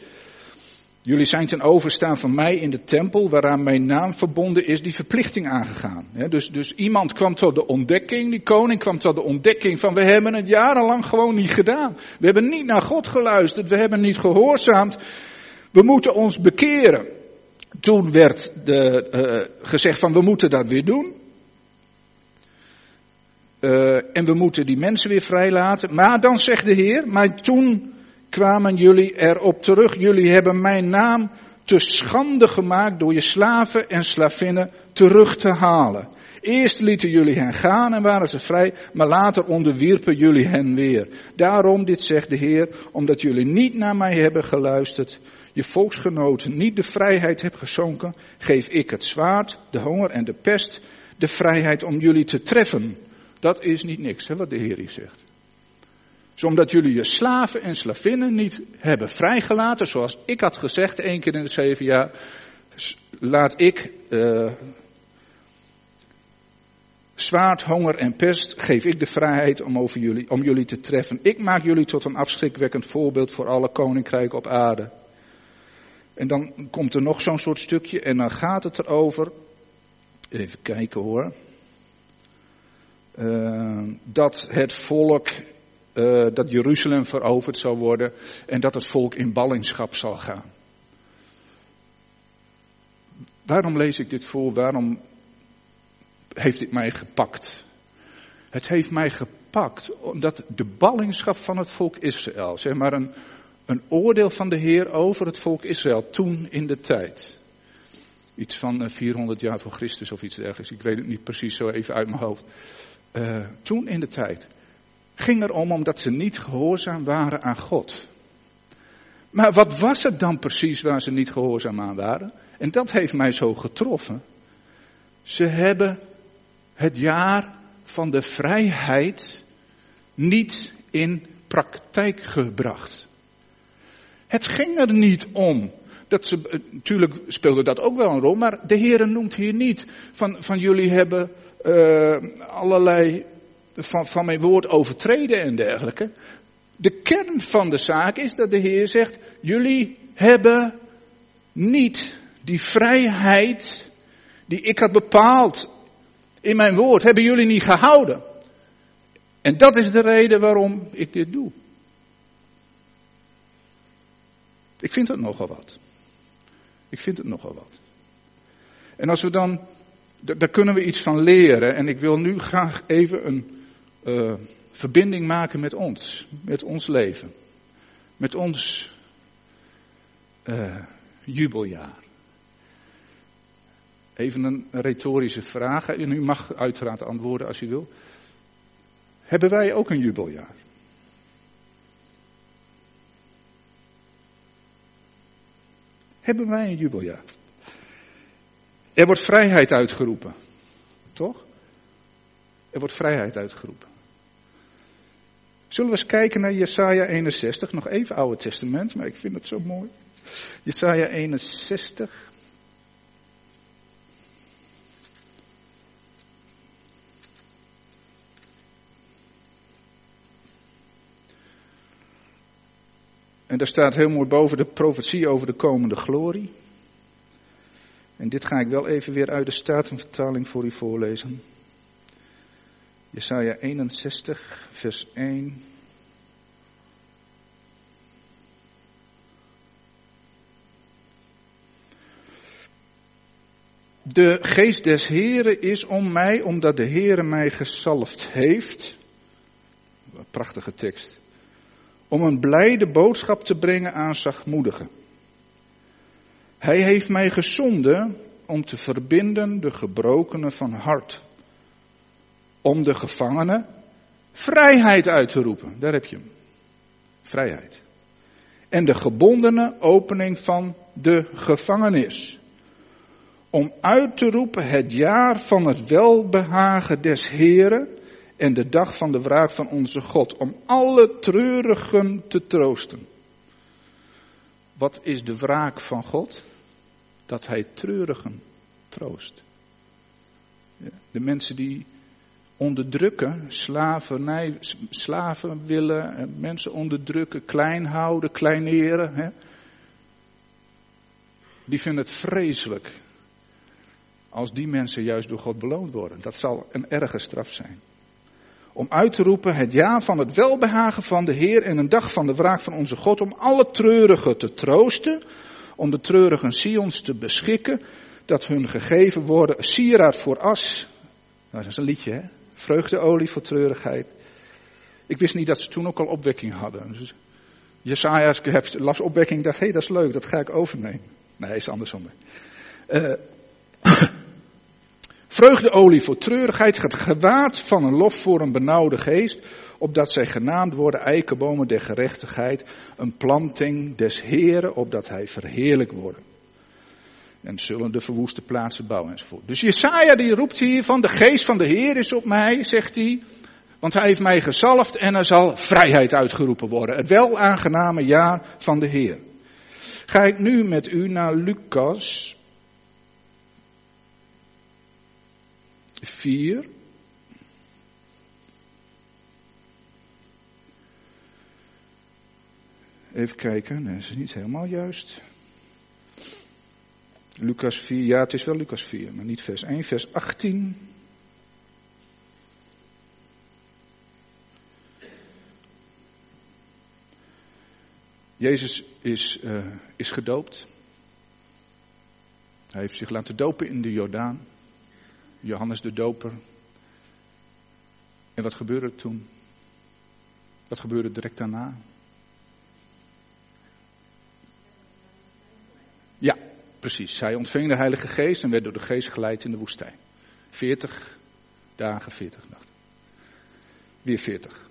Jullie 1.02 1.26
zijn 1.26 1.48
ten 1.48 1.62
overstaan 1.62 2.18
van 2.18 2.36
mij 2.36 2.56
in 2.56 2.70
de 2.70 2.84
tempel, 2.84 3.30
waaraan 3.30 3.64
mijn 3.64 3.86
naam 3.86 4.14
verbonden 4.14 4.66
is, 4.66 4.82
die 4.82 4.94
verplichting 4.94 5.48
aangegaan. 5.48 6.08
dus, 6.30 6.50
dus 6.50 6.74
iemand 6.74 7.14
kwam 7.14 7.36
tot 7.36 7.56
de 7.56 7.66
ontdekking, 7.66 8.30
die 8.30 8.42
koning 8.42 8.80
kwam 8.80 9.00
tot 9.00 9.16
de 9.16 9.22
ontdekking 9.22 9.80
van 9.80 9.94
we 9.94 10.02
hebben 10.02 10.34
het 10.34 10.48
jarenlang 10.48 11.06
gewoon 11.06 11.36
niet 11.36 11.50
gedaan. 11.50 11.98
We 12.20 12.26
hebben 12.26 12.50
niet 12.50 12.66
naar 12.66 12.82
God 12.82 13.08
geluisterd, 13.08 13.70
we 13.70 13.78
hebben 13.78 14.02
niet 14.02 14.18
gehoorzaamd. 14.18 14.96
We 15.72 15.82
moeten 15.82 16.14
ons 16.14 16.40
bekeren. 16.40 17.06
Toen 17.80 18.12
werd 18.12 18.52
de, 18.64 19.08
uh, 19.14 19.68
gezegd 19.68 20.00
van 20.00 20.14
we 20.14 20.22
moeten 20.22 20.50
dat 20.50 20.68
weer 20.68 20.86
doen. 20.86 21.14
Uh, 23.60 23.96
en 24.18 24.26
we 24.26 24.34
moeten 24.34 24.66
die 24.66 24.78
mensen 24.78 25.10
weer 25.10 25.22
vrijlaten. 25.22 25.94
Maar 25.96 26.20
dan 26.20 26.38
zegt 26.38 26.66
de 26.66 26.74
Heer, 26.74 27.04
maar 27.08 27.42
toen 27.42 27.94
kwamen 28.30 28.76
jullie 28.76 29.20
erop 29.20 29.62
terug. 29.62 30.00
Jullie 30.00 30.32
hebben 30.32 30.62
mijn 30.62 30.90
naam 30.90 31.32
te 31.64 31.80
schande 31.80 32.48
gemaakt 32.48 33.00
door 33.00 33.14
je 33.14 33.22
slaven 33.22 33.88
en 33.88 34.04
slavinnen 34.04 34.72
terug 34.94 35.36
te 35.36 35.54
halen. 35.54 36.08
Eerst 36.42 36.80
lieten 36.80 37.10
jullie 37.10 37.36
hen 37.36 37.54
gaan 37.54 37.94
en 37.94 38.02
waren 38.02 38.28
ze 38.28 38.40
vrij, 38.40 38.74
maar 38.94 39.08
later 39.08 39.44
onderwierpen 39.44 40.16
jullie 40.16 40.48
hen 40.48 40.76
weer. 40.76 41.08
Daarom, 41.36 41.86
dit 41.86 42.02
zegt 42.02 42.30
de 42.30 42.36
Heer, 42.36 42.70
omdat 42.92 43.22
jullie 43.22 43.46
niet 43.46 43.74
naar 43.74 43.96
mij 43.96 44.14
hebben 44.14 44.44
geluisterd, 44.44 45.20
je 45.54 45.64
volksgenoten 45.64 46.58
niet 46.58 46.76
de 46.76 46.84
vrijheid 46.84 47.42
hebben 47.42 47.60
gezonken, 47.60 48.16
geef 48.38 48.68
ik 48.68 48.90
het 48.90 49.04
zwaard, 49.04 49.60
de 49.72 49.80
honger 49.80 50.10
en 50.10 50.26
de 50.26 50.36
pest, 50.42 50.82
de 51.18 51.28
vrijheid 51.28 51.84
om 51.84 52.00
jullie 52.00 52.26
te 52.26 52.42
treffen. 52.42 52.98
Dat 53.40 53.64
is 53.64 53.84
niet 53.84 54.00
niks, 54.00 54.28
hè, 54.28 54.36
wat 54.36 54.50
de 54.50 54.58
Heer 54.58 54.78
hier 54.78 54.90
zegt. 54.90 55.24
Dus 56.34 56.44
omdat 56.44 56.72
jullie 56.72 56.94
je 56.94 57.04
slaven 57.04 57.62
en 57.62 57.76
slavinnen 57.76 58.36
niet 58.36 58.62
hebben 58.78 59.10
vrijgelaten, 59.10 59.88
zoals 59.88 60.18
ik 60.26 60.42
had 60.42 60.58
gezegd 60.58 61.00
één 61.00 61.20
keer 61.20 61.36
in 61.36 61.44
de 61.44 61.52
zeven 61.52 61.86
jaar, 61.86 62.12
laat 63.20 63.62
ik 63.62 63.92
uh, 64.10 64.52
zwaard, 67.16 67.64
honger 67.64 67.96
en 67.96 68.16
pest, 68.16 68.62
geef 68.62 68.86
ik 68.86 69.00
de 69.00 69.06
vrijheid 69.06 69.62
om, 69.62 69.80
over 69.80 70.00
jullie, 70.00 70.30
om 70.30 70.44
jullie 70.44 70.66
te 70.66 70.80
treffen. 70.80 71.20
Ik 71.22 71.40
maak 71.40 71.64
jullie 71.64 71.86
tot 71.86 72.06
een 72.06 72.16
afschrikwekkend 72.16 72.86
voorbeeld 72.86 73.32
voor 73.32 73.48
alle 73.48 73.70
koninkrijken 73.70 74.38
op 74.38 74.48
aarde. 74.48 74.90
En 76.14 76.28
dan 76.28 76.70
komt 76.70 76.94
er 76.94 77.02
nog 77.02 77.22
zo'n 77.22 77.40
soort 77.40 77.60
stukje 77.60 78.02
en 78.02 78.18
dan 78.18 78.32
gaat 78.32 78.64
het 78.64 78.80
erover, 78.80 79.32
even 80.30 80.62
kijken 80.62 81.02
hoor, 81.02 81.34
uh, 83.20 83.84
dat 84.04 84.48
het 84.50 84.74
volk 84.74 85.28
uh, 85.94 86.26
dat 86.34 86.50
Jeruzalem 86.50 87.06
veroverd 87.06 87.58
zal 87.58 87.78
worden 87.78 88.14
en 88.46 88.60
dat 88.60 88.74
het 88.74 88.86
volk 88.86 89.16
in 89.16 89.34
ballingschap 89.34 89.96
zal 89.96 90.16
gaan. 90.16 90.44
Waarom 93.46 93.78
lees 93.78 94.00
ik 94.00 94.10
dit 94.10 94.26
voor? 94.26 94.54
Waarom 94.54 95.00
heeft 96.34 96.60
dit 96.60 96.72
mij 96.72 96.92
gepakt? 96.92 97.66
Het 98.50 98.68
heeft 98.68 98.92
mij 98.92 99.10
gepakt 99.10 100.00
omdat 100.00 100.44
de 100.56 100.66
ballingschap 100.66 101.38
van 101.38 101.58
het 101.58 101.70
volk 101.70 101.98
Israël, 101.98 102.58
zeg 102.58 102.74
maar 102.74 102.94
een, 102.94 103.12
een 103.66 103.82
oordeel 103.88 104.30
van 104.30 104.50
de 104.50 104.58
Heer 104.58 104.90
over 104.90 105.26
het 105.26 105.40
volk 105.40 105.64
Israël 105.64 106.10
toen 106.10 106.48
in 106.50 106.68
de 106.68 106.80
tijd. 106.80 107.38
Iets 108.36 108.58
van 108.58 108.90
400 108.90 109.42
jaar 109.42 109.60
voor 109.60 109.72
Christus 109.72 110.12
of 110.12 110.24
iets 110.24 110.36
dergelijks. 110.36 110.72
Ik 110.72 110.82
weet 110.82 110.98
het 110.98 111.08
niet 111.08 111.24
precies 111.24 111.56
zo 111.56 111.70
even 111.70 111.94
uit 111.94 112.08
mijn 112.08 112.22
hoofd. 112.22 112.44
Uh, 113.18 113.46
toen 113.62 113.88
in 113.88 114.00
de 114.00 114.08
tijd 114.08 114.48
ging 115.16 115.44
erom 115.44 115.72
omdat 115.72 116.00
ze 116.00 116.10
niet 116.10 116.40
gehoorzaam 116.40 117.04
waren 117.04 117.42
aan 117.42 117.58
God. 117.58 118.08
Maar 119.30 119.52
wat 119.52 119.80
was 119.80 120.04
het 120.04 120.20
dan 120.20 120.40
precies 120.40 120.82
waar 120.82 121.02
ze 121.02 121.12
niet 121.12 121.32
gehoorzaam 121.32 121.82
aan 121.82 121.96
waren? 121.96 122.32
En 122.58 122.72
dat 122.72 122.92
heeft 122.92 123.14
mij 123.14 123.32
zo 123.32 123.54
getroffen. 123.54 124.24
Ze 125.24 125.44
hebben 125.44 126.00
het 126.74 126.98
jaar 126.98 127.54
van 127.84 128.12
de 128.12 128.22
vrijheid 128.22 129.44
niet 130.14 130.72
in 130.92 131.26
praktijk 131.48 132.24
gebracht. 132.24 133.08
Het 134.28 134.46
ging 134.46 134.78
er 134.80 134.94
niet 134.94 135.28
om 135.32 135.72
dat 136.08 136.26
ze, 136.26 136.62
natuurlijk 136.72 137.14
speelde 137.28 137.64
dat 137.64 137.80
ook 137.80 137.98
wel 137.98 138.12
een 138.12 138.20
rol, 138.20 138.36
maar 138.36 138.68
de 138.68 138.76
Heer 138.76 139.08
noemt 139.08 139.36
hier 139.36 139.54
niet 139.54 139.86
van, 140.12 140.36
van 140.40 140.60
jullie 140.60 140.92
hebben 140.92 141.32
uh, 141.62 142.18
allerlei 142.48 143.26
van, 143.74 144.08
van 144.08 144.26
mijn 144.26 144.40
woord 144.40 144.68
overtreden 144.68 145.42
en 145.42 145.56
dergelijke. 145.56 146.10
De 146.76 146.92
kern 146.92 147.42
van 147.42 147.70
de 147.70 147.78
zaak 147.78 148.18
is 148.18 148.36
dat 148.36 148.52
de 148.52 148.58
Heer 148.58 148.88
zegt, 148.88 149.18
jullie 149.40 149.98
hebben 150.14 150.80
niet 151.52 152.18
die 152.42 152.62
vrijheid 152.62 153.90
die 154.46 154.62
ik 154.62 154.80
had 154.80 154.92
bepaald 154.92 155.70
in 156.42 156.56
mijn 156.56 156.76
woord, 156.76 157.04
hebben 157.04 157.24
jullie 157.24 157.46
niet 157.46 157.64
gehouden. 157.64 158.22
En 159.42 159.58
dat 159.58 159.76
is 159.76 159.92
de 159.92 160.02
reden 160.02 160.40
waarom 160.40 160.88
ik 160.92 161.14
dit 161.14 161.32
doe. 161.32 161.52
Ik 164.80 164.94
vind 164.94 165.08
het 165.08 165.20
nogal 165.20 165.48
wat. 165.48 165.78
Ik 166.90 167.00
vind 167.00 167.18
het 167.18 167.28
nogal 167.28 167.54
wat. 167.54 167.80
En 168.96 169.10
als 169.10 169.22
we 169.22 169.30
dan, 169.30 169.60
daar 170.20 170.50
kunnen 170.50 170.74
we 170.74 170.86
iets 170.86 171.02
van 171.02 171.20
leren. 171.20 171.76
En 171.76 171.88
ik 171.88 172.00
wil 172.00 172.20
nu 172.20 172.40
graag 172.40 172.84
even 172.88 173.28
een 173.28 173.66
uh, 174.04 174.34
verbinding 174.72 175.28
maken 175.28 175.60
met 175.60 175.74
ons, 175.74 176.28
met 176.42 176.64
ons 176.64 176.88
leven, 176.88 177.34
met 178.18 178.36
ons 178.36 178.92
uh, 180.44 180.76
jubeljaar. 181.24 182.06
Even 184.14 184.44
een 184.44 184.68
retorische 184.72 185.42
vraag, 185.42 185.90
en 185.90 186.12
u 186.12 186.22
mag 186.22 186.56
uiteraard 186.56 187.02
antwoorden 187.02 187.48
als 187.48 187.62
u 187.62 187.68
wil. 187.68 187.90
Hebben 189.22 189.50
wij 189.50 189.74
ook 189.74 189.90
een 189.90 190.00
jubeljaar? 190.00 190.56
Hebben 196.22 196.48
wij 196.50 196.70
een 196.70 196.78
jubeljaar? 196.78 197.24
Er 198.98 199.06
wordt 199.06 199.22
vrijheid 199.22 199.72
uitgeroepen, 199.72 200.34
toch? 201.14 201.46
Er 202.70 202.80
wordt 202.80 202.94
vrijheid 202.94 203.38
uitgeroepen. 203.38 203.88
Zullen 205.68 205.92
we 205.92 205.98
eens 205.98 206.06
kijken 206.06 206.42
naar 206.42 206.54
Jesaja 206.54 207.06
61, 207.06 207.72
nog 207.72 207.88
even 207.88 208.16
Oude 208.16 208.38
Testament, 208.38 208.96
maar 208.96 209.06
ik 209.06 209.16
vind 209.16 209.34
het 209.34 209.48
zo 209.48 209.60
mooi. 209.60 209.90
Jesaja 210.64 211.08
61. 211.08 212.32
En 223.48 223.58
daar 223.58 223.68
staat 223.68 223.96
heel 223.96 224.10
mooi 224.10 224.28
boven 224.28 224.58
de 224.58 224.66
profetie 224.66 225.28
over 225.28 225.48
de 225.48 225.54
komende 225.54 225.96
glorie. 225.96 226.52
En 228.18 228.30
dit 228.30 228.46
ga 228.46 228.60
ik 228.60 228.68
wel 228.68 228.88
even 228.88 229.14
weer 229.14 229.30
uit 229.30 229.46
de 229.46 229.52
Statenvertaling 229.52 230.48
voor 230.48 230.66
u 230.66 230.72
voorlezen. 230.72 231.42
Jesaja 233.10 233.56
61, 233.56 234.68
vers 234.72 235.08
1. 235.14 235.64
De 244.02 244.38
geest 244.42 244.84
des 244.84 245.08
Heren 245.08 245.62
is 245.62 245.84
om 245.84 246.12
mij, 246.12 246.42
omdat 246.42 246.78
de 246.78 246.88
Heere 246.88 247.24
mij 247.24 247.50
gesalfd 247.50 248.28
heeft. 248.32 248.98
Prachtige 250.32 250.74
tekst. 250.74 251.20
Om 252.08 252.22
een 252.22 252.40
blijde 252.40 252.88
boodschap 252.88 253.44
te 253.44 253.56
brengen 253.56 253.94
aan 253.94 254.16
zachtmoedigen. 254.16 254.90
Hij 256.58 256.82
heeft 256.82 257.10
mij 257.10 257.30
gezonden 257.30 258.18
om 258.46 258.66
te 258.66 258.78
verbinden 258.78 259.60
de 259.60 259.72
gebrokenen 259.72 260.52
van 260.52 260.74
hart 260.74 261.22
om 262.62 262.84
de 262.84 262.96
gevangenen 262.96 263.66
vrijheid 264.32 265.08
uit 265.08 265.30
te 265.30 265.42
roepen. 265.42 265.76
Daar 265.80 265.94
heb 265.94 266.06
je 266.06 266.16
hem. 266.16 266.32
Vrijheid. 267.22 267.82
en 268.70 268.86
de 268.86 268.94
gebondene 268.94 269.76
opening 269.80 270.40
van 270.40 270.76
de 270.94 271.26
gevangenis. 271.34 272.40
Om 273.50 273.74
uit 273.82 274.18
te 274.18 274.30
roepen 274.30 274.68
het 274.68 274.92
jaar 274.92 275.40
van 275.40 275.68
het 275.68 275.86
welbehagen 275.86 277.02
des 277.02 277.30
Heren 277.30 277.88
en 278.36 278.54
de 278.54 278.70
dag 278.70 278.98
van 278.98 279.12
de 279.12 279.22
wraak 279.22 279.52
van 279.52 279.70
onze 279.70 280.02
God. 280.02 280.38
Om 280.38 280.56
alle 280.66 281.20
treurigen 281.20 282.24
te 282.28 282.48
troosten. 282.48 283.08
Wat 284.78 285.00
is 285.04 285.24
de 285.24 285.36
wraak 285.38 285.80
van 285.80 286.04
God? 286.04 286.44
Dat 287.26 287.48
hij 287.48 287.64
treurigen 287.74 288.42
troost. 288.90 289.44
De 291.12 291.20
mensen 291.20 291.56
die 291.56 291.86
onderdrukken, 292.58 293.46
slavernij, 293.48 294.58
slaven 294.90 295.66
willen, 295.66 296.36
mensen 296.40 296.72
onderdrukken, 296.72 297.46
klein 297.46 297.86
houden, 297.86 298.32
kleineren. 298.32 299.16
Hè? 299.16 299.30
Die 301.66 301.82
vinden 301.82 302.04
het 302.04 302.14
vreselijk 302.14 302.92
als 304.30 304.54
die 304.54 304.68
mensen 304.68 305.04
juist 305.04 305.30
door 305.30 305.40
God 305.40 305.60
beloond 305.60 305.94
worden. 305.94 306.22
Dat 306.22 306.36
zal 306.36 306.68
een 306.72 306.90
erge 306.90 307.20
straf 307.20 307.52
zijn. 307.52 307.80
Om 308.78 308.86
uit 308.90 309.14
te 309.14 309.24
roepen 309.24 309.56
het 309.56 309.72
ja 309.72 310.02
van 310.02 310.18
het 310.18 310.34
welbehagen 310.34 311.04
van 311.04 311.26
de 311.26 311.34
Heer 311.34 311.64
en 311.64 311.78
een 311.78 311.90
dag 311.90 312.14
van 312.14 312.26
de 312.26 312.36
wraak 312.36 312.62
van 312.62 312.74
onze 312.74 312.96
God. 312.96 313.22
Om 313.22 313.34
alle 313.38 313.72
treurigen 313.72 314.38
te 314.38 314.54
troosten. 314.54 315.22
Om 315.76 315.92
de 315.92 316.00
treurigen 316.00 316.52
Sions 316.52 317.02
te 317.02 317.14
beschikken. 317.14 317.82
Dat 318.26 318.46
hun 318.46 318.68
gegeven 318.68 319.22
worden 319.22 319.56
sieraad 319.64 320.16
voor 320.16 320.40
as. 320.40 320.88
Nou, 321.50 321.64
dat 321.64 321.72
is 321.72 321.78
een 321.78 321.84
liedje 321.84 322.12
hè. 322.12 322.22
Vreugdeolie 322.54 323.30
voor 323.30 323.42
treurigheid. 323.42 324.08
Ik 325.08 325.18
wist 325.18 325.34
niet 325.34 325.48
dat 325.48 325.62
ze 325.62 325.70
toen 325.70 325.88
ook 325.88 326.00
al 326.00 326.06
opwekking 326.06 326.54
hadden. 326.54 326.96
Dus 327.00 327.14
Jesaja 327.82 328.34
las 328.78 329.00
opwekking 329.00 329.44
dacht, 329.44 329.58
hé 329.58 329.64
hey, 329.64 329.74
dat 329.74 329.82
is 329.82 329.90
leuk, 329.90 330.14
dat 330.14 330.26
ga 330.26 330.40
ik 330.40 330.50
overnemen. 330.50 331.02
Nee, 331.38 331.56
is 331.56 331.70
andersom. 331.70 332.10
Uh, 332.90 333.14
vreugdeolie 335.38 336.02
voor 336.02 336.18
treurigheid, 336.18 336.82
het 336.82 336.94
gewaad 336.94 337.64
van 337.64 337.84
een 337.84 337.96
lof 337.96 338.14
voor 338.14 338.42
een 338.42 338.52
benauwde 338.52 338.98
geest, 338.98 339.48
opdat 339.78 340.12
zij 340.12 340.26
genaamd 340.26 340.74
worden 340.74 341.00
eikenbomen 341.00 341.68
der 341.68 341.82
gerechtigheid, 341.82 342.64
een 342.96 343.18
planting 343.18 343.96
des 343.96 344.22
Heren, 344.22 344.76
opdat 344.76 345.08
hij 345.08 345.28
verheerlijk 345.28 345.92
wordt. 345.92 346.20
En 347.42 347.60
zullen 347.60 347.92
de 347.92 348.00
verwoeste 348.00 348.42
plaatsen 348.42 348.88
bouwen 348.88 349.12
enzovoort. 349.12 349.48
Dus 349.48 349.62
Jesaja 349.62 350.16
die 350.16 350.36
roept 350.36 350.60
hier 350.60 350.84
van 350.84 351.02
de 351.02 351.10
geest 351.10 351.46
van 351.46 351.58
de 351.58 351.68
Heer 351.68 351.98
is 351.98 352.14
op 352.14 352.26
mij, 352.26 352.64
zegt 352.64 352.96
hij. 352.96 353.20
Want 353.80 353.94
hij 353.94 354.08
heeft 354.08 354.20
mij 354.20 354.42
gezalfd 354.42 354.98
en 354.98 355.16
er 355.16 355.26
zal 355.26 355.58
vrijheid 355.58 356.14
uitgeroepen 356.14 356.70
worden. 356.70 356.96
Het 356.96 357.08
wel 357.08 357.40
aangename 357.40 358.06
jaar 358.06 358.56
van 358.58 358.80
de 358.80 358.88
Heer. 358.88 359.18
Ga 360.06 360.24
ik 360.24 360.40
nu 360.40 360.64
met 360.64 360.92
u 360.92 361.08
naar 361.08 361.36
Lucas 361.36 362.37
4. 366.02 366.66
Even 373.14 373.36
kijken, 373.36 373.84
nee, 373.84 373.94
dat 373.94 374.04
is 374.04 374.16
niet 374.16 374.34
helemaal 374.34 374.66
juist. 374.66 375.22
Lucas 377.40 377.78
4, 377.78 378.04
ja 378.04 378.20
het 378.20 378.34
is 378.34 378.44
wel 378.44 378.56
Lucas 378.56 378.84
4, 378.84 379.14
maar 379.14 379.26
niet 379.26 379.42
vers 379.42 379.64
1, 379.64 379.84
vers 379.84 380.14
18. 380.14 380.76
Jezus 388.38 388.84
is, 389.02 389.40
uh, 389.44 389.66
is 389.96 390.12
gedoopt. 390.12 390.68
Hij 392.72 392.82
heeft 392.82 392.98
zich 392.98 393.10
laten 393.10 393.36
dopen 393.36 393.68
in 393.68 393.82
de 393.82 393.92
Jordaan. 393.92 394.42
Johannes 395.48 395.82
de 395.82 395.94
Doper. 395.94 396.32
En 398.34 398.44
wat 398.44 398.54
gebeurde 398.54 398.96
toen? 398.96 399.28
Wat 400.68 400.80
gebeurde 400.80 401.12
direct 401.12 401.38
daarna? 401.38 401.78
Ja, 406.18 406.38
precies. 406.80 407.20
Hij 407.20 407.36
ontving 407.36 407.70
de 407.70 407.76
Heilige 407.76 408.08
Geest 408.08 408.44
en 408.44 408.50
werd 408.50 408.64
door 408.64 408.74
de 408.74 408.80
Geest 408.80 409.14
geleid 409.14 409.44
in 409.44 409.52
de 409.52 409.58
woestijn. 409.58 409.96
40 410.50 411.18
dagen, 411.76 412.12
40 412.12 412.50
nachten. 412.50 412.74
Weer 414.02 414.20
40. 414.20 414.70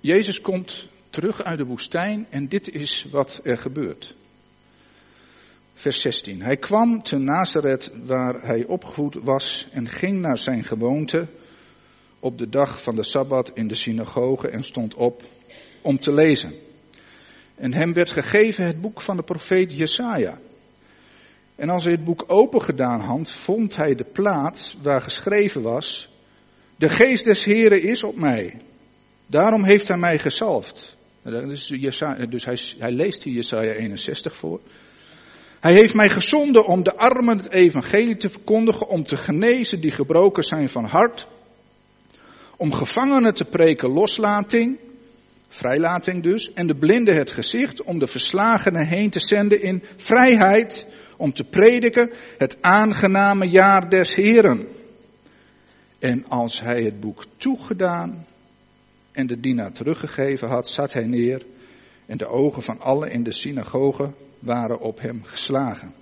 Jezus 0.00 0.40
komt 0.40 0.88
terug 1.10 1.42
uit 1.42 1.58
de 1.58 1.64
woestijn 1.64 2.26
en 2.30 2.48
dit 2.48 2.68
is 2.68 3.04
wat 3.10 3.40
er 3.42 3.58
gebeurt. 3.58 4.15
Vers 5.78 6.00
16. 6.00 6.42
Hij 6.42 6.56
kwam 6.56 7.02
te 7.02 7.16
Nazareth 7.16 7.90
waar 8.06 8.42
hij 8.42 8.64
opgevoed 8.64 9.14
was 9.14 9.68
en 9.72 9.88
ging 9.88 10.20
naar 10.20 10.38
zijn 10.38 10.64
gewoonte 10.64 11.26
op 12.20 12.38
de 12.38 12.48
dag 12.48 12.82
van 12.82 12.96
de 12.96 13.02
Sabbat 13.02 13.50
in 13.54 13.68
de 13.68 13.74
synagoge 13.74 14.48
en 14.48 14.64
stond 14.64 14.94
op 14.94 15.22
om 15.82 15.98
te 15.98 16.12
lezen. 16.12 16.52
En 17.54 17.74
hem 17.74 17.92
werd 17.92 18.10
gegeven 18.10 18.66
het 18.66 18.80
boek 18.80 19.00
van 19.00 19.16
de 19.16 19.22
profeet 19.22 19.72
Jesaja. 19.72 20.38
En 21.54 21.68
als 21.68 21.82
hij 21.82 21.92
het 21.92 22.04
boek 22.04 22.24
open 22.26 22.62
gedaan 22.62 23.00
had, 23.00 23.32
vond 23.32 23.76
hij 23.76 23.94
de 23.94 24.04
plaats 24.04 24.76
waar 24.82 25.00
geschreven 25.00 25.62
was, 25.62 26.08
de 26.76 26.88
geest 26.88 27.24
des 27.24 27.44
Heren 27.44 27.82
is 27.82 28.02
op 28.02 28.16
mij. 28.16 28.60
Daarom 29.26 29.64
heeft 29.64 29.88
hij 29.88 29.98
mij 29.98 30.18
gezalfd. 30.18 30.96
Dus, 31.22 32.74
hij 32.78 32.90
leest 32.90 33.22
hier 33.22 33.34
Jesaja 33.34 33.72
61 33.72 34.36
voor. 34.36 34.60
Hij 35.60 35.72
heeft 35.72 35.94
mij 35.94 36.08
gezonden 36.08 36.66
om 36.66 36.82
de 36.82 36.96
armen 36.96 37.38
het 37.38 37.50
evangelie 37.50 38.16
te 38.16 38.28
verkondigen, 38.28 38.88
om 38.88 39.02
te 39.02 39.16
genezen 39.16 39.80
die 39.80 39.90
gebroken 39.90 40.42
zijn 40.42 40.68
van 40.68 40.84
hart, 40.84 41.26
om 42.56 42.72
gevangenen 42.72 43.34
te 43.34 43.44
preken 43.44 43.88
loslating, 43.88 44.78
vrijlating 45.48 46.22
dus, 46.22 46.52
en 46.52 46.66
de 46.66 46.74
blinden 46.74 47.16
het 47.16 47.30
gezicht, 47.30 47.82
om 47.82 47.98
de 47.98 48.06
verslagenen 48.06 48.86
heen 48.86 49.10
te 49.10 49.20
zenden 49.20 49.62
in 49.62 49.82
vrijheid, 49.96 50.86
om 51.16 51.32
te 51.32 51.44
prediken 51.44 52.10
het 52.38 52.58
aangename 52.60 53.48
jaar 53.48 53.90
des 53.90 54.14
Heren. 54.14 54.68
En 55.98 56.24
als 56.28 56.60
hij 56.60 56.82
het 56.82 57.00
boek 57.00 57.24
toegedaan 57.36 58.26
en 59.12 59.26
de 59.26 59.40
dienaar 59.40 59.72
teruggegeven 59.72 60.48
had, 60.48 60.68
zat 60.68 60.92
hij 60.92 61.06
neer 61.06 61.42
en 62.06 62.16
de 62.16 62.26
ogen 62.26 62.62
van 62.62 62.80
allen 62.80 63.10
in 63.10 63.22
de 63.22 63.32
synagoge 63.32 64.10
waren 64.38 64.80
op 64.80 65.00
hem 65.00 65.24
geslagen. 65.24 65.94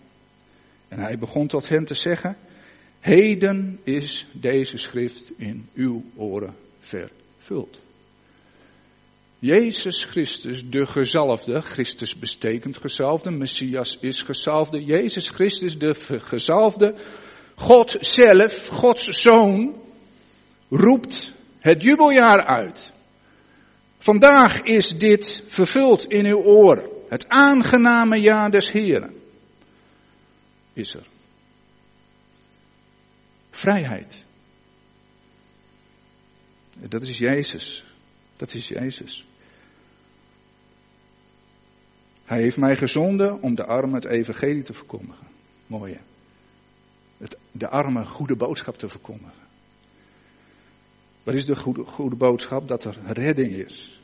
En 0.89 0.99
hij 0.99 1.19
begon 1.19 1.47
tot 1.47 1.69
hen 1.69 1.85
te 1.85 1.95
zeggen, 1.95 2.37
heden 3.01 3.81
is 3.83 4.27
deze 4.33 4.77
schrift 4.77 5.33
in 5.37 5.69
uw 5.75 6.05
oren 6.17 6.55
vervuld. 6.81 7.81
Jezus 9.39 10.05
Christus, 10.05 10.71
de 10.71 10.87
gezalfde, 10.87 11.61
Christus 11.61 12.19
bestekend 12.19 12.77
gezalfde, 12.77 13.31
Messias 13.31 13.99
is 14.01 14.23
gezalfde, 14.23 14.85
Jezus 14.85 15.29
Christus, 15.29 15.79
de 15.79 15.95
gezalfde, 16.19 16.95
God 17.55 17.97
zelf, 18.01 18.67
Gods 18.67 19.05
Zoon, 19.05 19.83
roept 20.71 21.33
het 21.59 21.83
jubeljaar 21.83 22.47
uit. 22.47 22.93
Vandaag 23.99 24.61
is 24.61 24.89
dit 24.89 25.43
vervuld 25.47 26.05
in 26.05 26.27
uw 26.27 26.43
oren. 26.43 26.94
Het 27.09 27.29
aangename 27.29 28.17
jaar 28.17 28.51
des 28.51 28.71
Heren 28.71 29.23
is 30.73 30.95
er. 30.95 31.07
Vrijheid. 33.51 34.25
Dat 36.79 37.03
is 37.03 37.19
Jezus. 37.19 37.85
Dat 38.37 38.55
is 38.55 38.69
Jezus. 38.69 39.27
Hij 42.25 42.41
heeft 42.41 42.57
mij 42.57 42.77
gezonden 42.77 43.43
om 43.43 43.55
de 43.55 43.65
armen 43.65 43.95
het 43.95 44.05
evangelie 44.05 44.63
te 44.63 44.73
verkondigen. 44.73 45.27
Mooi 45.67 45.99
Het, 47.19 47.37
de 47.53 47.69
armen 47.69 48.07
goede 48.07 48.37
boodschap 48.37 48.79
te 48.79 48.89
verkondigen. 48.89 49.43
Wat 51.23 51.35
is 51.35 51.45
de 51.45 51.57
goede, 51.57 51.85
goede 51.85 52.17
boodschap? 52.17 52.69
Dat 52.69 52.85
er 52.85 52.99
redding 53.07 53.53
is. 53.53 54.01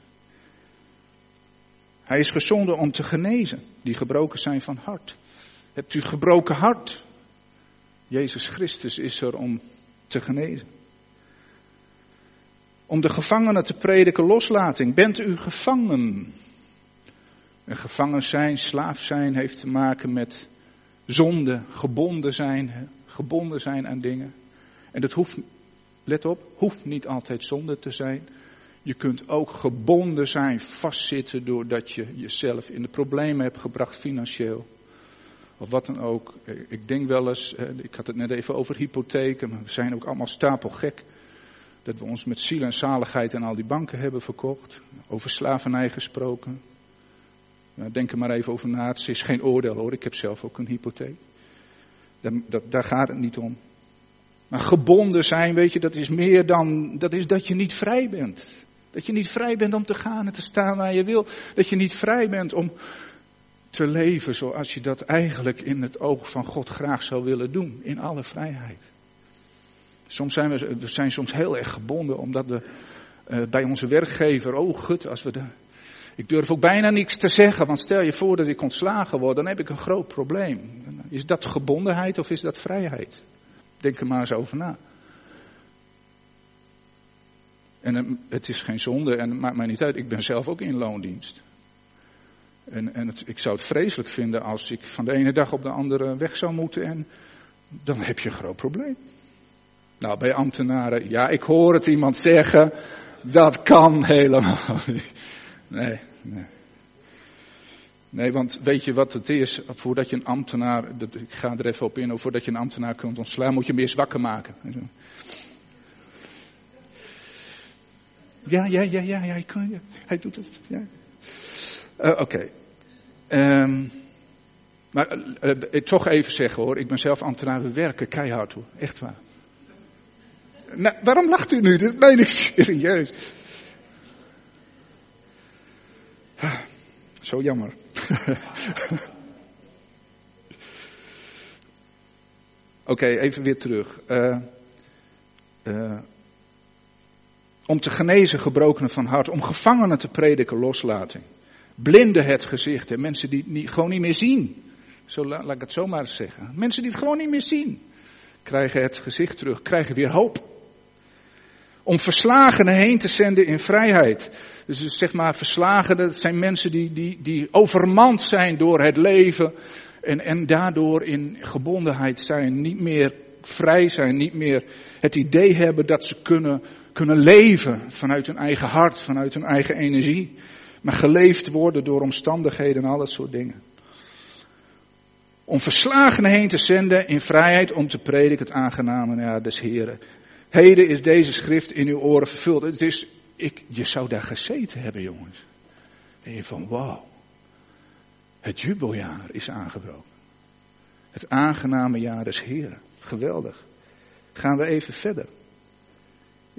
Hij 2.11 2.19
is 2.19 2.31
gezonden 2.31 2.79
om 2.79 2.93
te 2.93 3.03
genezen, 3.03 3.63
die 3.83 3.95
gebroken 3.95 4.39
zijn 4.39 4.61
van 4.61 4.77
hart. 4.77 5.17
Hebt 5.73 5.95
u 5.95 6.03
gebroken 6.03 6.55
hart? 6.55 7.03
Jezus 8.09 8.45
Christus 8.45 8.99
is 8.99 9.21
er 9.21 9.37
om 9.37 9.61
te 10.07 10.21
genezen. 10.21 10.67
Om 12.87 13.01
de 13.01 13.09
gevangenen 13.09 13.65
te 13.65 13.75
prediken 13.75 14.25
loslating. 14.25 14.95
Bent 14.95 15.19
u 15.19 15.37
gevangen? 15.37 16.33
En 17.65 17.77
gevangen 17.77 18.23
zijn, 18.23 18.59
slaaf 18.59 19.01
zijn, 19.01 19.35
heeft 19.35 19.61
te 19.61 19.67
maken 19.67 20.13
met 20.13 20.49
zonde, 21.07 21.63
gebonden 21.69 22.35
zijn, 22.35 22.91
gebonden 23.07 23.61
zijn 23.61 23.89
aan 23.89 24.01
dingen. 24.01 24.35
En 24.91 25.01
dat 25.01 25.13
hoeft, 25.13 25.37
let 26.05 26.25
op, 26.25 26.53
hoeft 26.57 26.85
niet 26.85 27.07
altijd 27.07 27.45
zonde 27.45 27.79
te 27.79 27.91
zijn. 27.91 28.29
Je 28.83 28.95
kunt 28.95 29.29
ook 29.29 29.51
gebonden 29.51 30.29
zijn, 30.29 30.61
vastzitten 30.61 31.45
doordat 31.45 31.91
je 31.91 32.07
jezelf 32.15 32.71
in 32.71 32.83
de 32.83 32.89
problemen 32.89 33.43
hebt 33.43 33.59
gebracht 33.59 33.97
financieel. 33.97 34.67
Of 35.59 35.71
wat 35.71 35.87
dan 35.87 36.01
ook. 36.01 36.35
Ik 36.69 36.89
denk 36.89 37.09
wel 37.09 37.29
eens, 37.29 37.55
ik 37.77 37.95
had 37.95 38.07
het 38.07 38.17
net 38.17 38.31
even 38.31 38.55
over 38.55 38.77
hypotheken, 38.77 39.49
maar 39.49 39.63
we 39.63 39.71
zijn 39.71 39.95
ook 39.95 40.05
allemaal 40.05 40.27
stapelgek. 40.27 41.05
Dat 41.83 41.99
we 41.99 42.05
ons 42.05 42.25
met 42.25 42.39
ziel 42.39 42.63
en 42.63 42.73
zaligheid 42.73 43.35
aan 43.35 43.43
al 43.43 43.55
die 43.55 43.65
banken 43.65 43.99
hebben 43.99 44.21
verkocht. 44.21 44.81
Over 45.09 45.31
slavernij 45.31 45.91
gesproken. 45.91 46.61
Denk 47.75 48.13
er 48.13 48.19
maar 48.19 48.31
even 48.31 48.53
over 48.53 48.69
na. 48.69 48.87
Het 48.87 49.09
is 49.09 49.23
geen 49.23 49.43
oordeel 49.43 49.75
hoor. 49.75 49.93
Ik 49.93 50.03
heb 50.03 50.15
zelf 50.15 50.45
ook 50.45 50.59
een 50.59 50.67
hypotheek. 50.67 51.17
Dat, 52.21 52.63
daar 52.69 52.85
gaat 52.85 53.09
het 53.09 53.19
niet 53.19 53.37
om. 53.37 53.57
Maar 54.49 54.61
gebonden 54.61 55.25
zijn, 55.25 55.55
weet 55.55 55.73
je, 55.73 55.81
dat 55.81 55.95
is 55.95 56.09
meer 56.09 56.47
dan, 56.47 56.99
dat 56.99 57.13
is 57.13 57.27
dat 57.27 57.47
je 57.47 57.55
niet 57.55 57.73
vrij 57.73 58.09
bent. 58.09 58.65
Dat 58.91 59.07
je 59.07 59.13
niet 59.13 59.29
vrij 59.29 59.57
bent 59.57 59.75
om 59.75 59.85
te 59.85 59.95
gaan 59.95 60.27
en 60.27 60.33
te 60.33 60.43
staan 60.43 60.77
waar 60.77 60.95
je 60.95 61.05
wil. 61.05 61.27
Dat 61.55 61.69
je 61.69 61.77
niet 61.77 61.95
vrij 61.95 62.29
bent 62.29 62.53
om 62.53 62.73
te 63.71 63.87
leven 63.87 64.35
zoals 64.35 64.75
je 64.75 64.81
dat 64.81 65.01
eigenlijk 65.01 65.61
in 65.61 65.83
het 65.83 66.01
oog 66.01 66.31
van 66.31 66.45
God 66.45 66.69
graag 66.69 67.03
zou 67.03 67.25
willen 67.25 67.53
doen. 67.53 67.81
In 67.83 67.99
alle 67.99 68.23
vrijheid. 68.23 68.79
Soms 70.07 70.35
zijn 70.35 70.51
we, 70.51 70.77
we 70.77 70.87
zijn 70.87 71.13
soms 71.13 71.33
heel 71.33 71.57
erg 71.57 71.73
gebonden 71.73 72.19
omdat 72.19 72.47
we 72.47 72.63
uh, 73.31 73.43
bij 73.51 73.65
onze 73.65 73.87
werkgever, 73.87 74.55
oh 74.55 74.79
gut, 74.79 75.07
als 75.07 75.23
we 75.23 75.33
de, 75.33 75.43
ik 76.15 76.29
durf 76.29 76.51
ook 76.51 76.61
bijna 76.61 76.91
niks 76.91 77.17
te 77.17 77.29
zeggen, 77.29 77.67
want 77.67 77.79
stel 77.79 78.01
je 78.01 78.13
voor 78.13 78.37
dat 78.37 78.47
ik 78.47 78.63
ontslagen 78.63 79.19
word, 79.19 79.37
dan 79.37 79.47
heb 79.47 79.61
ik 79.61 79.69
een 79.69 79.79
groot 79.79 80.09
probleem. 80.09 80.61
Is 81.09 81.27
dat 81.27 81.45
gebondenheid 81.45 82.19
of 82.19 82.31
is 82.31 82.41
dat 82.41 82.59
vrijheid? 82.59 83.23
Denk 83.77 84.01
er 84.01 84.07
maar 84.07 84.21
eens 84.21 84.33
over 84.33 84.57
na. 84.57 84.77
En 87.81 88.21
het 88.29 88.49
is 88.49 88.61
geen 88.61 88.81
zonde 88.81 89.17
en 89.17 89.31
het 89.31 89.39
maakt 89.39 89.57
mij 89.57 89.67
niet 89.67 89.83
uit. 89.83 89.97
Ik 89.97 90.09
ben 90.09 90.23
zelf 90.23 90.49
ook 90.49 90.61
in 90.61 90.77
loondienst. 90.77 91.43
En, 92.65 92.95
en 92.95 93.07
het, 93.07 93.23
ik 93.27 93.39
zou 93.39 93.55
het 93.57 93.65
vreselijk 93.65 94.09
vinden 94.09 94.43
als 94.43 94.71
ik 94.71 94.87
van 94.87 95.05
de 95.05 95.13
ene 95.13 95.33
dag 95.33 95.53
op 95.53 95.63
de 95.63 95.71
andere 95.71 96.17
weg 96.17 96.37
zou 96.37 96.53
moeten 96.53 96.83
en 96.83 97.07
dan 97.85 98.01
heb 98.01 98.19
je 98.19 98.29
een 98.29 98.35
groot 98.35 98.57
probleem. 98.57 98.97
Nou, 99.99 100.19
bij 100.19 100.35
ambtenaren, 100.35 101.11
ja, 101.11 101.29
ik 101.29 101.43
hoor 101.43 101.75
het 101.75 101.87
iemand 101.87 102.17
zeggen, 102.17 102.73
dat 103.23 103.63
kan 103.63 104.05
helemaal 104.05 104.79
niet. 104.87 105.13
Nee, 105.69 105.99
nee. 106.23 106.45
Nee, 108.13 108.33
want 108.33 108.61
weet 108.63 108.85
je 108.85 108.93
wat 108.93 109.13
het 109.13 109.29
is? 109.29 109.61
Voordat 109.69 110.11
je 110.11 110.17
een 110.17 110.25
ambtenaar, 110.25 110.85
ik 110.99 111.31
ga 111.33 111.57
er 111.57 111.67
even 111.67 111.87
op 111.87 111.99
in, 111.99 112.19
voordat 112.19 112.45
je 112.45 112.51
een 112.51 112.57
ambtenaar 112.57 112.95
kunt 112.95 113.19
ontslaan, 113.19 113.55
moet 113.55 113.67
je 113.67 113.73
hem 113.73 113.81
eerst 113.81 113.95
wakker 113.95 114.21
maken. 114.21 114.55
Ja, 118.51 118.65
ja, 118.65 118.81
ja, 118.81 119.01
ja, 119.01 119.25
ja, 119.25 119.33
hij, 119.33 119.43
kan, 119.43 119.81
hij 120.07 120.19
doet 120.19 120.37
het. 120.37 120.47
Ja. 120.67 120.83
Uh, 122.01 122.11
Oké. 122.11 122.21
Okay. 122.21 122.51
Um, 123.29 123.93
maar 124.91 125.17
uh, 125.43 125.51
toch 125.81 126.07
even 126.07 126.33
zeggen 126.33 126.63
hoor, 126.63 126.79
ik 126.79 126.89
ben 126.89 126.99
zelf 126.99 127.23
ambtenaar, 127.23 127.63
we 127.63 127.73
werken 127.73 128.09
keihard 128.09 128.53
hoor, 128.53 128.65
echt 128.79 128.99
waar. 128.99 129.17
Nou, 130.75 130.95
waarom 131.03 131.29
lacht 131.29 131.53
u 131.53 131.61
nu? 131.61 131.77
Dit 131.77 131.99
meen 131.99 132.19
ik 132.19 132.27
serieus. 132.57 133.13
Zo 137.21 137.43
jammer. 137.43 137.73
Oké, 142.85 143.07
even 143.07 143.43
weer 143.43 143.57
terug. 143.57 144.01
Uh, 144.09 144.39
om 147.71 147.81
te 147.81 147.91
genezen 147.91 148.41
gebrokenen 148.41 148.91
van 148.91 149.07
hart, 149.07 149.29
om 149.29 149.43
gevangenen 149.43 149.99
te 149.99 150.09
prediken 150.09 150.59
loslating. 150.59 151.25
Blinden 151.75 152.25
het 152.25 152.45
gezicht, 152.45 152.89
hè? 152.89 152.97
mensen 152.97 153.31
die 153.31 153.45
niet, 153.47 153.71
gewoon 153.71 153.89
niet 153.91 154.01
meer 154.01 154.15
zien. 154.15 154.63
Zo 155.07 155.25
laat, 155.25 155.51
ik 155.51 155.61
het 155.61 155.73
zomaar 155.73 156.07
zeggen. 156.07 156.51
Mensen 156.55 156.83
die 156.83 156.91
het 156.91 157.01
gewoon 157.01 157.19
niet 157.19 157.31
meer 157.31 157.43
zien, 157.43 157.83
krijgen 158.43 158.83
het 158.83 158.97
gezicht 158.97 159.37
terug, 159.37 159.63
krijgen 159.63 159.95
weer 159.95 160.13
hoop. 160.13 160.45
Om 161.83 161.99
verslagenen 161.99 162.75
heen 162.75 162.99
te 162.99 163.09
zenden 163.09 163.47
in 163.47 163.59
vrijheid. 163.59 164.31
Dus 164.67 164.81
zeg 164.81 165.13
maar 165.13 165.35
verslagen, 165.35 165.97
dat 165.97 166.15
zijn 166.15 166.39
mensen 166.39 166.71
die, 166.71 166.93
die, 166.93 167.19
die 167.23 167.49
overmand 167.51 168.23
zijn 168.23 168.57
door 168.57 168.81
het 168.81 168.97
leven. 168.97 169.53
En, 170.01 170.21
en 170.21 170.47
daardoor 170.47 171.03
in 171.03 171.37
gebondenheid 171.41 172.21
zijn, 172.21 172.61
niet 172.61 172.81
meer 172.81 173.15
vrij 173.43 173.89
zijn, 173.89 174.17
niet 174.17 174.35
meer 174.35 174.65
het 175.01 175.17
idee 175.17 175.55
hebben 175.55 175.87
dat 175.87 176.05
ze 176.05 176.17
kunnen, 176.23 176.63
kunnen 176.93 177.19
leven 177.19 177.93
vanuit 177.93 178.27
hun 178.27 178.37
eigen 178.37 178.69
hart, 178.69 179.03
vanuit 179.03 179.35
hun 179.35 179.45
eigen 179.45 179.77
energie. 179.77 180.35
Maar 180.81 180.95
geleefd 180.95 181.49
worden 181.49 181.85
door 181.85 182.01
omstandigheden 182.01 182.83
en 182.83 182.89
al 182.89 182.99
dat 182.99 183.11
soort 183.11 183.33
dingen. 183.33 183.63
Om 185.45 185.61
verslagenen 185.61 186.31
heen 186.31 186.49
te 186.49 186.57
zenden 186.57 187.07
in 187.07 187.21
vrijheid 187.21 187.73
om 187.73 187.89
te 187.89 187.99
prediken 187.99 188.47
het 188.47 188.55
aangename 188.55 189.23
ja, 189.23 189.41
des 189.41 189.61
Heren. 189.61 190.01
Heden 190.49 190.89
is 190.89 191.03
deze 191.03 191.33
schrift 191.33 191.73
in 191.73 191.89
uw 191.89 191.99
oren 191.99 192.27
vervuld. 192.27 192.63
Het 192.63 192.81
is, 192.81 193.07
ik, 193.37 193.63
je 193.67 193.85
zou 193.85 194.09
daar 194.09 194.23
gezeten 194.23 194.81
hebben, 194.81 195.03
jongens. 195.03 195.45
En 196.23 196.33
je 196.33 196.45
van, 196.45 196.69
wauw. 196.69 197.09
Het 198.41 198.61
jubeljaar 198.61 199.27
is 199.31 199.49
aangebroken. 199.51 200.11
Het 201.11 201.31
aangename 201.31 201.99
jaar 201.99 202.25
des 202.25 202.43
Heren. 202.43 202.79
Geweldig. 202.99 203.65
Gaan 204.33 204.57
we 204.57 204.65
even 204.65 204.95
verder. 204.95 205.27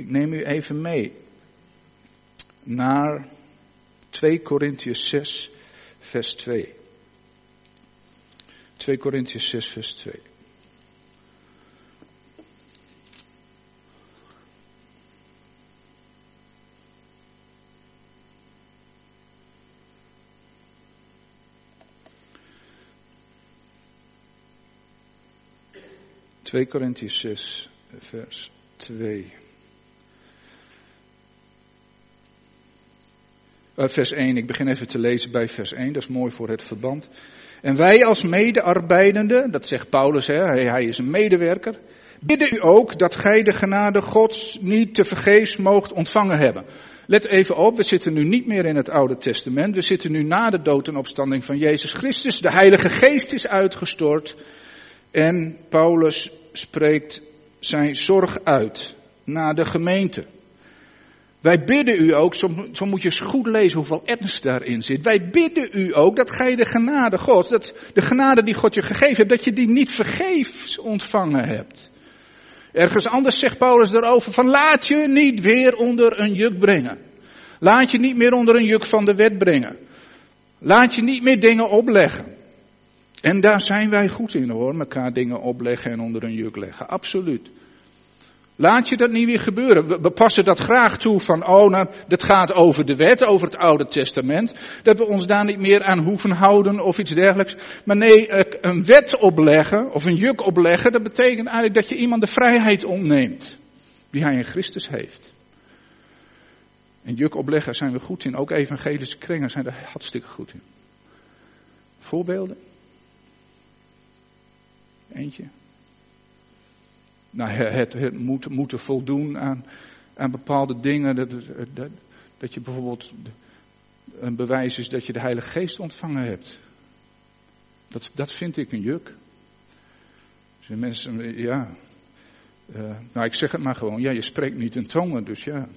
Ik 0.01 0.09
neem 0.09 0.33
u 0.33 0.43
even 0.43 0.81
mee 0.81 1.13
naar 2.63 3.27
2 4.09 4.41
Korintiërs 4.41 5.07
6, 5.07 5.49
vers 5.99 6.35
2. 6.35 6.73
2 8.77 8.97
Korintiërs 8.97 9.49
6, 9.49 9.67
vers 9.67 9.93
2. 9.93 10.13
2 26.41 26.65
Korintiërs 26.65 27.19
6, 27.19 27.69
vers 27.97 28.51
2. 28.77 29.33
Uh, 33.75 33.87
vers 33.87 34.11
1, 34.11 34.37
ik 34.37 34.47
begin 34.47 34.67
even 34.67 34.87
te 34.87 34.99
lezen 34.99 35.31
bij 35.31 35.47
vers 35.47 35.73
1, 35.73 35.93
dat 35.93 36.03
is 36.03 36.09
mooi 36.09 36.31
voor 36.31 36.49
het 36.49 36.63
verband. 36.63 37.09
En 37.61 37.75
wij 37.75 38.05
als 38.05 38.23
medearbeidenden, 38.23 39.51
dat 39.51 39.67
zegt 39.67 39.89
Paulus, 39.89 40.27
hè, 40.27 40.41
hij, 40.43 40.63
hij 40.63 40.83
is 40.83 40.97
een 40.97 41.09
medewerker, 41.09 41.75
bidden 42.19 42.53
u 42.53 42.57
ook 42.59 42.99
dat 42.99 43.15
gij 43.15 43.43
de 43.43 43.53
genade 43.53 44.01
Gods 44.01 44.57
niet 44.61 44.95
te 44.95 45.03
vergeefs 45.03 45.57
moogt 45.57 45.93
ontvangen 45.93 46.37
hebben. 46.37 46.65
Let 47.05 47.27
even 47.27 47.55
op, 47.55 47.77
we 47.77 47.83
zitten 47.83 48.13
nu 48.13 48.23
niet 48.23 48.47
meer 48.47 48.65
in 48.65 48.75
het 48.75 48.89
Oude 48.89 49.17
Testament, 49.17 49.75
we 49.75 49.81
zitten 49.81 50.11
nu 50.11 50.23
na 50.23 50.49
de 50.49 50.61
dood 50.61 50.87
en 50.87 50.95
opstanding 50.95 51.45
van 51.45 51.57
Jezus 51.57 51.93
Christus. 51.93 52.41
De 52.41 52.51
Heilige 52.51 52.89
Geest 52.89 53.33
is 53.33 53.47
uitgestort 53.47 54.35
en 55.11 55.57
Paulus 55.69 56.29
spreekt 56.51 57.21
zijn 57.59 57.95
zorg 57.95 58.37
uit 58.43 58.95
naar 59.23 59.55
de 59.55 59.65
gemeente. 59.65 60.25
Wij 61.41 61.63
bidden 61.63 61.99
u 61.99 62.13
ook, 62.13 62.35
zo, 62.35 62.47
moet 62.85 63.01
je 63.01 63.07
eens 63.07 63.19
goed 63.19 63.45
lezen 63.45 63.77
hoeveel 63.77 64.01
ernst 64.05 64.43
daarin 64.43 64.83
zit. 64.83 65.03
Wij 65.03 65.29
bidden 65.29 65.69
u 65.71 65.97
ook 65.97 66.15
dat 66.15 66.29
gij 66.29 66.55
de 66.55 66.65
genade 66.65 67.17
God, 67.17 67.49
dat 67.49 67.73
de 67.93 68.01
genade 68.01 68.43
die 68.43 68.53
God 68.53 68.73
je 68.73 68.81
gegeven 68.81 69.15
hebt, 69.15 69.29
dat 69.29 69.43
je 69.43 69.53
die 69.53 69.67
niet 69.67 69.95
vergeefs 69.95 70.79
ontvangen 70.79 71.47
hebt. 71.47 71.91
Ergens 72.71 73.05
anders 73.05 73.39
zegt 73.39 73.57
Paulus 73.57 73.93
erover 73.93 74.31
van 74.31 74.47
laat 74.47 74.87
je 74.87 75.07
niet 75.07 75.41
weer 75.41 75.75
onder 75.75 76.19
een 76.19 76.33
juk 76.33 76.59
brengen. 76.59 76.97
Laat 77.59 77.91
je 77.91 77.99
niet 77.99 78.15
meer 78.15 78.33
onder 78.33 78.55
een 78.55 78.65
juk 78.65 78.85
van 78.85 79.05
de 79.05 79.15
wet 79.15 79.37
brengen. 79.37 79.77
Laat 80.59 80.95
je 80.95 81.01
niet 81.01 81.23
meer 81.23 81.39
dingen 81.39 81.69
opleggen. 81.69 82.25
En 83.21 83.39
daar 83.39 83.61
zijn 83.61 83.89
wij 83.89 84.09
goed 84.09 84.33
in 84.33 84.49
hoor, 84.49 84.79
elkaar 84.79 85.13
dingen 85.13 85.41
opleggen 85.41 85.91
en 85.91 85.99
onder 85.99 86.23
een 86.23 86.33
juk 86.33 86.55
leggen. 86.55 86.87
Absoluut. 86.87 87.49
Laat 88.61 88.89
je 88.89 88.97
dat 88.97 89.11
niet 89.11 89.25
weer 89.25 89.39
gebeuren. 89.39 90.01
We, 90.01 90.11
passen 90.11 90.45
dat 90.45 90.59
graag 90.59 90.97
toe 90.97 91.19
van, 91.19 91.47
oh, 91.47 91.69
nou, 91.69 91.87
dat 92.07 92.23
gaat 92.23 92.53
over 92.53 92.85
de 92.85 92.95
wet, 92.95 93.23
over 93.25 93.45
het 93.45 93.57
Oude 93.57 93.85
Testament. 93.85 94.53
Dat 94.83 94.97
we 94.97 95.05
ons 95.05 95.25
daar 95.25 95.45
niet 95.45 95.59
meer 95.59 95.83
aan 95.83 95.99
hoeven 95.99 96.31
houden 96.31 96.79
of 96.79 96.97
iets 96.97 97.11
dergelijks. 97.11 97.55
Maar 97.85 97.95
nee, 97.95 98.27
een 98.61 98.85
wet 98.85 99.17
opleggen 99.17 99.93
of 99.93 100.05
een 100.05 100.15
juk 100.15 100.45
opleggen, 100.45 100.91
dat 100.91 101.03
betekent 101.03 101.47
eigenlijk 101.47 101.75
dat 101.75 101.89
je 101.89 101.95
iemand 101.95 102.21
de 102.21 102.27
vrijheid 102.27 102.83
ontneemt. 102.83 103.57
Die 104.09 104.23
hij 104.23 104.35
in 104.35 104.45
Christus 104.45 104.89
heeft. 104.89 105.33
En 107.03 107.13
juk 107.13 107.35
opleggen 107.35 107.73
zijn 107.73 107.91
we 107.91 107.99
goed 107.99 108.25
in. 108.25 108.35
Ook 108.35 108.51
evangelische 108.51 109.17
kringen 109.17 109.49
zijn 109.49 109.65
er 109.65 109.75
hartstikke 109.91 110.27
goed 110.27 110.53
in. 110.53 110.61
Voorbeelden? 111.99 112.57
Eentje. 115.13 115.43
Nou, 117.31 117.51
het, 117.51 117.93
het 117.93 118.19
moet, 118.19 118.49
moeten 118.49 118.79
voldoen 118.79 119.37
aan, 119.37 119.65
aan 120.13 120.31
bepaalde 120.31 120.79
dingen. 120.79 121.15
Dat, 121.15 121.31
dat, 121.73 121.89
dat 122.37 122.53
je 122.53 122.59
bijvoorbeeld 122.59 123.13
een 124.19 124.35
bewijs 124.35 124.77
is 124.77 124.89
dat 124.89 125.05
je 125.05 125.13
de 125.13 125.19
Heilige 125.19 125.47
Geest 125.47 125.79
ontvangen 125.79 126.23
hebt. 126.23 126.59
Dat, 127.87 128.11
dat 128.13 128.31
vind 128.31 128.57
ik 128.57 128.71
een 128.71 128.81
juk. 128.81 129.13
Dus 130.59 130.67
mensen, 130.67 131.37
ja. 131.37 131.71
Uh, 132.75 132.95
nou, 133.11 133.25
ik 133.25 133.33
zeg 133.33 133.51
het 133.51 133.61
maar 133.61 133.75
gewoon. 133.75 134.01
Ja, 134.01 134.11
je 134.11 134.21
spreekt 134.21 134.57
niet 134.57 134.75
in 134.75 134.87
tongen, 134.87 135.23
dus 135.23 135.43
ja. 135.43 135.67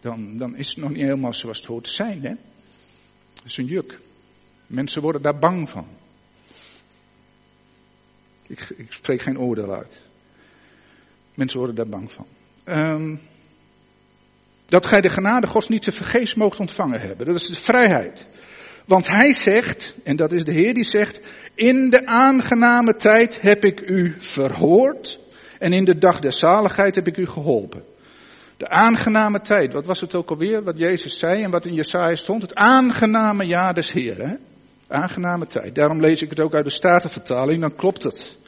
Dan, 0.00 0.38
dan 0.38 0.56
is 0.56 0.68
het 0.68 0.76
nog 0.76 0.90
niet 0.90 1.02
helemaal 1.02 1.34
zoals 1.34 1.58
het 1.58 1.66
hoort 1.66 1.84
te 1.84 1.90
zijn, 1.90 2.22
hè. 2.22 2.34
Dat 3.34 3.44
is 3.44 3.56
een 3.56 3.64
juk. 3.64 4.00
Mensen 4.66 5.02
worden 5.02 5.22
daar 5.22 5.38
bang 5.38 5.68
van. 5.68 5.86
Ik, 8.42 8.60
ik 8.76 8.92
spreek 8.92 9.22
geen 9.22 9.38
oordeel 9.38 9.74
uit. 9.74 10.09
Mensen 11.40 11.58
worden 11.58 11.76
daar 11.76 11.88
bang 11.88 12.12
van. 12.12 12.26
Um, 12.64 13.20
dat 14.66 14.86
gij 14.86 15.00
de 15.00 15.08
genade 15.08 15.46
Gods 15.46 15.68
niet 15.68 15.82
te 15.82 15.90
vergeefs 15.90 16.34
moogt 16.34 16.60
ontvangen 16.60 17.00
hebben. 17.00 17.26
Dat 17.26 17.34
is 17.34 17.46
de 17.46 17.56
vrijheid. 17.56 18.26
Want 18.86 19.08
hij 19.08 19.32
zegt, 19.32 19.94
en 20.04 20.16
dat 20.16 20.32
is 20.32 20.44
de 20.44 20.52
Heer 20.52 20.74
die 20.74 20.84
zegt, 20.84 21.20
in 21.54 21.90
de 21.90 22.06
aangename 22.06 22.94
tijd 22.94 23.40
heb 23.40 23.64
ik 23.64 23.80
u 23.80 24.14
verhoord 24.18 25.18
en 25.58 25.72
in 25.72 25.84
de 25.84 25.98
dag 25.98 26.20
der 26.20 26.32
zaligheid 26.32 26.94
heb 26.94 27.06
ik 27.06 27.16
u 27.16 27.26
geholpen. 27.26 27.84
De 28.56 28.68
aangename 28.68 29.40
tijd, 29.40 29.72
wat 29.72 29.86
was 29.86 30.00
het 30.00 30.14
ook 30.14 30.30
alweer, 30.30 30.62
wat 30.62 30.78
Jezus 30.78 31.18
zei 31.18 31.42
en 31.42 31.50
wat 31.50 31.66
in 31.66 31.74
Jesaja 31.74 32.14
stond? 32.14 32.42
Het 32.42 32.54
aangename 32.54 33.44
jaar 33.44 33.74
des 33.74 33.92
Heeren. 33.92 34.38
Aangename 34.88 35.46
tijd. 35.46 35.74
Daarom 35.74 36.00
lees 36.00 36.22
ik 36.22 36.30
het 36.30 36.40
ook 36.40 36.54
uit 36.54 36.64
de 36.64 36.70
Statenvertaling, 36.70 37.60
dan 37.60 37.74
klopt 37.74 38.02
het. 38.02 38.38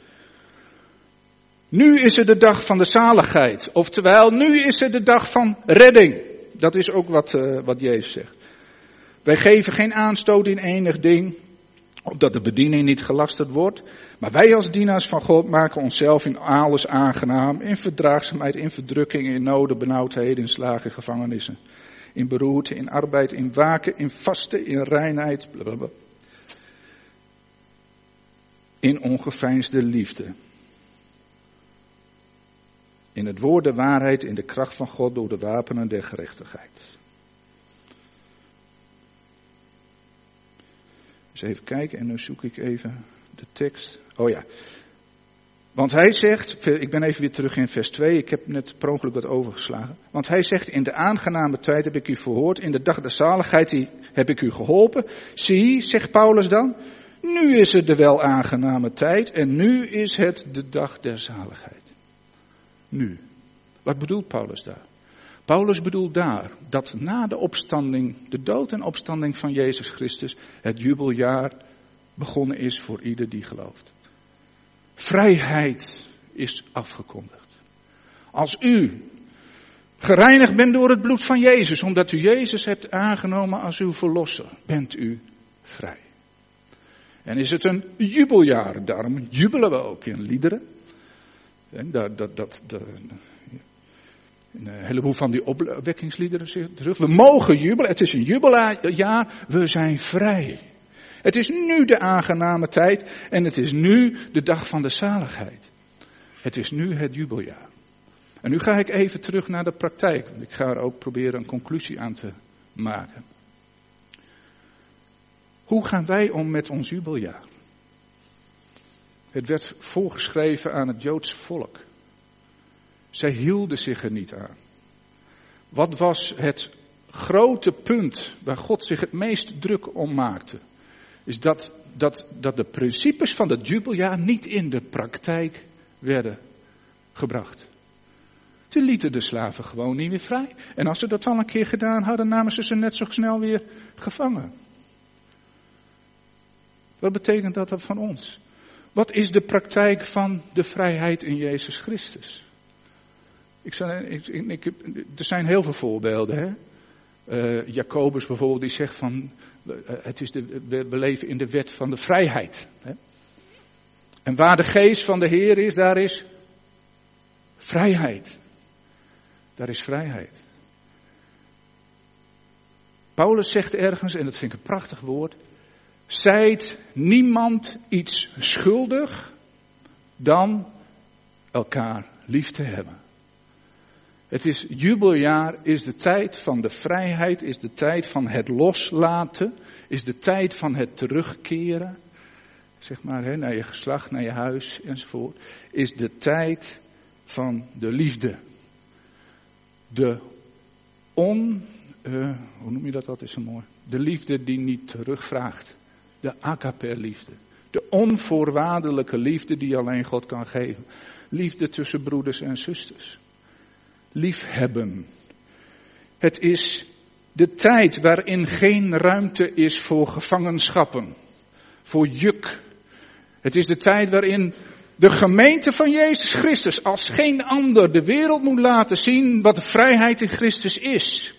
Nu 1.75 1.99
is 1.99 2.15
het 2.15 2.27
de 2.27 2.37
dag 2.37 2.65
van 2.65 2.77
de 2.77 2.83
zaligheid. 2.83 3.69
Oftewel, 3.71 4.29
nu 4.29 4.61
is 4.61 4.79
het 4.79 4.91
de 4.91 5.03
dag 5.03 5.31
van 5.31 5.57
redding. 5.65 6.21
Dat 6.51 6.75
is 6.75 6.91
ook 6.91 7.09
wat, 7.09 7.33
uh, 7.33 7.59
wat 7.63 7.79
Jezus 7.79 8.11
zegt. 8.11 8.35
Wij 9.23 9.37
geven 9.37 9.73
geen 9.73 9.93
aanstoot 9.93 10.47
in 10.47 10.57
enig 10.57 10.99
ding, 10.99 11.33
opdat 12.03 12.33
de 12.33 12.41
bediening 12.41 12.85
niet 12.85 13.03
gelasterd 13.03 13.49
wordt. 13.49 13.81
Maar 14.19 14.31
wij 14.31 14.55
als 14.55 14.71
dienaars 14.71 15.07
van 15.07 15.21
God 15.21 15.49
maken 15.49 15.81
onszelf 15.81 16.25
in 16.25 16.37
alles 16.37 16.87
aangenaam. 16.87 17.61
In 17.61 17.75
verdraagzaamheid, 17.75 18.55
in 18.55 18.71
verdrukking, 18.71 19.27
in 19.27 19.43
noden, 19.43 19.77
benauwdheden, 19.77 20.37
in 20.37 20.47
slagen, 20.47 20.91
gevangenissen. 20.91 21.57
In 22.13 22.27
beroerte, 22.27 22.75
in 22.75 22.89
arbeid, 22.89 23.33
in 23.33 23.53
waken, 23.53 23.97
in 23.97 24.09
vasten, 24.09 24.65
in 24.65 24.83
reinheid. 24.83 25.47
In 28.79 29.01
ongeveinsde 29.01 29.83
liefde. 29.83 30.25
In 33.13 33.25
het 33.25 33.39
woord 33.39 33.63
de 33.63 33.73
waarheid, 33.73 34.23
in 34.23 34.35
de 34.35 34.43
kracht 34.43 34.75
van 34.75 34.87
God 34.87 35.15
door 35.15 35.29
de 35.29 35.37
wapenen 35.37 35.87
der 35.87 36.03
gerechtigheid. 36.03 36.97
Dus 41.31 41.41
even 41.41 41.63
kijken 41.63 41.99
en 41.99 42.05
nu 42.05 42.17
zoek 42.19 42.43
ik 42.43 42.57
even 42.57 43.05
de 43.35 43.45
tekst. 43.51 43.99
Oh 44.15 44.29
ja. 44.29 44.43
Want 45.71 45.91
hij 45.91 46.11
zegt, 46.11 46.65
ik 46.65 46.89
ben 46.89 47.03
even 47.03 47.21
weer 47.21 47.31
terug 47.31 47.57
in 47.57 47.67
vers 47.67 47.89
2, 47.89 48.17
ik 48.17 48.29
heb 48.29 48.47
net 48.47 48.75
per 48.77 48.89
ongeluk 48.89 49.13
wat 49.13 49.25
overgeslagen. 49.25 49.97
Want 50.11 50.27
hij 50.27 50.43
zegt, 50.43 50.69
in 50.69 50.83
de 50.83 50.93
aangename 50.93 51.59
tijd 51.59 51.85
heb 51.85 51.95
ik 51.95 52.07
u 52.07 52.15
verhoord, 52.15 52.59
in 52.59 52.71
de 52.71 52.81
dag 52.81 53.01
der 53.01 53.11
zaligheid 53.11 53.87
heb 54.13 54.29
ik 54.29 54.41
u 54.41 54.51
geholpen. 54.51 55.05
Zie, 55.33 55.81
zegt 55.81 56.11
Paulus 56.11 56.47
dan, 56.47 56.75
nu 57.21 57.57
is 57.57 57.71
het 57.71 57.87
de 57.87 57.95
wel 57.95 58.21
aangename 58.21 58.93
tijd 58.93 59.31
en 59.31 59.55
nu 59.55 59.87
is 59.87 60.15
het 60.15 60.45
de 60.51 60.69
dag 60.69 60.99
der 60.99 61.19
zaligheid 61.19 61.82
nu. 62.93 63.19
Wat 63.83 63.97
bedoelt 63.97 64.27
Paulus 64.27 64.63
daar? 64.63 64.81
Paulus 65.45 65.81
bedoelt 65.81 66.13
daar 66.13 66.51
dat 66.69 66.93
na 66.97 67.27
de 67.27 67.37
opstanding, 67.37 68.15
de 68.29 68.43
dood 68.43 68.71
en 68.71 68.81
opstanding 68.81 69.37
van 69.37 69.51
Jezus 69.51 69.89
Christus, 69.89 70.35
het 70.61 70.79
jubeljaar 70.79 71.51
begonnen 72.13 72.57
is 72.57 72.79
voor 72.79 73.01
ieder 73.01 73.29
die 73.29 73.43
gelooft. 73.43 73.91
Vrijheid 74.95 76.05
is 76.31 76.63
afgekondigd. 76.71 77.47
Als 78.31 78.57
u 78.59 79.03
gereinigd 79.97 80.55
bent 80.55 80.73
door 80.73 80.89
het 80.89 81.01
bloed 81.01 81.23
van 81.23 81.39
Jezus, 81.39 81.83
omdat 81.83 82.11
u 82.11 82.21
Jezus 82.21 82.65
hebt 82.65 82.91
aangenomen 82.91 83.61
als 83.61 83.79
uw 83.79 83.93
verlosser, 83.93 84.49
bent 84.65 84.97
u 84.97 85.19
vrij. 85.61 85.99
En 87.23 87.37
is 87.37 87.49
het 87.49 87.63
een 87.63 87.83
jubeljaar, 87.97 88.85
daarom 88.85 89.27
jubelen 89.29 89.69
we 89.69 89.77
ook 89.77 90.05
in 90.05 90.21
liederen. 90.21 90.72
Dat, 91.81 92.17
dat, 92.17 92.35
dat, 92.35 92.61
een 94.53 94.67
heleboel 94.67 95.13
van 95.13 95.31
die 95.31 95.45
opwekkingsliederen 95.45 96.47
zitten 96.47 96.73
terug. 96.73 96.97
We 96.97 97.07
mogen 97.07 97.57
jubelen, 97.57 97.89
het 97.89 98.01
is 98.01 98.13
een 98.13 98.23
jubeljaar, 98.23 99.45
we 99.47 99.67
zijn 99.67 99.99
vrij. 99.99 100.59
Het 101.21 101.35
is 101.35 101.49
nu 101.49 101.85
de 101.85 101.99
aangename 101.99 102.67
tijd 102.67 103.27
en 103.29 103.43
het 103.43 103.57
is 103.57 103.71
nu 103.71 104.17
de 104.31 104.43
dag 104.43 104.67
van 104.67 104.81
de 104.81 104.89
zaligheid. 104.89 105.71
Het 106.41 106.57
is 106.57 106.71
nu 106.71 106.95
het 106.95 107.15
jubeljaar. 107.15 107.69
En 108.41 108.51
nu 108.51 108.59
ga 108.59 108.77
ik 108.77 108.89
even 108.89 109.21
terug 109.21 109.47
naar 109.47 109.63
de 109.63 109.71
praktijk, 109.71 110.27
want 110.27 110.41
ik 110.41 110.51
ga 110.51 110.65
er 110.65 110.77
ook 110.77 110.99
proberen 110.99 111.39
een 111.39 111.45
conclusie 111.45 111.99
aan 111.99 112.13
te 112.13 112.31
maken. 112.73 113.23
Hoe 115.63 115.85
gaan 115.85 116.05
wij 116.05 116.29
om 116.29 116.51
met 116.51 116.69
ons 116.69 116.89
jubeljaar? 116.89 117.43
Het 119.33 119.47
werd 119.47 119.75
voorgeschreven 119.79 120.73
aan 120.73 120.87
het 120.87 121.01
Joodse 121.01 121.35
volk. 121.35 121.79
Zij 123.09 123.31
hielden 123.31 123.77
zich 123.77 124.03
er 124.03 124.11
niet 124.11 124.33
aan. 124.33 124.55
Wat 125.69 125.97
was 125.97 126.33
het 126.37 126.69
grote 127.09 127.71
punt 127.71 128.35
waar 128.43 128.57
God 128.57 128.85
zich 128.85 128.99
het 128.99 129.11
meest 129.11 129.61
druk 129.61 129.95
om 129.95 130.13
maakte? 130.13 130.59
Is 131.23 131.39
dat, 131.39 131.73
dat, 131.93 132.27
dat 132.39 132.55
de 132.55 132.63
principes 132.63 133.33
van 133.33 133.49
het 133.49 133.67
jubeljaar 133.67 134.19
niet 134.19 134.45
in 134.45 134.69
de 134.69 134.81
praktijk 134.81 135.65
werden 135.99 136.39
gebracht. 137.13 137.67
Ze 138.67 138.81
lieten 138.81 139.11
de 139.11 139.19
slaven 139.19 139.63
gewoon 139.63 139.95
niet 139.95 140.09
meer 140.09 140.19
vrij. 140.19 140.55
En 140.75 140.87
als 140.87 140.99
ze 140.99 141.07
dat 141.07 141.25
al 141.25 141.37
een 141.37 141.45
keer 141.45 141.65
gedaan 141.65 142.03
hadden, 142.03 142.27
namen 142.27 142.51
ze 142.51 142.63
ze 142.63 142.75
net 142.75 142.95
zo 142.95 143.05
snel 143.09 143.39
weer 143.39 143.63
gevangen. 143.95 144.53
Wat 146.99 147.11
betekent 147.11 147.53
dat 147.53 147.81
van 147.81 147.97
ons? 147.97 148.41
Wat 148.93 149.11
is 149.11 149.31
de 149.31 149.41
praktijk 149.41 150.03
van 150.03 150.41
de 150.53 150.63
vrijheid 150.63 151.23
in 151.23 151.35
Jezus 151.35 151.77
Christus? 151.77 152.43
Ik, 153.61 153.77
ik, 154.27 154.65
er 155.17 155.25
zijn 155.25 155.45
heel 155.45 155.63
veel 155.63 155.73
voorbeelden. 155.73 156.37
Hè? 156.37 156.53
Uh, 157.27 157.67
Jacobus 157.67 158.25
bijvoorbeeld, 158.25 158.61
die 158.61 158.69
zegt 158.69 158.97
van, 158.97 159.31
uh, 159.63 159.75
het 159.87 160.21
is 160.21 160.31
de, 160.31 160.45
we, 160.67 160.87
we, 160.89 160.97
leven 160.97 161.27
in 161.27 161.37
de 161.37 161.49
wet 161.49 161.71
van 161.71 161.89
de 161.89 161.97
vrijheid. 161.97 162.67
Hè? 162.81 162.91
En 164.23 164.35
waar 164.35 164.55
de 164.55 164.63
geest 164.63 165.05
van 165.05 165.19
de 165.19 165.27
Heer 165.27 165.57
is, 165.57 165.73
daar 165.73 165.97
is 165.97 166.25
vrijheid. 167.57 168.39
Daar 169.55 169.69
is 169.69 169.81
vrijheid. 169.81 170.41
Paulus 173.13 173.51
zegt 173.51 173.75
ergens, 173.75 174.15
en 174.15 174.25
dat 174.25 174.37
vind 174.37 174.53
ik 174.53 174.59
een 174.59 174.65
prachtig 174.65 174.99
woord, 174.99 175.35
zijt 176.05 176.77
niemand 176.93 177.77
iets 177.89 178.33
schuldig 178.39 179.33
dan 180.15 180.67
elkaar 181.51 182.07
lief 182.25 182.51
te 182.51 182.63
hebben. 182.63 183.01
Het 184.27 184.45
is 184.45 184.65
jubeljaar, 184.69 185.55
is 185.63 185.83
de 185.83 185.95
tijd 185.95 186.37
van 186.37 186.61
de 186.61 186.69
vrijheid, 186.69 187.41
is 187.41 187.59
de 187.59 187.73
tijd 187.73 188.07
van 188.07 188.27
het 188.27 188.47
loslaten, 188.47 189.53
is 189.87 190.03
de 190.03 190.19
tijd 190.19 190.55
van 190.55 190.75
het 190.75 190.97
terugkeren, 190.97 191.97
zeg 192.79 193.03
maar, 193.03 193.23
hè, 193.23 193.37
naar 193.37 193.55
je 193.55 193.63
geslacht, 193.63 194.11
naar 194.11 194.23
je 194.23 194.31
huis 194.31 194.81
enzovoort, 194.81 195.37
is 195.71 195.93
de 195.93 196.17
tijd 196.17 196.79
van 197.25 197.65
de 197.73 197.91
liefde. 197.91 198.35
De 199.87 200.19
on, 201.13 201.65
uh, 202.01 202.35
hoe 202.61 202.71
noem 202.71 202.85
je 202.85 202.91
dat 202.91 203.07
altijd 203.07 203.29
zo 203.29 203.41
mooi? 203.41 203.63
De 203.83 203.99
liefde 203.99 204.43
die 204.43 204.59
niet 204.59 204.87
terugvraagt. 204.87 205.75
De 206.23 206.33
agape 206.39 206.95
liefde. 206.95 207.31
De 207.69 207.83
onvoorwaardelijke 207.89 209.17
liefde 209.17 209.57
die 209.57 209.77
alleen 209.77 210.03
God 210.03 210.25
kan 210.25 210.45
geven. 210.45 210.85
Liefde 211.29 211.69
tussen 211.69 212.03
broeders 212.03 212.41
en 212.41 212.57
zusters. 212.57 213.19
Liefhebben. 214.11 215.05
Het 216.17 216.39
is 216.39 216.85
de 217.31 217.53
tijd 217.53 218.01
waarin 218.01 218.47
geen 218.47 218.97
ruimte 218.97 219.53
is 219.53 219.79
voor 219.79 220.07
gevangenschappen. 220.07 221.13
Voor 221.81 222.07
juk. 222.07 222.59
Het 223.41 223.55
is 223.55 223.65
de 223.65 223.77
tijd 223.77 224.09
waarin 224.09 224.53
de 224.95 225.09
gemeente 225.09 225.71
van 225.71 225.91
Jezus 225.91 226.33
Christus 226.33 226.83
als 226.83 227.09
geen 227.09 227.43
ander 227.43 227.91
de 227.91 228.03
wereld 228.03 228.43
moet 228.43 228.59
laten 228.59 228.97
zien 228.97 229.41
wat 229.41 229.55
de 229.55 229.61
vrijheid 229.61 230.21
in 230.21 230.29
Christus 230.29 230.77
is. 230.77 231.33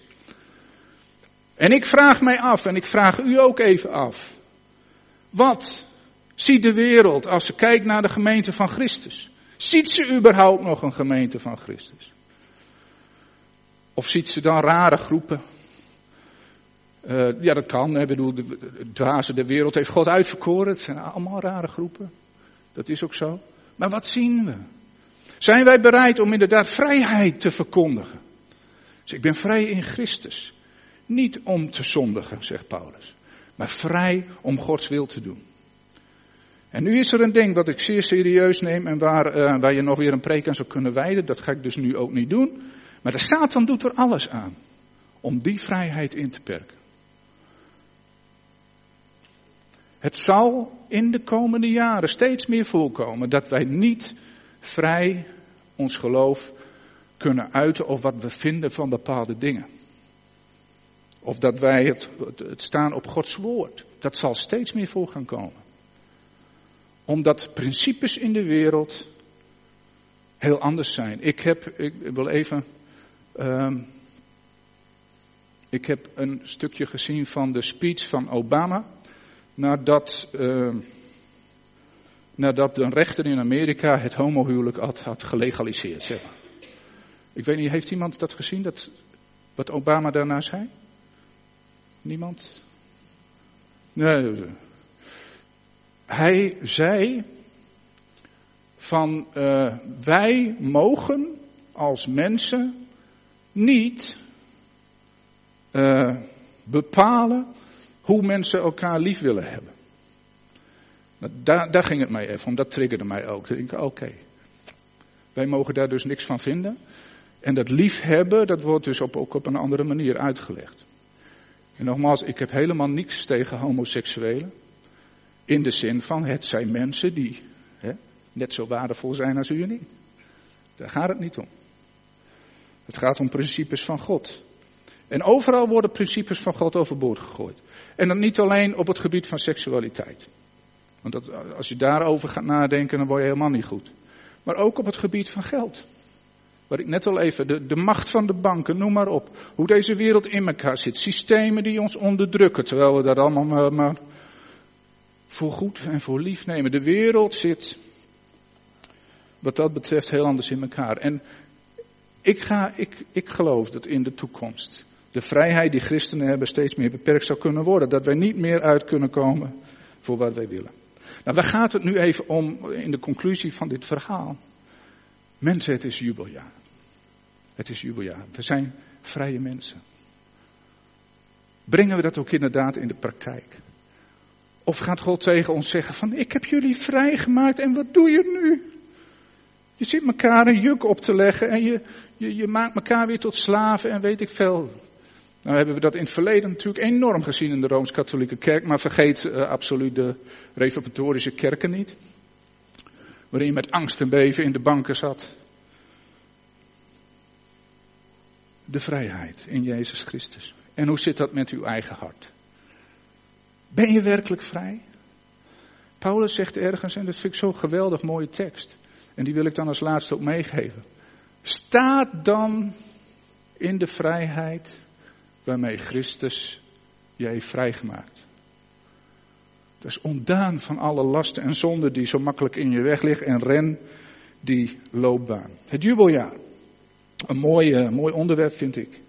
En 1.55 1.71
ik 1.71 1.87
vraag 1.87 2.21
mij 2.21 2.39
af, 2.39 2.67
en 2.67 2.77
ik 2.77 2.87
vraag 2.87 3.19
u 3.19 3.41
ook 3.41 3.59
even 3.59 3.93
af. 3.93 4.43
Wat 5.35 5.87
ziet 6.35 6.63
de 6.63 6.73
wereld 6.73 7.27
als 7.27 7.47
ze 7.47 7.55
kijkt 7.55 7.85
naar 7.85 8.03
de 8.03 8.09
gemeente 8.09 8.53
van 8.53 8.69
Christus? 8.69 9.31
Ziet 9.57 9.91
ze 9.91 10.15
überhaupt 10.17 10.63
nog 10.63 10.83
een 10.83 10.93
gemeente 10.93 11.39
van 11.39 11.59
Christus? 11.59 12.13
Of 13.95 14.09
ziet 14.09 14.29
ze 14.29 14.41
dan 14.41 14.61
rare 14.61 14.97
groepen, 14.97 15.41
Uh, 17.09 17.29
ja, 17.41 17.55
dat 17.55 17.67
kan. 17.67 18.01
Ik 18.01 18.07
bedoel, 18.07 18.35
de, 18.35 19.33
de 19.35 19.45
wereld 19.47 19.75
heeft 19.75 19.89
God 19.89 20.09
uitverkoren. 20.09 20.69
Het 20.69 20.81
zijn 20.81 20.99
allemaal 20.99 21.41
rare 21.41 21.67
groepen. 21.67 22.11
Dat 22.73 22.89
is 22.89 23.03
ook 23.03 23.15
zo. 23.15 23.41
Maar 23.77 23.89
wat 23.89 24.07
zien 24.07 24.45
we? 24.45 24.55
Zijn 25.39 25.65
wij 25.65 25.81
bereid 25.81 26.19
om 26.19 26.33
inderdaad 26.33 26.69
vrijheid 26.69 27.41
te 27.41 27.51
verkondigen? 27.51 28.21
Dus 29.03 29.13
ik 29.13 29.21
ben 29.21 29.35
vrij 29.35 29.65
in 29.65 29.83
Christus. 29.83 30.55
Niet 31.07 31.41
om 31.43 31.71
te 31.71 31.83
zondigen, 31.83 32.45
zegt 32.45 32.69
Paulus. 32.69 33.15
Maar 33.55 33.69
vrij 33.69 34.27
om 34.41 34.59
Gods 34.59 34.89
wil 34.89 35.07
te 35.07 35.21
doen. 35.21 35.43
En 36.71 36.83
nu 36.83 36.99
is 36.99 37.13
er 37.13 37.21
een 37.21 37.33
ding 37.33 37.55
dat 37.55 37.69
ik 37.69 37.81
zeer 37.81 38.03
serieus 38.03 38.61
neem 38.61 38.87
en 38.87 38.99
waar, 38.99 39.37
uh, 39.37 39.61
waar 39.61 39.75
je 39.75 39.83
nog 39.83 39.99
weer 39.99 40.13
een 40.13 40.21
preek 40.21 40.49
aan 40.49 40.55
zou 40.55 40.69
kunnen 40.69 40.93
wijden. 40.93 41.27
Dat 41.27 41.41
ga 41.41 41.53
ik 41.53 41.63
dus 41.63 41.77
nu 41.77 41.97
ook 41.97 42.13
niet 42.13 42.31
doen. 42.31 42.63
Maar 43.03 43.13
de 43.13 43.19
Satan 43.19 43.65
doet 43.65 43.83
er 43.83 43.93
alles 43.93 44.29
aan 44.29 44.57
om 45.21 45.39
die 45.39 45.61
vrijheid 45.61 46.15
in 46.15 46.31
te 46.31 46.41
perken. 46.41 46.77
Het 49.99 50.17
zal 50.17 50.79
in 50.89 51.11
de 51.11 51.21
komende 51.21 51.71
jaren 51.71 52.09
steeds 52.09 52.47
meer 52.47 52.65
voorkomen 52.65 53.31
dat 53.31 53.49
wij 53.49 53.65
niet 53.65 54.15
vrij 54.61 55.27
ons 55.77 55.97
geloof 55.97 56.53
kunnen 57.17 57.53
uiten 57.53 57.87
of 57.87 58.03
wat 58.03 58.15
we 58.21 58.31
vinden 58.31 58.73
van 58.73 58.89
bepaalde 58.89 59.39
dingen. 59.39 59.67
Of 61.27 61.39
dat 61.39 61.61
wij 61.61 61.85
het, 61.85 62.09
het 62.37 62.63
staan 62.63 62.93
op 62.93 63.07
Gods 63.07 63.37
woord. 63.37 63.85
Dat 63.99 64.17
zal 64.17 64.35
steeds 64.35 64.73
meer 64.73 64.87
voor 64.87 65.09
gaan 65.09 65.25
komen. 65.25 65.63
Omdat 67.05 67.51
principes 67.55 68.17
in 68.17 68.33
de 68.33 68.43
wereld 68.43 69.09
heel 70.39 70.61
anders 70.61 70.95
zijn. 70.95 71.23
Ik 71.23 71.41
heb, 71.41 71.67
ik 71.67 71.95
wil 72.13 72.29
even, 72.29 72.65
um, 73.37 73.87
ik 75.69 75.87
heb 75.87 76.09
een 76.15 76.41
stukje 76.43 76.87
gezien 76.87 77.27
van 77.27 77.53
de 77.53 77.63
speech 77.63 78.09
van 78.09 78.31
Obama. 78.31 78.85
Nadat, 79.55 80.29
uh, 80.33 80.75
nadat 82.35 82.79
een 82.79 82.93
rechter 82.93 83.27
in 83.27 83.39
Amerika 83.39 83.99
het 83.99 84.15
homohuwelijk 84.15 84.77
had, 84.77 85.01
had 85.01 85.23
gelegaliseerd. 85.23 86.03
Zeg 86.03 86.23
maar. 86.23 86.33
Ik 87.33 87.45
weet 87.45 87.57
niet, 87.57 87.71
heeft 87.71 87.91
iemand 87.91 88.19
dat 88.19 88.33
gezien, 88.33 88.63
dat, 88.63 88.91
wat 89.55 89.71
Obama 89.71 90.11
daarna 90.11 90.41
zei? 90.41 90.69
Niemand? 92.05 92.63
Nee. 93.93 94.45
Hij 96.07 96.59
zei 96.63 97.25
van 98.77 99.27
uh, 99.35 99.77
wij 100.05 100.57
mogen 100.59 101.41
als 101.73 102.07
mensen 102.07 102.87
niet 103.53 104.17
uh, 105.73 106.17
bepalen 106.65 107.47
hoe 108.01 108.23
mensen 108.23 108.61
elkaar 108.61 109.01
lief 109.01 109.21
willen 109.21 109.45
hebben. 109.45 109.73
Daar, 111.43 111.71
daar 111.71 111.85
ging 111.85 112.01
het 112.01 112.11
mij 112.11 112.29
even 112.29 112.47
om, 112.47 112.55
dat 112.55 112.71
triggerde 112.71 113.05
mij 113.05 113.27
ook. 113.27 113.49
Ik 113.49 113.73
oké, 113.73 114.13
wij 115.33 115.47
mogen 115.47 115.75
daar 115.75 115.89
dus 115.89 116.05
niks 116.05 116.25
van 116.25 116.39
vinden. 116.39 116.79
En 117.41 117.55
dat 117.55 117.69
liefhebben, 117.69 118.47
dat 118.47 118.63
wordt 118.63 118.85
dus 118.85 119.01
op, 119.01 119.17
ook 119.17 119.35
op 119.35 119.47
een 119.47 119.57
andere 119.57 119.85
manier 119.85 120.19
uitgelegd. 120.19 120.84
En 121.77 121.85
nogmaals, 121.85 122.23
ik 122.23 122.39
heb 122.39 122.51
helemaal 122.51 122.89
niks 122.89 123.25
tegen 123.25 123.59
homoseksuelen. 123.59 124.53
In 125.45 125.63
de 125.63 125.71
zin 125.71 126.01
van, 126.01 126.25
het 126.25 126.45
zijn 126.45 126.71
mensen 126.71 127.15
die 127.15 127.43
hè, 127.79 127.93
net 128.33 128.53
zo 128.53 128.67
waardevol 128.67 129.15
zijn 129.15 129.37
als 129.37 129.51
u 129.51 129.63
en 129.63 129.71
ik. 129.71 129.83
Daar 130.77 130.89
gaat 130.89 131.09
het 131.09 131.19
niet 131.19 131.37
om. 131.37 131.47
Het 132.85 132.99
gaat 132.99 133.21
om 133.21 133.29
principes 133.29 133.85
van 133.85 133.99
God. 133.99 134.43
En 135.09 135.23
overal 135.23 135.69
worden 135.69 135.91
principes 135.91 136.39
van 136.39 136.55
God 136.55 136.77
overboord 136.77 137.19
gegooid. 137.19 137.63
En 137.97 138.09
dan 138.09 138.19
niet 138.19 138.39
alleen 138.39 138.77
op 138.77 138.87
het 138.87 138.99
gebied 138.99 139.27
van 139.27 139.39
seksualiteit. 139.39 140.29
Want 141.01 141.15
dat, 141.15 141.55
als 141.55 141.69
je 141.69 141.77
daarover 141.77 142.29
gaat 142.29 142.45
nadenken, 142.45 142.99
dan 142.99 143.07
word 143.07 143.21
je 143.21 143.29
helemaal 143.29 143.51
niet 143.51 143.65
goed. 143.65 143.91
Maar 144.43 144.57
ook 144.57 144.79
op 144.79 144.85
het 144.85 144.97
gebied 144.97 145.31
van 145.31 145.43
geld. 145.43 145.85
Wat 146.75 146.83
ik 146.83 146.89
net 146.89 147.07
al 147.07 147.21
even, 147.21 147.47
de, 147.47 147.67
de 147.67 147.77
macht 147.77 148.11
van 148.11 148.27
de 148.27 148.33
banken, 148.33 148.77
noem 148.77 148.93
maar 148.93 149.09
op. 149.09 149.37
Hoe 149.55 149.67
deze 149.67 149.95
wereld 149.95 150.27
in 150.27 150.47
elkaar 150.47 150.79
zit. 150.79 150.97
Systemen 150.97 151.63
die 151.63 151.81
ons 151.81 151.97
onderdrukken, 151.97 152.65
terwijl 152.65 152.97
we 152.97 153.03
dat 153.03 153.19
allemaal 153.19 153.71
maar, 153.71 153.97
voor 155.27 155.51
goed 155.51 155.81
en 155.85 156.01
voor 156.01 156.21
lief 156.21 156.47
nemen. 156.47 156.71
De 156.71 156.83
wereld 156.83 157.35
zit, 157.35 157.79
wat 159.39 159.57
dat 159.57 159.73
betreft, 159.73 160.11
heel 160.11 160.25
anders 160.25 160.51
in 160.51 160.63
elkaar. 160.63 160.97
En 160.97 161.23
ik, 162.21 162.41
ga, 162.41 162.73
ik, 162.77 163.05
ik 163.13 163.29
geloof 163.29 163.71
dat 163.71 163.87
in 163.87 164.03
de 164.03 164.15
toekomst 164.15 164.85
de 165.11 165.21
vrijheid 165.21 165.73
die 165.73 165.81
christenen 165.81 166.29
hebben 166.29 166.49
steeds 166.49 166.75
meer 166.75 166.91
beperkt 166.91 167.25
zou 167.25 167.39
kunnen 167.39 167.63
worden. 167.63 167.89
Dat 167.89 168.07
wij 168.07 168.15
niet 168.15 168.37
meer 168.37 168.61
uit 168.61 168.85
kunnen 168.85 169.11
komen 169.11 169.55
voor 170.01 170.17
wat 170.17 170.35
wij 170.35 170.49
willen. 170.49 170.71
Nou, 171.25 171.37
waar 171.37 171.45
gaat 171.45 171.73
het 171.73 171.85
nu 171.85 171.97
even 171.97 172.29
om 172.29 172.73
in 172.73 172.91
de 172.91 172.99
conclusie 172.99 173.55
van 173.55 173.69
dit 173.69 173.87
verhaal? 173.87 174.37
Mensen, 175.39 175.73
het 175.73 175.85
is 175.85 175.99
jubeljaar. 175.99 176.53
Het 177.55 177.69
is 177.69 177.81
jubeljaar. 177.81 178.25
We 178.33 178.43
zijn 178.43 178.75
vrije 179.01 179.41
mensen. 179.41 179.81
Brengen 181.65 181.97
we 181.97 182.03
dat 182.03 182.19
ook 182.19 182.31
inderdaad 182.31 182.77
in 182.77 182.89
de 182.89 182.95
praktijk? 182.95 183.45
Of 184.65 184.79
gaat 184.79 185.01
God 185.01 185.21
tegen 185.21 185.55
ons 185.55 185.71
zeggen 185.71 185.95
van 185.95 186.13
ik 186.13 186.33
heb 186.33 186.45
jullie 186.45 186.77
vrijgemaakt 186.77 187.59
en 187.59 187.75
wat 187.75 187.95
doe 187.95 188.11
je 188.11 188.39
nu? 188.43 188.73
Je 189.77 189.85
zit 189.85 190.07
elkaar 190.07 190.47
een 190.47 190.61
juk 190.61 190.85
op 190.85 191.01
te 191.01 191.15
leggen 191.15 191.49
en 191.49 191.63
je, 191.63 191.81
je, 192.17 192.35
je 192.35 192.47
maakt 192.47 192.75
elkaar 192.75 193.07
weer 193.07 193.19
tot 193.19 193.35
slaven 193.35 193.91
en 193.91 194.01
weet 194.01 194.21
ik 194.21 194.29
veel. 194.29 194.73
Nou 195.43 195.57
hebben 195.57 195.75
we 195.75 195.81
dat 195.81 195.95
in 195.95 196.01
het 196.01 196.13
verleden 196.13 196.51
natuurlijk 196.51 196.85
enorm 196.85 197.23
gezien 197.23 197.51
in 197.51 197.61
de 197.61 197.67
Rooms-Katholieke 197.67 198.37
Kerk, 198.37 198.67
maar 198.67 198.79
vergeet 198.79 199.25
uh, 199.25 199.43
absoluut 199.43 199.95
de 199.95 200.15
reformatorische 200.55 201.31
kerken 201.31 201.71
niet. 201.71 201.97
Waarin 203.29 203.49
je 203.49 203.55
met 203.55 203.71
angst 203.71 204.01
en 204.01 204.09
beven 204.09 204.45
in 204.45 204.53
de 204.53 204.59
banken 204.61 204.97
zat. 204.97 205.37
De 208.65 208.81
vrijheid 208.81 209.45
in 209.49 209.63
Jezus 209.63 210.01
Christus. 210.01 210.55
En 210.75 210.89
hoe 210.89 210.99
zit 210.99 211.17
dat 211.17 211.33
met 211.33 211.51
uw 211.51 211.65
eigen 211.65 211.97
hart? 211.97 212.31
Ben 213.69 213.93
je 213.93 214.03
werkelijk 214.03 214.43
vrij? 214.43 214.81
Paulus 215.99 216.35
zegt 216.35 216.57
ergens, 216.57 216.97
en 216.97 217.05
dat 217.05 217.17
vind 217.17 217.35
ik 217.35 217.41
zo'n 217.41 217.57
geweldig 217.57 218.03
mooie 218.03 218.29
tekst. 218.29 218.77
En 219.15 219.25
die 219.25 219.35
wil 219.35 219.45
ik 219.45 219.55
dan 219.55 219.69
als 219.69 219.81
laatste 219.81 220.15
ook 220.15 220.21
meegeven. 220.21 220.85
Staat 221.43 222.25
dan 222.25 222.73
in 223.57 223.79
de 223.79 223.87
vrijheid 223.87 224.77
waarmee 225.45 225.77
Christus 225.77 226.61
je 227.17 227.29
heeft 227.29 227.49
vrijgemaakt. 227.49 228.27
Dus 229.79 230.01
ontdaan 230.01 230.61
van 230.61 230.79
alle 230.79 231.05
lasten 231.05 231.43
en 231.43 231.55
zonden 231.55 231.93
die 231.93 232.07
zo 232.07 232.19
makkelijk 232.19 232.57
in 232.57 232.71
je 232.71 232.83
weg 232.83 233.03
liggen 233.03 233.27
en 233.27 233.43
ren 233.43 233.79
die 234.41 234.79
loopbaan. 234.91 235.51
Het 235.67 235.83
jubeljaar. 235.83 236.33
Een 237.27 237.37
mooi, 237.37 237.71
uh, 237.71 237.91
mooi 237.91 238.13
onderwerp 238.13 238.53
vind 238.53 238.77
ik. 238.77 239.01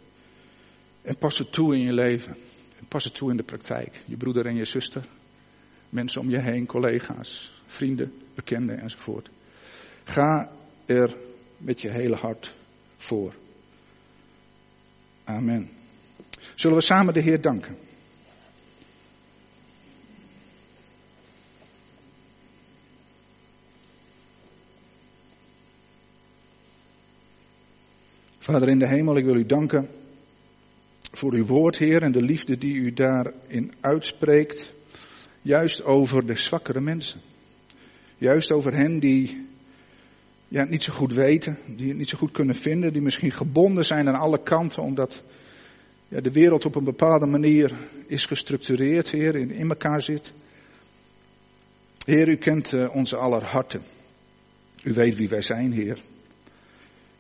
En 1.01 1.18
pas 1.18 1.38
het 1.38 1.51
toe 1.51 1.76
in 1.76 1.82
je 1.82 1.93
leven. 1.93 2.36
En 2.80 2.86
pas 2.88 3.03
het 3.03 3.16
toe 3.16 3.32
in 3.32 3.38
de 3.38 3.43
praktijk. 3.43 4.03
Je 4.05 4.18
broeder 4.18 4.45
en 4.45 4.55
je 4.55 4.66
zuster. 4.66 5.05
Mensen 5.89 6.22
om 6.22 6.30
je 6.30 6.41
heen, 6.41 6.66
collega's, 6.66 7.61
vrienden, 7.66 8.13
bekenden 8.36 8.80
enzovoort. 8.80 9.30
Ga 10.03 10.51
er 10.86 11.16
met 11.57 11.82
je 11.82 11.91
hele 11.91 12.16
hart 12.16 12.53
voor. 12.95 13.34
Amen. 15.24 15.70
Zullen 16.55 16.78
we 16.78 16.84
samen 16.84 17.13
de 17.13 17.22
Heer 17.22 17.41
danken? 17.41 17.78
Vader 28.46 28.70
in 28.70 28.80
de 28.80 28.88
hemel, 28.88 29.18
ik 29.18 29.26
wil 29.26 29.36
u 29.36 29.46
danken 29.46 29.89
voor 31.12 31.34
uw 31.34 31.46
woord, 31.46 31.78
Heer, 31.78 32.02
en 32.02 32.12
de 32.12 32.22
liefde 32.22 32.58
die 32.58 32.76
u 32.76 32.93
daarin 32.93 33.72
uitspreekt. 33.80 34.74
Juist 35.41 35.84
over 35.84 36.26
de 36.26 36.36
zwakkere 36.36 36.82
mensen. 36.82 37.22
Juist 38.18 38.52
over 38.52 38.74
hen 38.74 39.00
die 39.00 39.48
ja, 40.48 40.60
het 40.60 40.70
niet 40.70 40.84
zo 40.84 40.93
goed 40.93 41.14
weten, 41.14 41.58
die 41.76 41.88
het 41.88 41.98
niet 41.98 42.10
zo 42.10 42.18
goed 42.18 42.32
kunnen 42.32 42.56
vinden, 42.56 42.93
die 42.93 43.02
misschien 43.02 43.32
gebonden 43.32 43.86
zijn 43.86 44.08
aan 44.08 44.20
alle 44.20 44.43
kanten 44.43 44.84
omdat 44.84 45.24
ja, 46.08 46.22
de 46.22 46.32
wereld 46.32 46.66
op 46.66 46.76
een 46.76 46.84
bepaalde 46.84 47.26
manier 47.26 47.74
is 48.08 48.26
gestructureerd, 48.26 49.10
Heer, 49.10 49.36
in, 49.36 49.52
in 49.52 49.70
elkaar 49.70 50.02
zit. 50.02 50.34
Heer, 52.06 52.28
u 52.28 52.36
kent 52.36 52.74
uh, 52.74 52.96
onze 52.96 53.18
aller 53.18 53.43
harten. 53.43 53.82
U 54.84 54.93
weet 54.93 55.16
wie 55.16 55.30
wij 55.30 55.41
zijn, 55.41 55.72
Heer. 55.72 56.00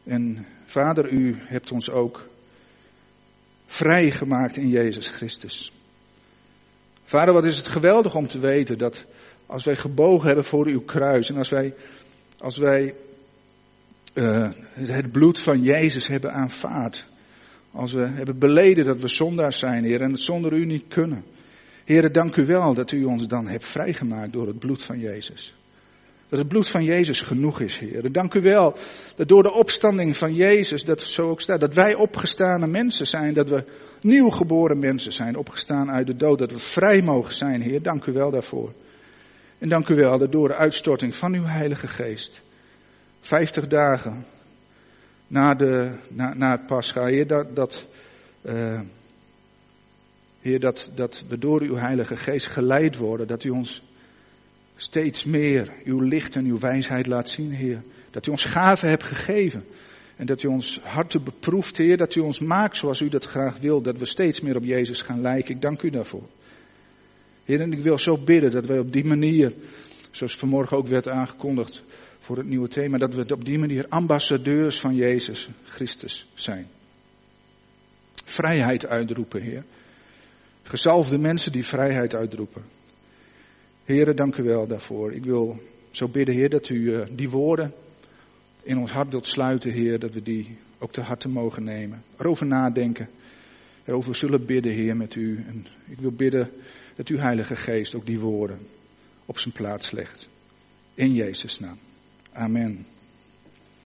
En 0.03 0.45
Vader, 0.65 1.11
u 1.11 1.35
hebt 1.39 1.71
ons 1.71 1.89
ook 1.89 2.27
vrijgemaakt 3.65 4.57
in 4.57 4.69
Jezus 4.69 5.09
Christus. 5.09 5.71
Vader, 7.03 7.33
wat 7.33 7.43
is 7.43 7.57
het 7.57 7.67
geweldig 7.67 8.15
om 8.15 8.27
te 8.27 8.39
weten 8.39 8.77
dat 8.77 9.05
als 9.45 9.63
wij 9.63 9.75
gebogen 9.75 10.27
hebben 10.27 10.45
voor 10.45 10.65
uw 10.65 10.81
kruis 10.81 11.29
en 11.29 11.37
als 11.37 11.49
wij, 11.49 11.73
als 12.37 12.57
wij 12.57 12.95
uh, 14.13 14.49
het 14.73 15.11
bloed 15.11 15.39
van 15.39 15.61
Jezus 15.61 16.07
hebben 16.07 16.33
aanvaard, 16.33 17.05
Als 17.71 17.91
we 17.91 18.07
hebben 18.07 18.39
beleden 18.39 18.85
dat 18.85 19.01
we 19.01 19.07
zondaars 19.07 19.59
zijn, 19.59 19.83
Heer, 19.83 20.01
en 20.01 20.11
het 20.11 20.21
zonder 20.21 20.53
u 20.53 20.65
niet 20.65 20.85
kunnen. 20.87 21.23
Heer, 21.83 22.11
dank 22.11 22.35
u 22.35 22.45
wel 22.45 22.73
dat 22.73 22.91
u 22.91 23.03
ons 23.03 23.27
dan 23.27 23.47
hebt 23.47 23.65
vrijgemaakt 23.65 24.33
door 24.33 24.47
het 24.47 24.59
bloed 24.59 24.83
van 24.83 24.99
Jezus. 24.99 25.53
Dat 26.29 26.39
het 26.39 26.47
bloed 26.47 26.69
van 26.69 26.83
Jezus 26.83 27.21
genoeg 27.21 27.59
is, 27.59 27.79
Heer. 27.79 28.11
Dank 28.11 28.33
u 28.33 28.41
wel 28.41 28.77
dat 29.15 29.27
door 29.27 29.43
de 29.43 29.53
opstanding 29.53 30.17
van 30.17 30.33
Jezus, 30.33 30.83
dat 30.83 31.01
zo 31.01 31.29
ook 31.29 31.41
staat, 31.41 31.59
dat 31.59 31.73
wij 31.73 31.93
opgestane 31.93 32.67
mensen 32.67 33.07
zijn, 33.07 33.33
dat 33.33 33.49
we 33.49 33.63
nieuw 34.01 34.29
geboren 34.29 34.79
mensen 34.79 35.13
zijn, 35.13 35.35
opgestaan 35.35 35.91
uit 35.91 36.07
de 36.07 36.15
dood, 36.15 36.39
dat 36.39 36.51
we 36.51 36.59
vrij 36.59 37.01
mogen 37.01 37.33
zijn, 37.33 37.61
Heer. 37.61 37.81
Dank 37.81 38.05
u 38.05 38.11
wel 38.11 38.31
daarvoor. 38.31 38.73
En 39.57 39.69
dank 39.69 39.89
u 39.89 39.95
wel 39.95 40.17
dat 40.17 40.31
door 40.31 40.47
de 40.47 40.55
uitstorting 40.55 41.15
van 41.15 41.33
uw 41.33 41.43
Heilige 41.43 41.87
Geest, 41.87 42.41
vijftig 43.19 43.67
dagen 43.67 44.25
na, 45.27 45.53
de, 45.53 45.91
na, 46.07 46.33
na 46.33 46.51
het 46.51 46.65
Pascha, 46.65 47.05
Heer, 47.05 47.27
dat, 47.27 47.55
dat, 47.55 47.87
uh, 48.41 48.79
Heer, 50.41 50.59
dat, 50.59 50.91
dat 50.95 51.23
we 51.27 51.37
door 51.37 51.61
uw 51.61 51.75
Heilige 51.75 52.15
Geest 52.15 52.47
geleid 52.47 52.97
worden, 52.97 53.27
dat 53.27 53.43
u 53.43 53.49
ons 53.49 53.83
steeds 54.75 55.23
meer 55.23 55.71
uw 55.83 55.99
licht 55.99 56.35
en 56.35 56.45
uw 56.45 56.59
wijsheid 56.59 57.05
laat 57.07 57.29
zien, 57.29 57.51
Heer. 57.51 57.81
Dat 58.11 58.27
u 58.27 58.31
ons 58.31 58.45
gaven 58.45 58.89
hebt 58.89 59.03
gegeven. 59.03 59.65
En 60.15 60.25
dat 60.25 60.43
u 60.43 60.47
ons 60.47 60.79
harten 60.83 61.23
beproeft, 61.23 61.77
Heer. 61.77 61.97
Dat 61.97 62.15
u 62.15 62.19
ons 62.19 62.39
maakt 62.39 62.77
zoals 62.77 62.99
u 62.99 63.09
dat 63.09 63.25
graag 63.25 63.57
wil. 63.57 63.81
Dat 63.81 63.97
we 63.97 64.05
steeds 64.05 64.41
meer 64.41 64.55
op 64.55 64.63
Jezus 64.63 65.01
gaan 65.01 65.21
lijken. 65.21 65.55
Ik 65.55 65.61
dank 65.61 65.81
u 65.81 65.89
daarvoor. 65.89 66.27
Heer, 67.45 67.61
en 67.61 67.71
ik 67.71 67.83
wil 67.83 67.97
zo 67.97 68.17
bidden 68.17 68.51
dat 68.51 68.65
wij 68.65 68.79
op 68.79 68.93
die 68.93 69.05
manier, 69.05 69.53
zoals 70.11 70.35
vanmorgen 70.35 70.77
ook 70.77 70.87
werd 70.87 71.07
aangekondigd 71.07 71.83
voor 72.19 72.37
het 72.37 72.47
nieuwe 72.47 72.67
thema, 72.67 72.97
dat 72.97 73.13
we 73.13 73.33
op 73.33 73.45
die 73.45 73.57
manier 73.57 73.85
ambassadeurs 73.89 74.79
van 74.79 74.95
Jezus 74.95 75.49
Christus 75.63 76.27
zijn. 76.33 76.67
Vrijheid 78.23 78.85
uitroepen, 78.85 79.41
Heer. 79.41 79.63
Gezalfde 80.63 81.17
mensen 81.17 81.51
die 81.51 81.65
vrijheid 81.65 82.15
uitroepen. 82.15 82.74
Heren, 83.85 84.15
dank 84.15 84.37
u 84.37 84.43
wel 84.43 84.67
daarvoor. 84.67 85.13
Ik 85.13 85.23
wil 85.23 85.59
zo 85.91 86.07
bidden, 86.07 86.35
Heer, 86.35 86.49
dat 86.49 86.69
u 86.69 86.75
uh, 86.75 87.05
die 87.11 87.29
woorden 87.29 87.73
in 88.63 88.77
ons 88.77 88.91
hart 88.91 89.11
wilt 89.11 89.25
sluiten, 89.25 89.71
Heer, 89.71 89.99
dat 89.99 90.13
we 90.13 90.21
die 90.21 90.57
ook 90.77 90.91
te 90.91 91.01
harte 91.01 91.29
mogen 91.29 91.63
nemen. 91.63 92.03
Erover 92.17 92.45
nadenken, 92.45 93.09
erover 93.83 94.15
zullen 94.15 94.45
bidden, 94.45 94.71
Heer, 94.71 94.97
met 94.97 95.15
u. 95.15 95.43
En 95.47 95.67
ik 95.87 95.99
wil 95.99 96.11
bidden 96.11 96.49
dat 96.95 97.07
uw 97.07 97.17
Heilige 97.17 97.55
Geest 97.55 97.95
ook 97.95 98.05
die 98.05 98.19
woorden 98.19 98.59
op 99.25 99.39
zijn 99.39 99.53
plaats 99.53 99.91
legt. 99.91 100.29
In 100.93 101.13
Jezus' 101.13 101.59
naam. 101.59 101.77
Amen. 102.31 102.85